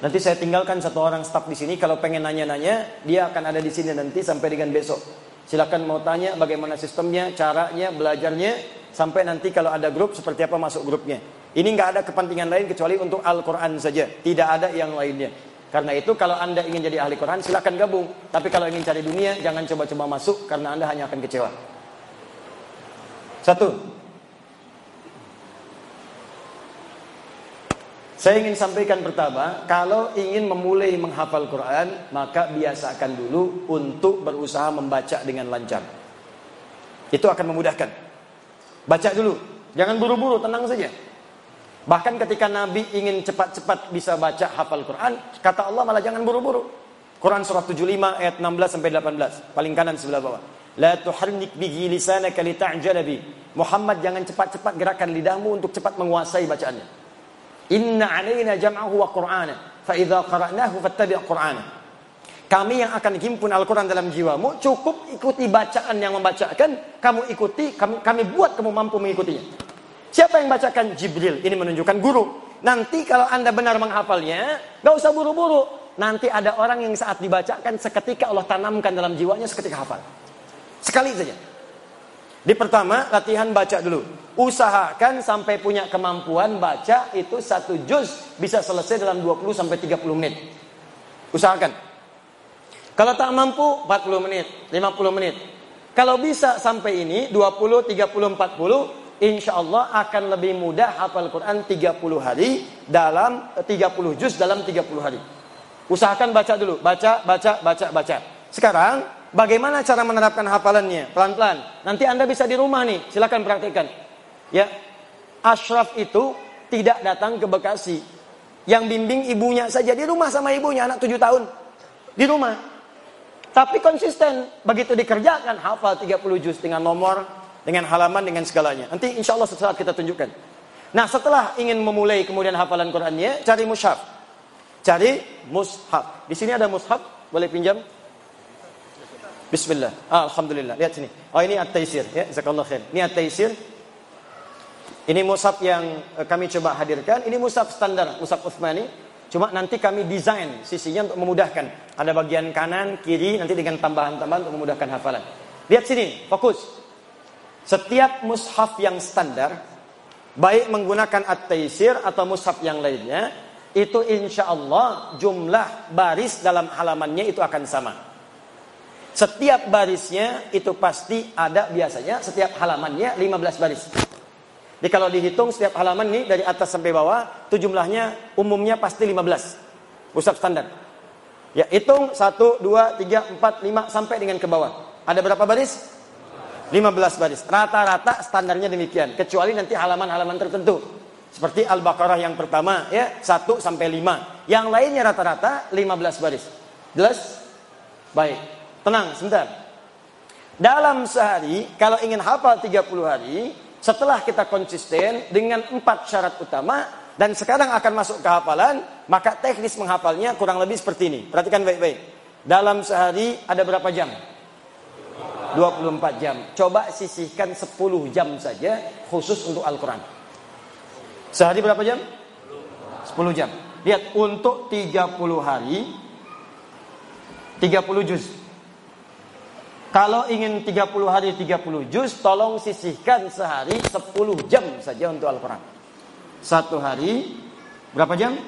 [0.00, 1.76] Nanti saya tinggalkan satu orang staf di sini.
[1.76, 5.29] Kalau pengen nanya-nanya, dia akan ada di sini nanti sampai dengan besok.
[5.50, 8.52] Silakan mau tanya bagaimana sistemnya, caranya, belajarnya,
[8.94, 11.18] sampai nanti kalau ada grup seperti apa masuk grupnya.
[11.50, 14.06] Ini nggak ada kepentingan lain kecuali untuk Al-Quran saja.
[14.06, 15.34] Tidak ada yang lainnya.
[15.74, 18.06] Karena itu kalau anda ingin jadi ahli Quran silakan gabung.
[18.30, 21.50] Tapi kalau ingin cari dunia jangan coba-coba masuk karena anda hanya akan kecewa.
[23.42, 23.98] Satu.
[28.20, 35.24] Saya ingin sampaikan pertama, kalau ingin memulai menghafal Quran, maka biasakan dulu untuk berusaha membaca
[35.24, 35.80] dengan lancar.
[37.08, 37.88] Itu akan memudahkan.
[38.84, 39.40] Baca dulu,
[39.72, 40.92] jangan buru-buru, tenang saja.
[41.88, 46.68] Bahkan ketika Nabi ingin cepat-cepat bisa baca hafal Quran, kata Allah malah jangan buru-buru.
[47.24, 50.44] Quran surah 75 ayat 16 sampai 18, paling kanan sebelah bawah.
[50.76, 52.44] La tuharnik bihi lisanaka.
[53.56, 57.00] Muhammad jangan cepat-cepat gerakan lidahmu untuk cepat menguasai bacaannya.
[57.70, 59.54] Inna alaina jam'ahu wa qur'ana.
[59.86, 61.62] Fa idza qara'nahu fattabi' qur'ana.
[62.50, 68.02] Kami yang akan himpun Al-Quran dalam jiwamu, cukup ikuti bacaan yang membacakan, kamu ikuti, kami,
[68.02, 69.70] kami buat kamu mampu mengikutinya.
[70.10, 70.98] Siapa yang bacakan?
[70.98, 71.38] Jibril.
[71.46, 72.42] Ini menunjukkan guru.
[72.66, 75.94] Nanti kalau anda benar menghafalnya, gak usah buru-buru.
[75.94, 80.02] Nanti ada orang yang saat dibacakan, seketika Allah tanamkan dalam jiwanya, seketika hafal.
[80.82, 81.38] Sekali saja.
[82.42, 84.02] Di pertama, latihan baca dulu.
[84.40, 90.32] Usahakan sampai punya kemampuan baca itu satu juz bisa selesai dalam 20 sampai 30 menit.
[91.28, 91.68] Usahakan.
[92.96, 95.36] Kalau tak mampu 40 menit, 50 menit.
[95.92, 102.00] Kalau bisa sampai ini 20, 30, 40, insya Allah akan lebih mudah hafal Quran 30
[102.16, 105.20] hari dalam 30 juz dalam 30 hari.
[105.92, 108.16] Usahakan baca dulu, baca, baca, baca, baca.
[108.48, 109.04] Sekarang
[109.36, 111.12] bagaimana cara menerapkan hafalannya?
[111.12, 111.84] Pelan-pelan.
[111.84, 114.08] Nanti Anda bisa di rumah nih, silakan praktikkan.
[114.50, 114.66] Ya,
[115.40, 116.34] Ashraf itu
[116.70, 117.98] tidak datang ke Bekasi.
[118.68, 121.48] Yang bimbing ibunya saja di rumah sama ibunya anak tujuh tahun.
[122.14, 122.54] Di rumah.
[123.50, 124.46] Tapi konsisten.
[124.62, 127.24] Begitu dikerjakan hafal 30 juz dengan nomor,
[127.66, 128.86] dengan halaman, dengan segalanya.
[128.92, 130.30] Nanti insya Allah setelah kita tunjukkan.
[130.90, 133.98] Nah setelah ingin memulai kemudian hafalan Qurannya, cari mushaf.
[134.82, 135.18] Cari
[135.50, 136.26] mushaf.
[136.26, 137.78] Di sini ada mushaf, boleh pinjam?
[139.50, 139.90] Bismillah.
[140.06, 140.78] Ah, Alhamdulillah.
[140.78, 141.08] Lihat sini.
[141.34, 142.06] Oh ini at-taisir.
[142.14, 142.86] Ya, Zakallah khair.
[142.94, 143.50] Ini at-taisir.
[145.10, 145.82] Ini musab yang
[146.14, 147.26] eh, kami coba hadirkan.
[147.26, 148.86] Ini musab standar, musab Uthmani.
[149.26, 151.98] Cuma nanti kami desain sisinya untuk memudahkan.
[151.98, 155.22] Ada bagian kanan, kiri, nanti dengan tambahan-tambahan untuk memudahkan hafalan.
[155.66, 156.62] Lihat sini, fokus.
[157.66, 159.54] Setiap mushaf yang standar,
[160.34, 163.30] baik menggunakan at-taisir atau mushaf yang lainnya,
[163.74, 167.94] itu insya Allah jumlah baris dalam halamannya itu akan sama.
[169.14, 174.09] Setiap barisnya itu pasti ada biasanya setiap halamannya 15 baris.
[174.80, 180.16] Jadi kalau dihitung setiap halaman nih dari atas sampai bawah, itu jumlahnya umumnya pasti 15.
[180.16, 180.66] Pusat standar.
[181.52, 182.16] Ya, hitung 1,
[182.64, 185.04] 2, 3, 4, 5 sampai dengan ke bawah.
[185.04, 186.00] Ada berapa baris?
[186.72, 187.44] 15 baris.
[187.44, 189.12] Rata-rata standarnya demikian.
[189.18, 190.80] Kecuali nanti halaman-halaman tertentu.
[191.30, 194.48] Seperti Al-Baqarah yang pertama, ya 1 sampai 5.
[194.48, 196.44] Yang lainnya rata-rata 15 baris.
[196.96, 197.44] Jelas?
[198.16, 198.38] Baik.
[198.80, 199.46] Tenang, sebentar.
[200.56, 206.84] Dalam sehari, kalau ingin hafal 30 hari, setelah kita konsisten dengan empat syarat utama
[207.16, 211.20] dan sekarang akan masuk ke hafalan, maka teknis menghafalnya kurang lebih seperti ini.
[211.28, 211.96] Perhatikan baik-baik.
[212.44, 214.08] Dalam sehari ada berapa jam?
[215.56, 216.36] 24 jam.
[216.54, 217.76] Coba sisihkan 10
[218.14, 218.80] jam saja
[219.10, 220.00] khusus untuk Al-Quran.
[221.34, 221.98] Sehari berapa jam?
[221.98, 223.50] 10 jam.
[223.80, 225.88] Lihat, untuk 30 hari,
[227.58, 228.39] 30 juz.
[229.90, 234.14] Kalau ingin 30 hari 30 juz, tolong sisihkan sehari 10
[234.46, 235.58] jam saja untuk Al-Quran.
[236.38, 237.34] Satu hari,
[237.90, 238.38] berapa jam?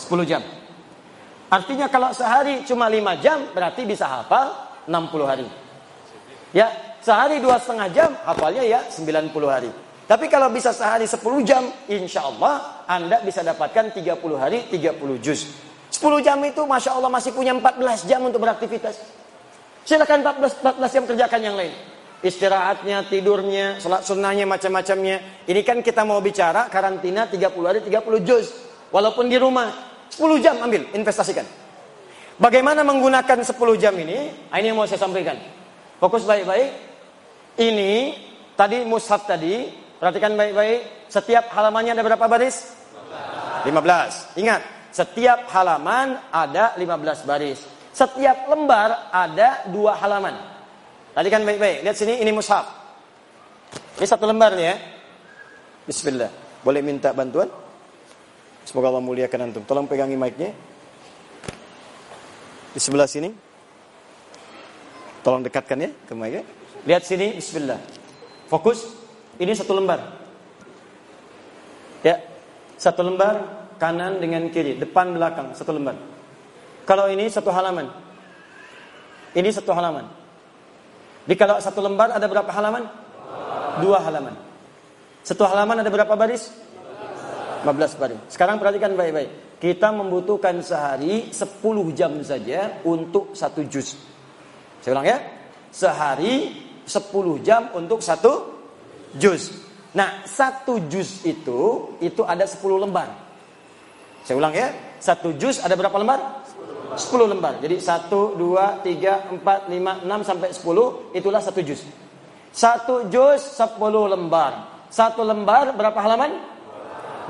[0.00, 0.40] 10 jam.
[1.52, 4.48] Artinya kalau sehari cuma 5 jam, berarti bisa hafal
[4.88, 5.44] 60 hari.
[6.56, 6.72] Ya,
[7.04, 9.68] sehari dua setengah jam, hafalnya ya 90 hari.
[10.08, 15.52] Tapi kalau bisa sehari 10 jam, insya Allah Anda bisa dapatkan 30 hari 30 juz.
[15.92, 19.23] 10 jam itu Masya Allah masih punya 14 jam untuk beraktivitas.
[19.84, 21.72] Silakan 14 14 jam kerjakan yang lain.
[22.24, 25.44] Istirahatnya, tidurnya, salat sunnahnya, macam-macamnya.
[25.44, 28.48] Ini kan kita mau bicara karantina 30 hari 30 juz.
[28.88, 29.68] Walaupun di rumah
[30.08, 31.44] 10 jam ambil, investasikan.
[32.40, 34.48] Bagaimana menggunakan 10 jam ini?
[34.48, 35.36] Nah, ini yang mau saya sampaikan.
[36.00, 36.70] Fokus baik-baik.
[37.60, 37.92] Ini
[38.56, 39.68] tadi mushaf tadi,
[40.00, 41.12] perhatikan baik-baik.
[41.12, 42.72] Setiap halamannya ada berapa baris?
[43.68, 44.40] 15.
[44.40, 44.60] Ingat,
[44.96, 47.73] setiap halaman ada 15 baris.
[47.94, 50.34] Setiap lembar ada dua halaman.
[51.14, 51.86] Tadi kan baik-baik.
[51.86, 52.66] Lihat sini, ini mushaf.
[54.02, 54.76] Ini satu lembar nih ya.
[55.86, 56.30] Bismillah.
[56.66, 57.46] Boleh minta bantuan?
[58.66, 59.62] Semoga Allah muliakan antum.
[59.62, 60.50] Tolong pegangi mic-nya.
[62.74, 63.30] Di sebelah sini.
[65.22, 66.42] Tolong dekatkan ya ke mic-nya.
[66.82, 67.78] Lihat sini, bismillah.
[68.50, 68.90] Fokus.
[69.38, 70.02] Ini satu lembar.
[72.02, 72.18] Ya.
[72.74, 75.94] Satu lembar kanan dengan kiri, depan belakang, satu lembar.
[76.84, 77.88] Kalau ini satu halaman.
[79.34, 80.04] Ini satu halaman.
[81.24, 82.84] Di kalau satu lembar ada berapa halaman?
[83.80, 84.36] Dua halaman.
[85.24, 86.52] Satu halaman ada berapa baris?
[87.64, 88.20] 15 baris.
[88.28, 89.56] Sekarang perhatikan baik-baik.
[89.56, 93.96] Kita membutuhkan sehari 10 jam saja untuk satu juz.
[94.84, 95.18] Saya ulang ya.
[95.72, 96.52] Sehari
[96.84, 98.60] 10 jam untuk satu
[99.16, 99.48] juz.
[99.96, 103.08] Nah, satu juz itu itu ada 10 lembar.
[104.28, 104.68] Saya ulang ya.
[105.00, 106.43] Satu juz ada berapa lembar?
[106.96, 107.58] 10 lembar.
[107.58, 111.82] Jadi 1, 2, 3, 4, 5, 6 sampai 10 itulah satu juz.
[112.54, 113.78] Satu juz 10
[114.10, 114.86] lembar.
[114.88, 116.54] Satu lembar berapa halaman?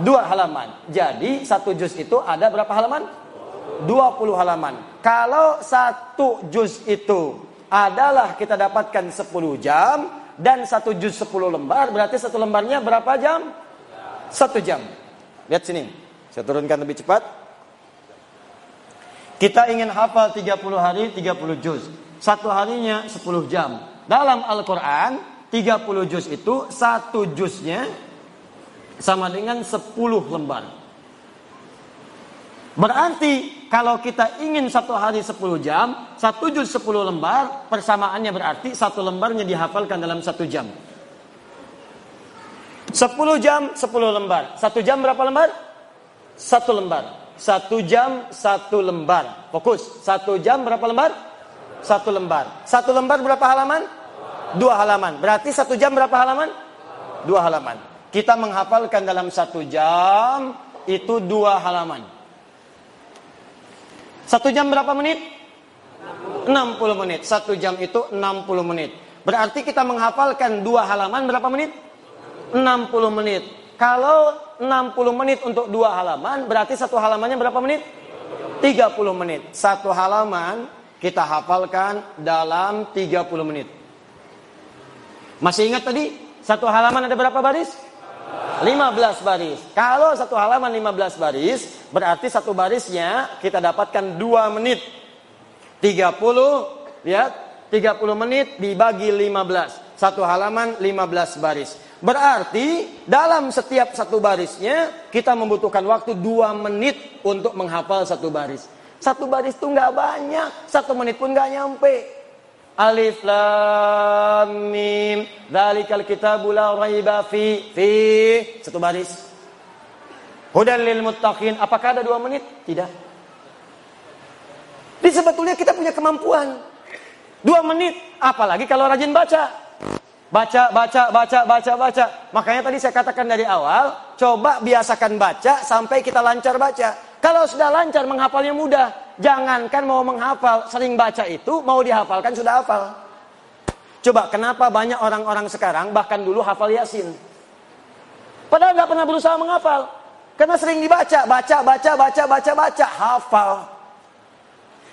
[0.03, 0.74] dua halaman.
[0.91, 3.07] Jadi satu juz itu ada berapa halaman?
[3.86, 4.74] 20 halaman.
[5.05, 7.39] Kalau satu juz itu
[7.70, 9.31] adalah kita dapatkan 10
[9.62, 9.99] jam
[10.35, 13.55] dan satu juz 10 lembar berarti satu lembarnya berapa jam?
[14.31, 14.82] Satu jam.
[15.47, 15.85] Lihat sini.
[16.35, 17.43] Saya turunkan lebih cepat.
[19.44, 21.84] Kita ingin hafal 30 hari 30 juz.
[22.16, 23.76] Satu harinya 10 jam.
[24.08, 25.20] Dalam Al-Quran
[25.52, 27.84] 30 juz itu satu juznya
[28.96, 29.84] sama dengan 10
[30.32, 30.64] lembar.
[32.72, 39.04] Berarti kalau kita ingin satu hari 10 jam, satu juz 10 lembar, persamaannya berarti satu
[39.04, 40.64] lembarnya dihafalkan dalam satu jam.
[42.88, 43.12] 10
[43.44, 44.56] jam 10 lembar.
[44.56, 45.52] Satu jam berapa lembar?
[46.32, 47.23] Satu lembar.
[47.35, 49.51] Satu jam satu lembar.
[49.51, 50.02] Fokus.
[50.02, 51.11] Satu jam berapa lembar?
[51.82, 52.65] Satu lembar.
[52.65, 53.82] Satu lembar berapa halaman?
[54.55, 55.19] Dua halaman.
[55.19, 56.48] Berarti satu jam berapa halaman?
[57.27, 57.77] Dua halaman.
[58.15, 60.55] Kita menghafalkan dalam satu jam
[60.86, 62.06] itu dua halaman.
[64.24, 65.19] Satu jam berapa menit?
[66.47, 67.20] 60 menit.
[67.27, 68.20] Satu jam itu 60
[68.62, 68.94] menit.
[69.24, 71.73] Berarti kita menghafalkan dua halaman berapa menit?
[72.52, 72.62] 60
[73.11, 73.43] menit.
[73.74, 77.82] Kalau 60 menit untuk dua halaman, berarti satu halamannya berapa menit?
[78.62, 79.42] 30 menit.
[79.51, 80.70] Satu halaman
[81.02, 83.68] kita hafalkan dalam 30 menit.
[85.42, 86.16] Masih ingat tadi?
[86.40, 87.74] Satu halaman ada berapa baris?
[88.62, 89.60] 15 baris.
[89.76, 91.60] Kalau satu halaman 15 baris,
[91.90, 94.80] berarti satu barisnya kita dapatkan 2 menit.
[95.84, 97.32] 30, lihat,
[97.68, 99.98] 30 menit dibagi 15.
[99.98, 101.76] Satu halaman 15 baris.
[102.05, 108.68] Berarti dalam setiap satu barisnya kita membutuhkan waktu 2 menit untuk menghafal satu baris.
[109.01, 111.94] Satu baris itu nggak banyak, satu menit pun nggak nyampe.
[112.76, 115.24] Alif lam mim.
[115.48, 117.90] Dzalikal kitabu la raiba fi fi
[118.60, 119.09] satu baris.
[120.52, 121.56] Hudan lil muttaqin.
[121.56, 122.44] Apakah ada dua menit?
[122.68, 122.90] Tidak.
[125.01, 126.60] Jadi sebetulnya kita punya kemampuan.
[127.40, 127.97] Dua menit.
[128.20, 129.64] Apalagi kalau rajin baca.
[130.35, 132.05] Baca, baca, baca, baca, baca.
[132.35, 136.90] Makanya tadi saya katakan dari awal, coba biasakan baca sampai kita lancar baca.
[137.23, 138.90] Kalau sudah lancar menghafalnya mudah.
[139.15, 142.82] Jangankan mau menghafal, sering baca itu, mau dihafalkan sudah hafal.
[144.02, 147.15] Coba kenapa banyak orang-orang sekarang bahkan dulu hafal Yasin.
[148.51, 149.86] Padahal nggak pernah berusaha menghafal.
[150.35, 153.51] Karena sering dibaca, baca, baca, baca, baca, baca, hafal.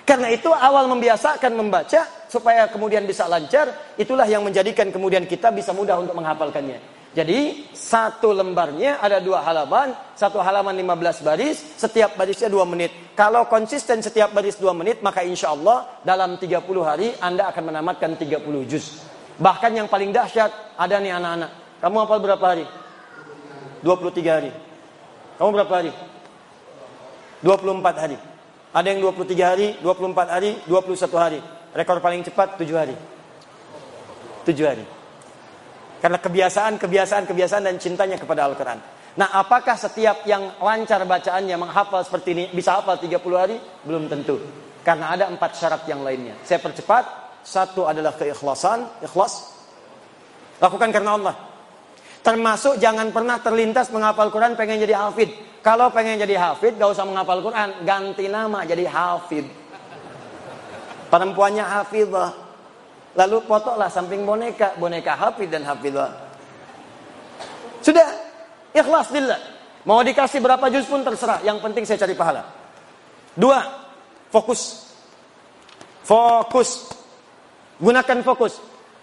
[0.02, 5.72] Karena itu awal membiasakan membaca supaya kemudian bisa lancar, itulah yang menjadikan kemudian kita bisa
[5.72, 7.02] mudah untuk menghafalkannya.
[7.12, 13.12] Jadi satu lembarnya ada dua halaman, satu halaman 15 baris, setiap barisnya dua menit.
[13.20, 18.16] Kalau konsisten setiap baris dua menit, maka insya Allah dalam 30 hari Anda akan menamatkan
[18.16, 19.04] 30 juz.
[19.36, 21.52] Bahkan yang paling dahsyat, ada nih anak-anak.
[21.84, 22.66] Kamu hafal berapa hari?
[23.84, 24.52] 23 hari.
[25.36, 25.92] Kamu berapa hari?
[27.44, 28.18] 24 hari.
[28.72, 31.40] Ada yang 23 hari, 24 hari, 21 hari.
[31.76, 32.96] Rekor paling cepat 7 hari.
[34.48, 34.86] 7 hari.
[36.00, 38.80] Karena kebiasaan, kebiasaan, kebiasaan dan cintanya kepada Al-Quran.
[39.20, 43.60] Nah, apakah setiap yang lancar bacaannya menghafal seperti ini bisa hafal 30 hari?
[43.84, 44.40] Belum tentu.
[44.88, 46.40] Karena ada empat syarat yang lainnya.
[46.48, 47.20] Saya percepat.
[47.42, 49.50] Satu adalah keikhlasan, ikhlas.
[50.62, 51.36] Lakukan karena Allah.
[52.22, 55.51] Termasuk jangan pernah terlintas menghafal Quran pengen jadi hafid.
[55.62, 57.86] Kalau pengen jadi hafid, gak usah menghafal Quran.
[57.86, 59.46] Ganti nama jadi hafid.
[61.14, 62.34] Perempuannya hafidah.
[63.14, 66.10] Lalu potoklah samping boneka, boneka hafid dan hafidah.
[67.86, 68.10] Sudah,
[68.74, 69.42] ikhlas dillah.
[69.86, 72.46] Mau dikasih berapa juz pun terserah, yang penting saya cari pahala.
[73.34, 73.60] Dua,
[74.34, 74.94] fokus.
[76.06, 76.90] Fokus.
[77.82, 78.62] Gunakan fokus.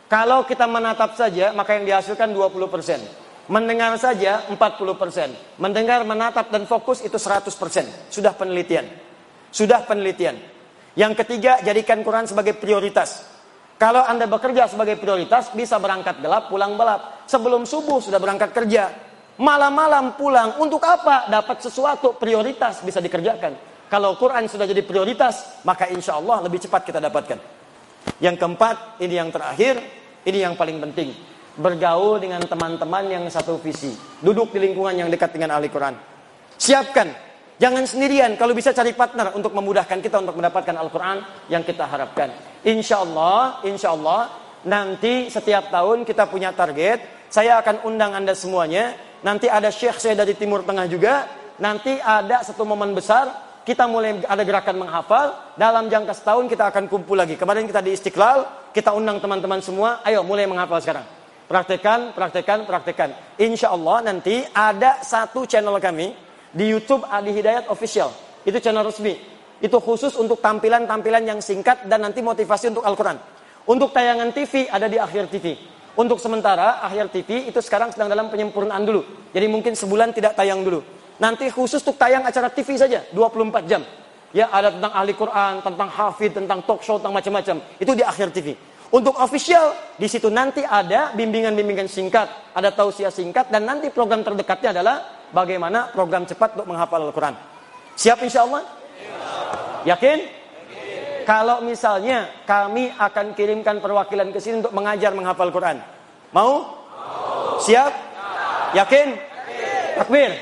[0.09, 3.28] Kalau kita menatap saja, maka yang dihasilkan 20%.
[3.49, 5.57] Mendengar saja 40%.
[5.57, 8.13] Mendengar, menatap, dan fokus itu 100%.
[8.13, 8.85] Sudah penelitian.
[9.49, 10.37] Sudah penelitian.
[10.93, 13.25] Yang ketiga, jadikan Quran sebagai prioritas.
[13.81, 17.25] Kalau Anda bekerja sebagai prioritas, bisa berangkat gelap, pulang gelap.
[17.25, 18.93] Sebelum subuh sudah berangkat kerja.
[19.41, 21.31] Malam-malam pulang, untuk apa?
[21.33, 23.55] Dapat sesuatu, prioritas bisa dikerjakan.
[23.89, 27.41] Kalau Quran sudah jadi prioritas, maka insya Allah lebih cepat kita dapatkan.
[28.21, 29.81] Yang keempat, ini yang terakhir,
[30.29, 31.38] ini yang paling penting.
[31.59, 33.91] Bergaul dengan teman-teman yang satu visi.
[34.23, 35.99] Duduk di lingkungan yang dekat dengan ahli Quran.
[36.55, 37.11] Siapkan.
[37.59, 38.39] Jangan sendirian.
[38.39, 41.19] Kalau bisa cari partner untuk memudahkan kita untuk mendapatkan Al-Quran
[41.51, 42.31] yang kita harapkan.
[42.63, 44.31] Insya Allah, insya Allah,
[44.63, 47.27] nanti setiap tahun kita punya target.
[47.27, 48.95] Saya akan undang Anda semuanya.
[49.27, 51.27] Nanti ada syekh saya dari Timur Tengah juga.
[51.59, 53.27] Nanti ada satu momen besar.
[53.67, 55.59] Kita mulai ada gerakan menghafal.
[55.59, 57.35] Dalam jangka setahun kita akan kumpul lagi.
[57.35, 58.71] Kemarin kita di Istiqlal.
[58.71, 59.99] Kita undang teman-teman semua.
[60.07, 61.18] Ayo mulai menghafal sekarang.
[61.49, 63.17] Praktekan, praktekan, praktekan.
[63.41, 66.13] Insya Allah nanti ada satu channel kami
[66.53, 68.13] di YouTube Adi Hidayat Official.
[68.45, 69.17] Itu channel resmi.
[69.57, 73.17] Itu khusus untuk tampilan-tampilan yang singkat dan nanti motivasi untuk Al-Quran.
[73.65, 75.57] Untuk tayangan TV ada di akhir TV.
[75.97, 79.33] Untuk sementara akhir TV itu sekarang sedang dalam penyempurnaan dulu.
[79.33, 80.85] Jadi mungkin sebulan tidak tayang dulu.
[81.17, 83.81] Nanti khusus untuk tayang acara TV saja 24 jam.
[84.37, 87.57] Ya ada tentang ahli Quran, tentang hafid, tentang talk show, tentang macam-macam.
[87.81, 88.53] Itu di akhir TV.
[88.89, 94.73] Untuk official, di situ nanti ada bimbingan-bimbingan singkat, ada tausiah singkat, dan nanti program terdekatnya
[94.81, 97.37] adalah bagaimana program cepat untuk menghafal Al-Quran.
[97.93, 98.65] Siap insya Allah?
[99.85, 100.19] Yakin?
[101.29, 105.85] Kalau misalnya kami akan kirimkan perwakilan ke sini untuk mengajar menghafal Quran.
[106.33, 106.81] Mau?
[107.61, 107.93] Siap?
[108.73, 109.09] Yakin?
[110.01, 110.33] Takbir?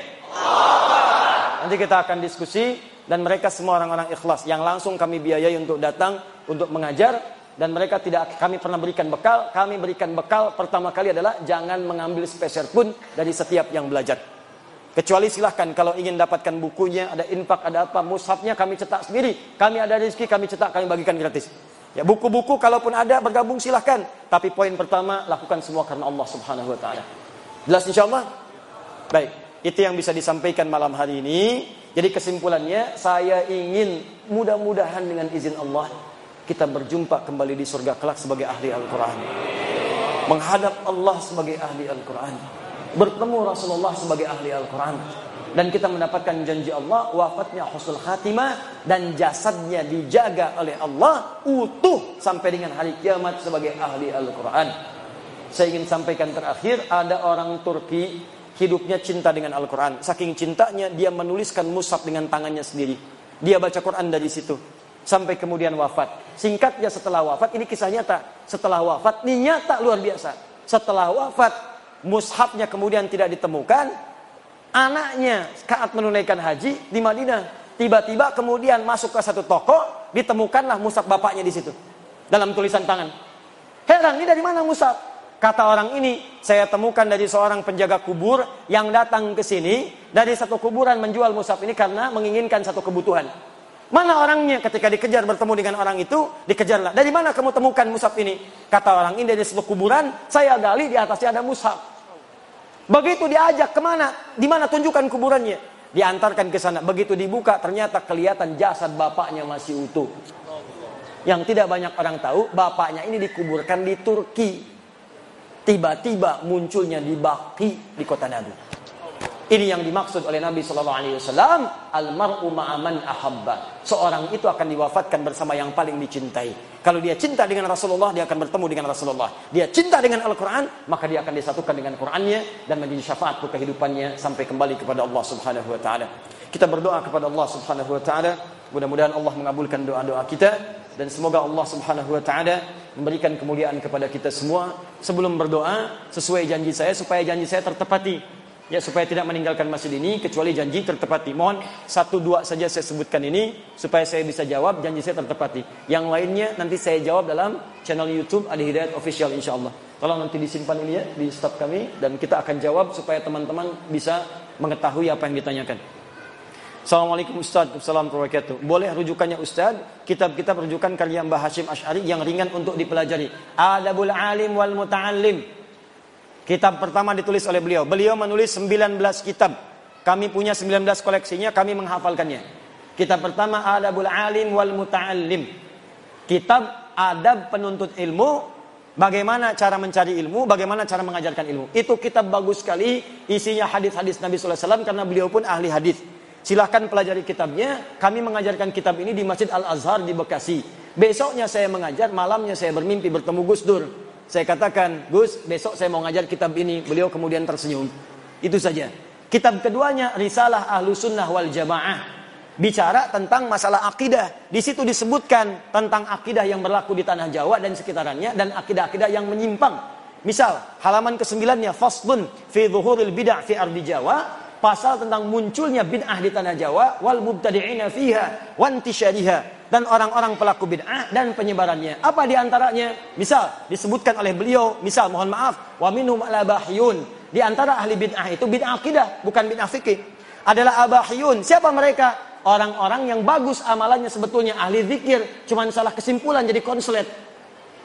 [1.67, 6.23] Nanti kita akan diskusi dan mereka semua orang-orang ikhlas yang langsung kami biayai untuk datang
[6.47, 9.49] untuk mengajar dan mereka tidak kami pernah berikan bekal.
[9.49, 14.21] Kami berikan bekal pertama kali adalah jangan mengambil spesial pun dari setiap yang belajar.
[14.93, 19.57] Kecuali silahkan kalau ingin dapatkan bukunya, ada infak, ada apa, mushafnya kami cetak sendiri.
[19.57, 21.49] Kami ada rezeki, kami cetak, kami bagikan gratis.
[21.97, 24.05] Ya buku-buku kalaupun ada bergabung silahkan.
[24.29, 27.03] Tapi poin pertama lakukan semua karena Allah Subhanahu Wa Taala.
[27.65, 28.25] Jelas insya Allah.
[29.09, 29.29] Baik,
[29.65, 31.73] itu yang bisa disampaikan malam hari ini.
[31.97, 35.89] Jadi kesimpulannya saya ingin mudah-mudahan dengan izin Allah
[36.47, 39.17] kita berjumpa kembali di surga kelak sebagai ahli Al-Quran.
[40.31, 42.33] Menghadap Allah sebagai ahli Al-Quran.
[42.95, 44.95] Bertemu Rasulullah sebagai ahli Al-Quran.
[45.51, 52.49] Dan kita mendapatkan janji Allah wafatnya husnul khatimah dan jasadnya dijaga oleh Allah utuh sampai
[52.55, 54.67] dengan hari kiamat sebagai ahli Al-Quran.
[55.51, 58.23] Saya ingin sampaikan terakhir ada orang Turki
[58.55, 59.99] hidupnya cinta dengan Al-Quran.
[59.99, 62.95] Saking cintanya dia menuliskan musab dengan tangannya sendiri.
[63.39, 64.76] Dia baca Quran dari situ
[65.07, 70.35] sampai kemudian wafat singkatnya setelah wafat ini kisah nyata setelah wafat ini nyata luar biasa
[70.67, 73.89] setelah wafat mushafnya kemudian tidak ditemukan,
[74.75, 81.41] anaknya saat menunaikan haji di Madinah, tiba-tiba kemudian masuk ke satu toko, ditemukanlah mushaf bapaknya
[81.41, 81.71] di situ
[82.29, 83.09] dalam tulisan tangan.
[83.87, 85.15] Heran, ini dari mana mushaf?
[85.37, 88.41] Kata orang ini, saya temukan dari seorang penjaga kubur
[88.73, 93.29] yang datang ke sini dari satu kuburan menjual mushaf ini karena menginginkan satu kebutuhan.
[93.87, 96.91] Mana orangnya ketika dikejar bertemu dengan orang itu, dikejarlah.
[96.91, 98.35] Dari mana kamu temukan mushaf ini?
[98.67, 101.79] Kata orang ini dari sebuah kuburan, saya gali di atasnya ada mushaf.
[102.87, 104.11] Begitu diajak ke mana?
[104.35, 105.59] Di mana tunjukkan kuburannya?
[105.95, 106.83] Diantarkan ke sana.
[106.83, 110.11] Begitu dibuka ternyata kelihatan jasad bapaknya masih utuh.
[111.23, 114.51] Yang tidak banyak orang tahu, bapaknya ini dikuburkan di Turki.
[115.63, 118.66] Tiba-tiba munculnya di Baki di kota Nabi.
[119.47, 123.79] Ini yang dimaksud oleh Nabi Shallallahu Alaihi Wasallam, almaru ma'aman ahabba.
[123.79, 126.51] Seorang itu akan diwafatkan bersama yang paling dicintai.
[126.83, 129.31] Kalau dia cinta dengan Rasulullah, dia akan bertemu dengan Rasulullah.
[129.47, 134.19] Dia cinta dengan Al-Quran, maka dia akan disatukan dengan Qurannya dan menjadi syafaat untuk kehidupannya
[134.19, 136.07] sampai kembali kepada Allah Subhanahu Wa Taala.
[136.51, 138.31] Kita berdoa kepada Allah Subhanahu Wa Taala.
[138.75, 140.51] Mudah-mudahan Allah mengabulkan doa-doa kita
[140.99, 142.55] dan semoga Allah Subhanahu Wa Taala
[142.99, 144.75] memberikan kemuliaan kepada kita semua.
[144.99, 148.36] Sebelum berdoa, sesuai janji saya supaya janji saya tertepati
[148.67, 151.31] Ya supaya tidak meninggalkan masjid ini kecuali janji tertepati.
[151.31, 155.87] Mohon satu dua saja saya sebutkan ini supaya saya bisa jawab janji saya tertepati.
[155.87, 157.55] Yang lainnya nanti saya jawab dalam
[157.87, 159.71] channel YouTube Adi Hidayat Official insya Allah.
[159.97, 164.27] Tolong nanti disimpan ini ya di staf kami dan kita akan jawab supaya teman-teman bisa
[164.59, 165.79] mengetahui apa yang ditanyakan.
[166.87, 169.75] Assalamualaikum Ustaz, Assalamualaikum warahmatullahi Boleh rujukannya Ustaz?
[170.07, 173.27] Kitab-kitab rujukan karya Mbah Hashim Ash'ari yang ringan untuk dipelajari.
[173.59, 175.56] Adabul alim wal muta'allim.
[176.47, 177.83] Kitab pertama ditulis oleh beliau.
[177.83, 178.95] Beliau menulis 19
[179.27, 179.51] kitab.
[180.07, 182.39] Kami punya 19 koleksinya, kami menghafalkannya.
[182.95, 185.43] Kitab pertama Adabul Alim wal Muta'allim.
[186.23, 188.47] Kitab adab penuntut ilmu,
[188.95, 191.65] bagaimana cara mencari ilmu, bagaimana cara mengajarkan ilmu.
[191.75, 195.99] Itu kitab bagus sekali, isinya hadis-hadis Nabi sallallahu alaihi wasallam karena beliau pun ahli hadis.
[196.47, 197.99] Silahkan pelajari kitabnya.
[197.99, 200.63] Kami mengajarkan kitab ini di Masjid Al Azhar di Bekasi.
[200.95, 204.06] Besoknya saya mengajar, malamnya saya bermimpi bertemu Gus Dur.
[204.27, 206.83] Saya katakan, Gus, besok saya mau ngajar kitab ini.
[206.83, 207.87] Beliau kemudian tersenyum.
[208.43, 208.91] Itu saja.
[209.31, 212.19] Kitab keduanya, Risalah Ahlu Sunnah wal Jamaah.
[212.59, 214.51] Bicara tentang masalah akidah.
[214.51, 218.35] Di situ disebutkan tentang akidah yang berlaku di tanah Jawa dan sekitarnya.
[218.35, 219.79] Dan akidah-akidah yang menyimpang.
[220.27, 224.46] Misal, halaman kesembilannya, Faslun fi zuhuril bid'ah fi ardi Jawa.
[224.57, 230.65] Pasal tentang munculnya bid'ah di tanah Jawa wal mubtadi'ina fiha wa intisyariha dan orang-orang pelaku
[230.65, 231.99] bid'ah dan penyebarannya.
[231.99, 232.95] Apa di antaranya?
[233.19, 236.43] Misal disebutkan oleh beliau, misal mohon maaf, wa minhum ala.
[237.27, 239.99] Di antara ahli bid'ah itu bid'ah akidah, bukan bid'ah fikih.
[240.47, 241.43] Adalah abahyun.
[241.43, 242.39] Siapa mereka?
[242.47, 247.26] Orang-orang yang bagus amalannya sebetulnya ahli zikir, cuman salah kesimpulan jadi konslet.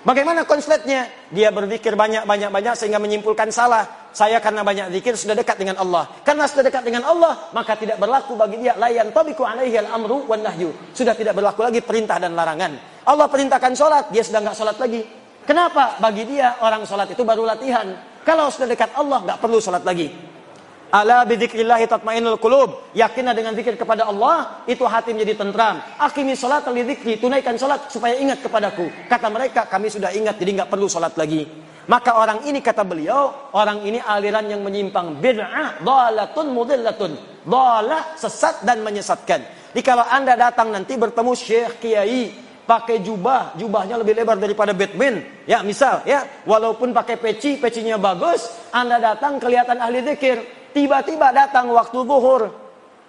[0.03, 1.07] Bagaimana konsletnya?
[1.31, 4.11] Dia berzikir banyak-banyak-banyak sehingga menyimpulkan salah.
[4.11, 6.11] Saya karena banyak zikir sudah dekat dengan Allah.
[6.27, 10.43] Karena sudah dekat dengan Allah, maka tidak berlaku bagi dia layan tabiku alaihi al-amru wan
[10.43, 10.75] nahyu.
[10.91, 12.75] Sudah tidak berlaku lagi perintah dan larangan.
[13.07, 15.07] Allah perintahkan sholat, dia sudah nggak sholat lagi.
[15.47, 16.03] Kenapa?
[16.03, 17.87] Bagi dia orang sholat itu baru latihan.
[18.27, 20.32] Kalau sudah dekat Allah, nggak perlu sholat lagi.
[20.93, 22.93] Ala bidzikrillahi tatmainnul qulub.
[22.93, 25.81] Yakinlah dengan zikir kepada Allah, itu hati menjadi tentram.
[25.97, 29.09] Akimi salat li dzikri, tunaikan salat supaya ingat kepadaku.
[29.09, 31.49] Kata mereka, kami sudah ingat jadi nggak perlu salat lagi.
[31.89, 37.13] Maka orang ini kata beliau, orang ini aliran yang menyimpang bid'ah, dhalatun mudillatun.
[37.49, 39.73] Dhalah sesat dan menyesatkan.
[39.73, 42.31] Jadi kalau Anda datang nanti bertemu Syekh Kiai
[42.69, 45.25] pakai jubah, jubahnya lebih lebar daripada Batman.
[45.49, 51.69] Ya, misal ya, walaupun pakai peci, pecinya bagus, Anda datang kelihatan ahli zikir Tiba-tiba datang
[51.71, 52.43] waktu zuhur.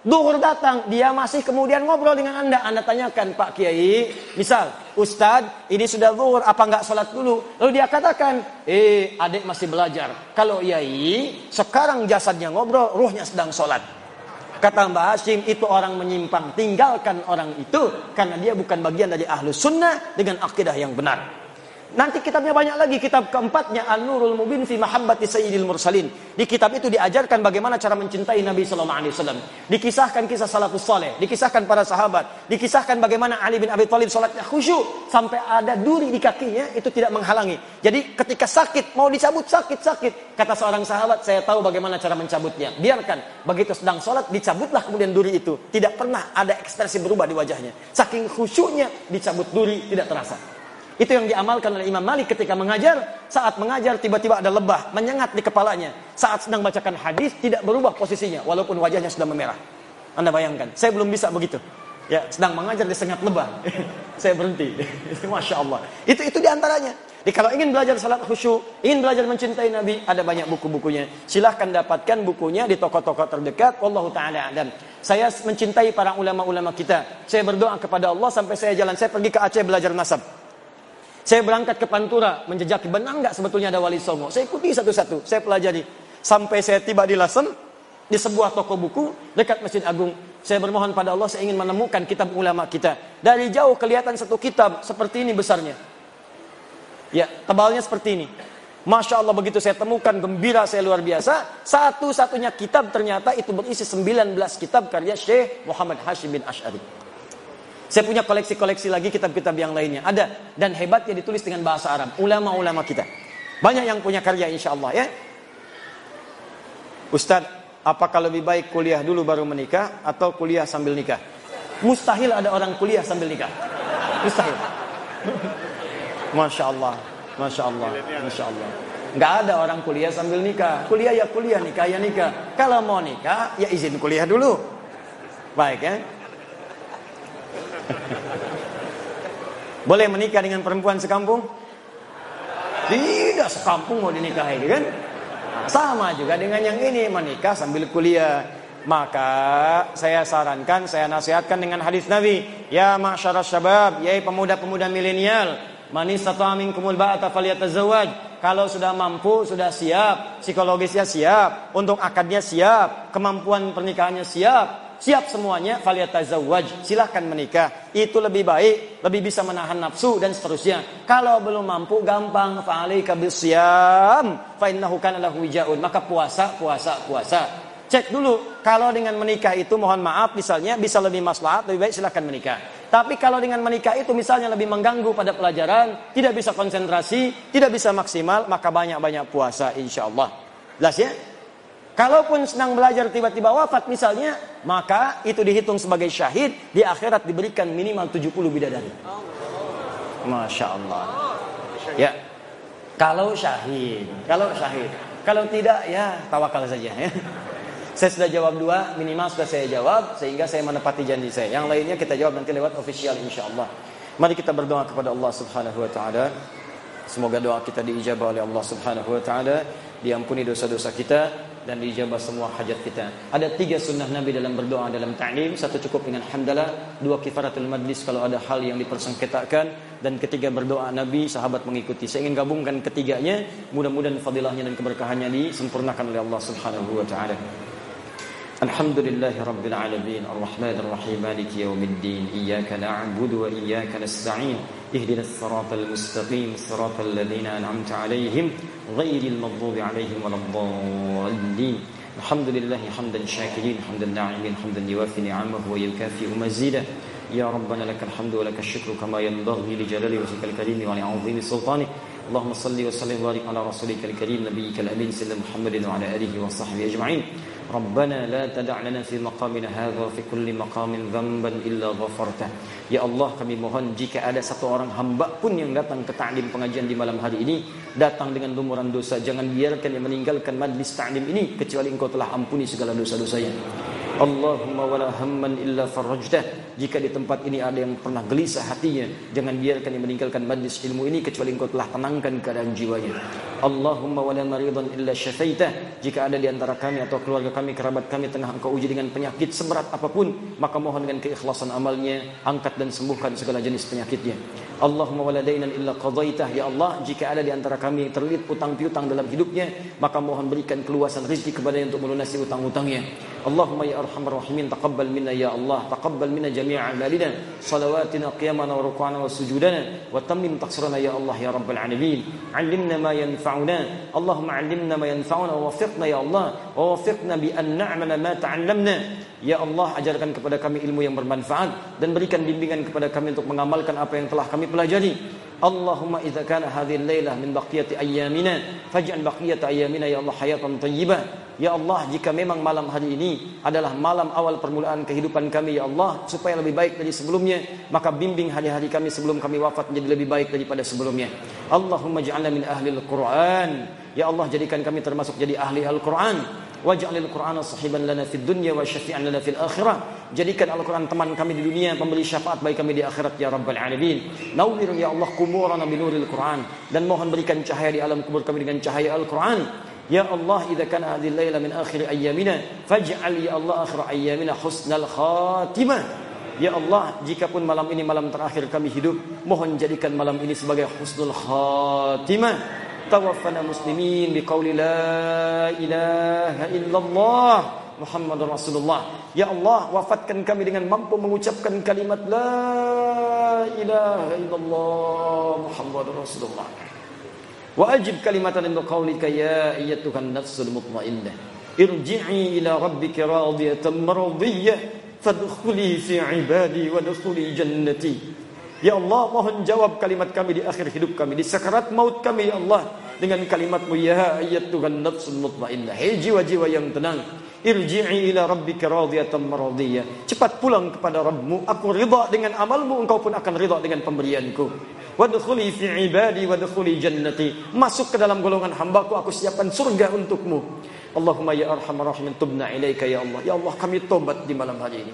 [0.04, 2.60] Zuhur datang, dia masih kemudian ngobrol dengan Anda.
[2.60, 4.68] Anda tanyakan, Pak Kiai, misal,
[5.00, 7.56] Ustadz, ini sudah zuhur, apa nggak sholat dulu?
[7.56, 10.12] Lalu dia katakan, eh, adik masih belajar.
[10.36, 13.80] Kalau Yai, sekarang jasadnya ngobrol, ruhnya sedang sholat.
[14.60, 16.52] Kata Mbak Hashim, itu orang menyimpang.
[16.52, 21.43] Tinggalkan orang itu, karena dia bukan bagian dari ahlu sunnah dengan akidah yang benar.
[21.94, 22.96] Nanti kitabnya banyak lagi.
[22.98, 26.10] Kitab keempatnya An-Nurul Mubin fi Mahabbati Sayyidil Mursalin.
[26.34, 29.38] Di kitab itu diajarkan bagaimana cara mencintai Nabi sallallahu alaihi wasallam.
[29.70, 35.06] Dikisahkan kisah salafus saleh, dikisahkan para sahabat, dikisahkan bagaimana Ali bin Abi Thalib salatnya khusyuk
[35.06, 37.54] sampai ada duri di kakinya itu tidak menghalangi.
[37.78, 42.74] Jadi ketika sakit mau dicabut sakit-sakit, kata seorang sahabat, saya tahu bagaimana cara mencabutnya.
[42.74, 45.54] Biarkan begitu sedang salat dicabutlah kemudian duri itu.
[45.70, 47.94] Tidak pernah ada ekspresi berubah di wajahnya.
[47.94, 50.53] Saking khusyuknya dicabut duri tidak terasa.
[50.94, 53.26] Itu yang diamalkan oleh Imam Malik ketika mengajar.
[53.26, 55.90] Saat mengajar tiba-tiba ada lebah menyengat di kepalanya.
[56.14, 59.58] Saat sedang bacakan hadis tidak berubah posisinya walaupun wajahnya sudah memerah.
[60.14, 61.58] Anda bayangkan, saya belum bisa begitu.
[62.06, 63.48] Ya, sedang mengajar disengat lebah.
[64.22, 64.78] saya berhenti.
[65.26, 65.82] Masya Allah.
[66.06, 66.94] Itu itu di antaranya.
[67.24, 71.08] Jadi kalau ingin belajar salat khusyuk, ingin belajar mencintai Nabi, ada banyak buku-bukunya.
[71.24, 73.80] Silahkan dapatkan bukunya di toko-toko terdekat.
[73.80, 74.68] Wallahu taala dan
[75.04, 77.24] Saya mencintai para ulama-ulama kita.
[77.28, 78.96] Saya berdoa kepada Allah sampai saya jalan.
[78.96, 80.43] Saya pergi ke Aceh belajar nasab.
[81.24, 84.28] Saya berangkat ke Pantura, menjejaki benang nggak sebetulnya ada wali songo.
[84.28, 85.80] Saya ikuti satu-satu, saya pelajari.
[86.20, 87.48] Sampai saya tiba di Lasem,
[88.04, 90.12] di sebuah toko buku dekat Masjid Agung.
[90.44, 93.20] Saya bermohon pada Allah, saya ingin menemukan kitab ulama kita.
[93.24, 95.72] Dari jauh kelihatan satu kitab seperti ini besarnya.
[97.08, 98.26] Ya, tebalnya seperti ini.
[98.84, 101.64] Masya Allah begitu saya temukan gembira saya luar biasa.
[101.64, 107.03] Satu-satunya kitab ternyata itu berisi 19 kitab karya Syekh Muhammad Hashim bin Ash'ari.
[107.88, 110.02] Saya punya koleksi-koleksi lagi kitab-kitab yang lainnya.
[110.02, 110.56] Ada.
[110.56, 112.16] Dan hebatnya ditulis dengan bahasa Arab.
[112.18, 113.04] Ulama-ulama kita.
[113.60, 115.06] Banyak yang punya karya insya Allah ya.
[117.14, 121.20] Ustadz, apakah lebih baik kuliah dulu baru menikah atau kuliah sambil nikah?
[121.84, 123.50] Mustahil ada orang kuliah sambil nikah.
[124.24, 124.56] Mustahil.
[126.38, 126.94] Masya Allah.
[127.38, 127.88] Masya Allah.
[128.24, 128.68] Masya Allah.
[129.14, 130.82] Nggak ada orang kuliah sambil nikah.
[130.90, 132.58] Kuliah ya kuliah, nikah ya nikah.
[132.58, 134.58] Kalau mau nikah, ya izin kuliah dulu.
[135.54, 135.94] Baik ya.
[139.88, 141.44] Boleh menikah dengan perempuan sekampung?
[142.88, 144.82] Tidak sekampung mau dinikahi kan?
[145.68, 148.44] Sama juga dengan yang ini menikah sambil kuliah.
[148.84, 149.30] Maka
[149.96, 155.56] saya sarankan, saya nasihatkan dengan hadis Nabi, ya masyarakat syabab, yai pemuda-pemuda milenial,
[155.88, 158.36] manis satu amin kumul ba'ata faliyatazawaj.
[158.44, 165.84] Kalau sudah mampu, sudah siap, psikologisnya siap, untuk akadnya siap, kemampuan pernikahannya siap, siap semuanya
[165.84, 166.80] falyatazawwaj.
[166.80, 167.92] Silahkan menikah.
[167.92, 171.04] Itu lebih baik lebih bisa menahan nafsu dan seterusnya.
[171.04, 172.64] Kalau belum mampu gampang.
[172.64, 175.76] Fa'alaika bisyam fa innahu kana wijaun.
[175.76, 177.40] Maka puasa puasa puasa.
[177.84, 178.64] Cek dulu.
[178.64, 182.58] Kalau dengan menikah itu mohon maaf misalnya bisa lebih maslahat lebih baik silahkan menikah.
[182.88, 187.92] Tapi kalau dengan menikah itu misalnya lebih mengganggu pada pelajaran tidak bisa konsentrasi tidak bisa
[187.92, 190.30] maksimal maka banyak-banyak puasa insyaallah
[190.78, 191.10] jelas ya
[191.94, 194.34] Kalaupun sedang belajar tiba-tiba wafat misalnya,
[194.66, 198.90] maka itu dihitung sebagai syahid, di akhirat diberikan minimal 70 bidadari.
[200.26, 201.04] Masya Allah.
[201.94, 202.10] Ya.
[202.98, 204.90] Kalau syahid, kalau syahid.
[205.24, 207.10] Kalau tidak ya tawakal saja ya.
[207.94, 211.62] Saya sudah jawab dua, minimal sudah saya jawab sehingga saya menepati janji saya.
[211.62, 213.70] Yang lainnya kita jawab nanti lewat official insya Allah.
[214.18, 216.26] Mari kita berdoa kepada Allah Subhanahu wa taala.
[217.06, 219.62] Semoga doa kita diijabah oleh Allah Subhanahu wa taala,
[220.02, 223.04] diampuni dosa-dosa kita, dan dijabah semua hajat kita.
[223.32, 225.56] Ada tiga sunnah Nabi dalam berdoa dalam ta'lim.
[225.56, 230.92] Satu cukup dengan hamdalah, dua kifaratul majlis kalau ada hal yang dipersengketakan dan ketiga berdoa
[230.92, 232.04] Nabi sahabat mengikuti.
[232.04, 233.42] Saya ingin gabungkan ketiganya,
[233.72, 237.36] mudah-mudahan fadilahnya dan keberkahannya disempurnakan oleh Allah Subhanahu wa taala.
[238.64, 244.56] الحمد لله رب العالمين الرحمن الرحيم مالك يوم الدين إياك نعبد وإياك نستعين
[244.96, 248.46] اهدنا الصراط المستقيم صراط الذين أنعمت عليهم
[248.98, 251.76] غير المغضوب عليهم ولا الضالين.
[252.18, 256.82] الحمد لله حمدا شاكرين حمدا ناعمين حمدا يوافي نعمه ويكافئ مزيده.
[257.40, 261.88] يا ربنا لك الحمد ولك الشكر كما ينبغي لجلال وجهك الكريم ولعظيم سلطانك
[262.29, 267.21] اللهم صل وسلم وبارك على رسولك الكريم نبيك الامين سيدنا محمد وعلى اله وصحبه اجمعين
[267.73, 272.49] ربنا لا تدع لنا في مقامنا هذا في كل مقام ذنبا إلا غفرته
[272.89, 276.89] Ya Allah kami mohon jika ada satu orang hamba pun yang datang ke ta'lim pengajian
[276.89, 277.61] di malam hari ini
[277.93, 282.65] datang dengan lumuran dosa jangan biarkan yang meninggalkan majlis ta'lim ini kecuali engkau telah ampuni
[282.65, 283.53] segala dosa-dosanya
[284.14, 289.58] Allahumma wala hamman illa farajtah jika di tempat ini ada yang pernah gelisah hatinya jangan
[289.58, 293.10] biarkan yang meninggalkan majlis ilmu ini kecuali engkau telah tenangkan keadaan jiwanya.
[293.58, 298.30] Allahumma wala maridan illa syafaitah jika ada di antara kami atau keluarga kami kerabat kami
[298.30, 300.30] tengah engkau uji dengan penyakit seberat apa pun
[300.62, 304.38] maka mohon dengan keikhlasan amalnya angkat dan sembuhkan segala jenis penyakitnya.
[304.78, 308.78] Allahumma wala dainan illa qadaitah ya Allah jika ada di antara kami yang terlilit utang
[308.78, 313.02] piutang dalam hidupnya maka mohon berikan keluasan rezeki kepadanya untuk melunasi utang-utangnya.
[313.44, 318.84] Allahumma ya arhamar rahimin taqabbal minna ya Allah taqabbal minna jami'a amalina salawatina qiyamana wa
[318.84, 322.20] ruku'ana wa sujudana wa tammim taqsirana ya Allah ya rabbal alamin
[322.52, 327.80] allimna ma yanfa'una Allahumma allimna ma yanfa'una wa wafiqna ya Allah wa wafiqna bi an
[327.80, 328.94] na'mala ma ta'allamna
[329.44, 332.00] ya Allah ajarkan kepada kami ilmu yang bermanfaat.
[332.00, 335.12] Dan berikan bimbingan kepada kami untuk mengamalkan apa yang telah kami pelajari
[335.64, 341.20] Allahumma idza kana hadhihi al-lailah min baqiyati ayyamina faj'al baqiyata ayyamina ya Allah hayatan thayyibah
[341.56, 346.28] ya Allah jika memang malam hari ini adalah malam awal permulaan kehidupan kami ya Allah
[346.28, 350.48] supaya lebih baik dari sebelumnya maka bimbing hari-hari kami sebelum kami wafat menjadi lebih baik
[350.52, 351.32] daripada sebelumnya.
[351.72, 353.70] Allahumma ja'alna min ahli al-Qur'an.
[354.12, 356.44] Ya Allah jadikan kami termasuk jadi ahli Al-Qur'an
[356.84, 361.56] waj'alil Qur'ana sahiban lana fid dunya wa syafi'an lana fil akhirah jadikan Al-Qur'an teman kami
[361.56, 365.88] di dunia pemberi syafaat bagi kami di akhirat ya rabbal alamin nawwir ya Allah kuburana
[365.88, 366.60] bi nuril Qur'an
[366.92, 371.16] dan mohon berikan cahaya di alam kubur kami dengan cahaya Al-Qur'an Ya Allah, idza kana
[371.16, 376.04] hadhihi al-laila min akhir ayyamina, faj'al ya Allah akhir ayyamina husnal khatimah.
[376.60, 379.16] Ya Allah, jikapun malam ini malam terakhir kami hidup,
[379.48, 382.54] mohon jadikan malam ini sebagai husnul khatimah.
[383.11, 387.57] توفنا مسلمين بقول لا إله إلا الله
[387.99, 396.67] Muhammad Rasulullah Ya Allah wafatkan kami dengan mampu mengucapkan kalimat La ilaha illallah Muhammad Rasulullah
[397.75, 401.35] Wa ajib kalimatan inda qawlika ya ayyatuhan nafsul mutmainnah
[401.75, 404.79] Irji'i ila rabbika radiyatan maradiyah
[405.19, 408.15] Fadkhuli fi ibadi wa dukhuli jannati
[408.84, 412.60] Ya Allah mohon jawab kalimat kami di akhir hidup kami Di sakarat maut kami ya
[412.60, 412.84] Allah
[413.16, 415.96] dengan kalimatmu ya ayyatuhan nafsul mutmainnah.
[415.96, 417.24] Hei jiwa-jiwa yang tenang
[417.64, 420.28] irji'i ila rabbika radiyatan maradiyah.
[420.28, 421.64] Cepat pulang kepada Rabbmu.
[421.64, 424.66] Aku ridha dengan amalmu engkau pun akan ridha dengan pemberianku.
[425.16, 427.72] Wadkhuli fi ibadi wadkhuli jannati.
[427.72, 430.60] Masuk ke dalam golongan hambaku aku siapkan surga untukmu.
[431.16, 433.40] Allahumma ya arhamar rahimin tubna ilaika ya Allah.
[433.46, 435.12] Ya Allah kami tobat di malam hari ini.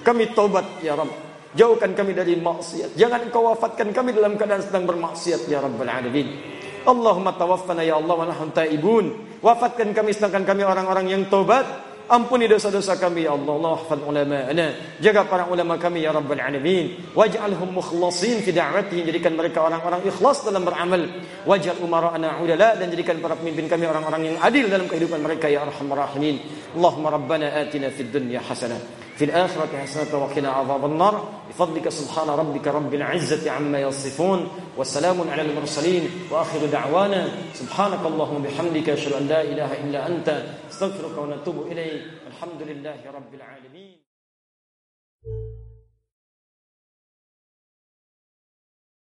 [0.00, 4.84] Kami tobat ya Rabb jauhkan kami dari maksiat jangan engkau wafatkan kami dalam keadaan sedang
[4.86, 9.12] bermaksiat ya rabbal alamin Allahumma tawaffana ya Allah wa nahnu taibun.
[9.44, 11.92] Wafatkan kami sedangkan kami orang-orang yang tobat.
[12.10, 13.52] Ampuni dosa-dosa kami ya Allah.
[13.54, 14.98] Allah hafal ulama'ana.
[14.98, 17.14] Jaga para ulama kami ya Rabbal Alamin.
[17.14, 19.06] Waj'alhum mukhlasin fi da'wati.
[19.06, 21.06] Jadikan mereka orang-orang ikhlas dalam beramal.
[21.46, 22.74] Waj'al umara'ana ulala.
[22.80, 26.40] Dan jadikan para pemimpin kami orang-orang yang adil dalam kehidupan mereka ya Arhamar Rahimin.
[26.74, 28.99] Allahumma Rabbana atina fid dunya hasanah.
[29.20, 31.28] في الآخرة حسنة وقنا عذاب النار.
[31.48, 37.28] بفضلك سبحان ربك رب العزة عما يصفون والسلام على المرسلين وآخر دعوانا.
[37.54, 42.02] سبحانك اللهم بحمدك أشهد أن لا إله إلا أنت أستغفرك ونتوب إليك.
[42.32, 43.89] الحمد لله رب العالمين.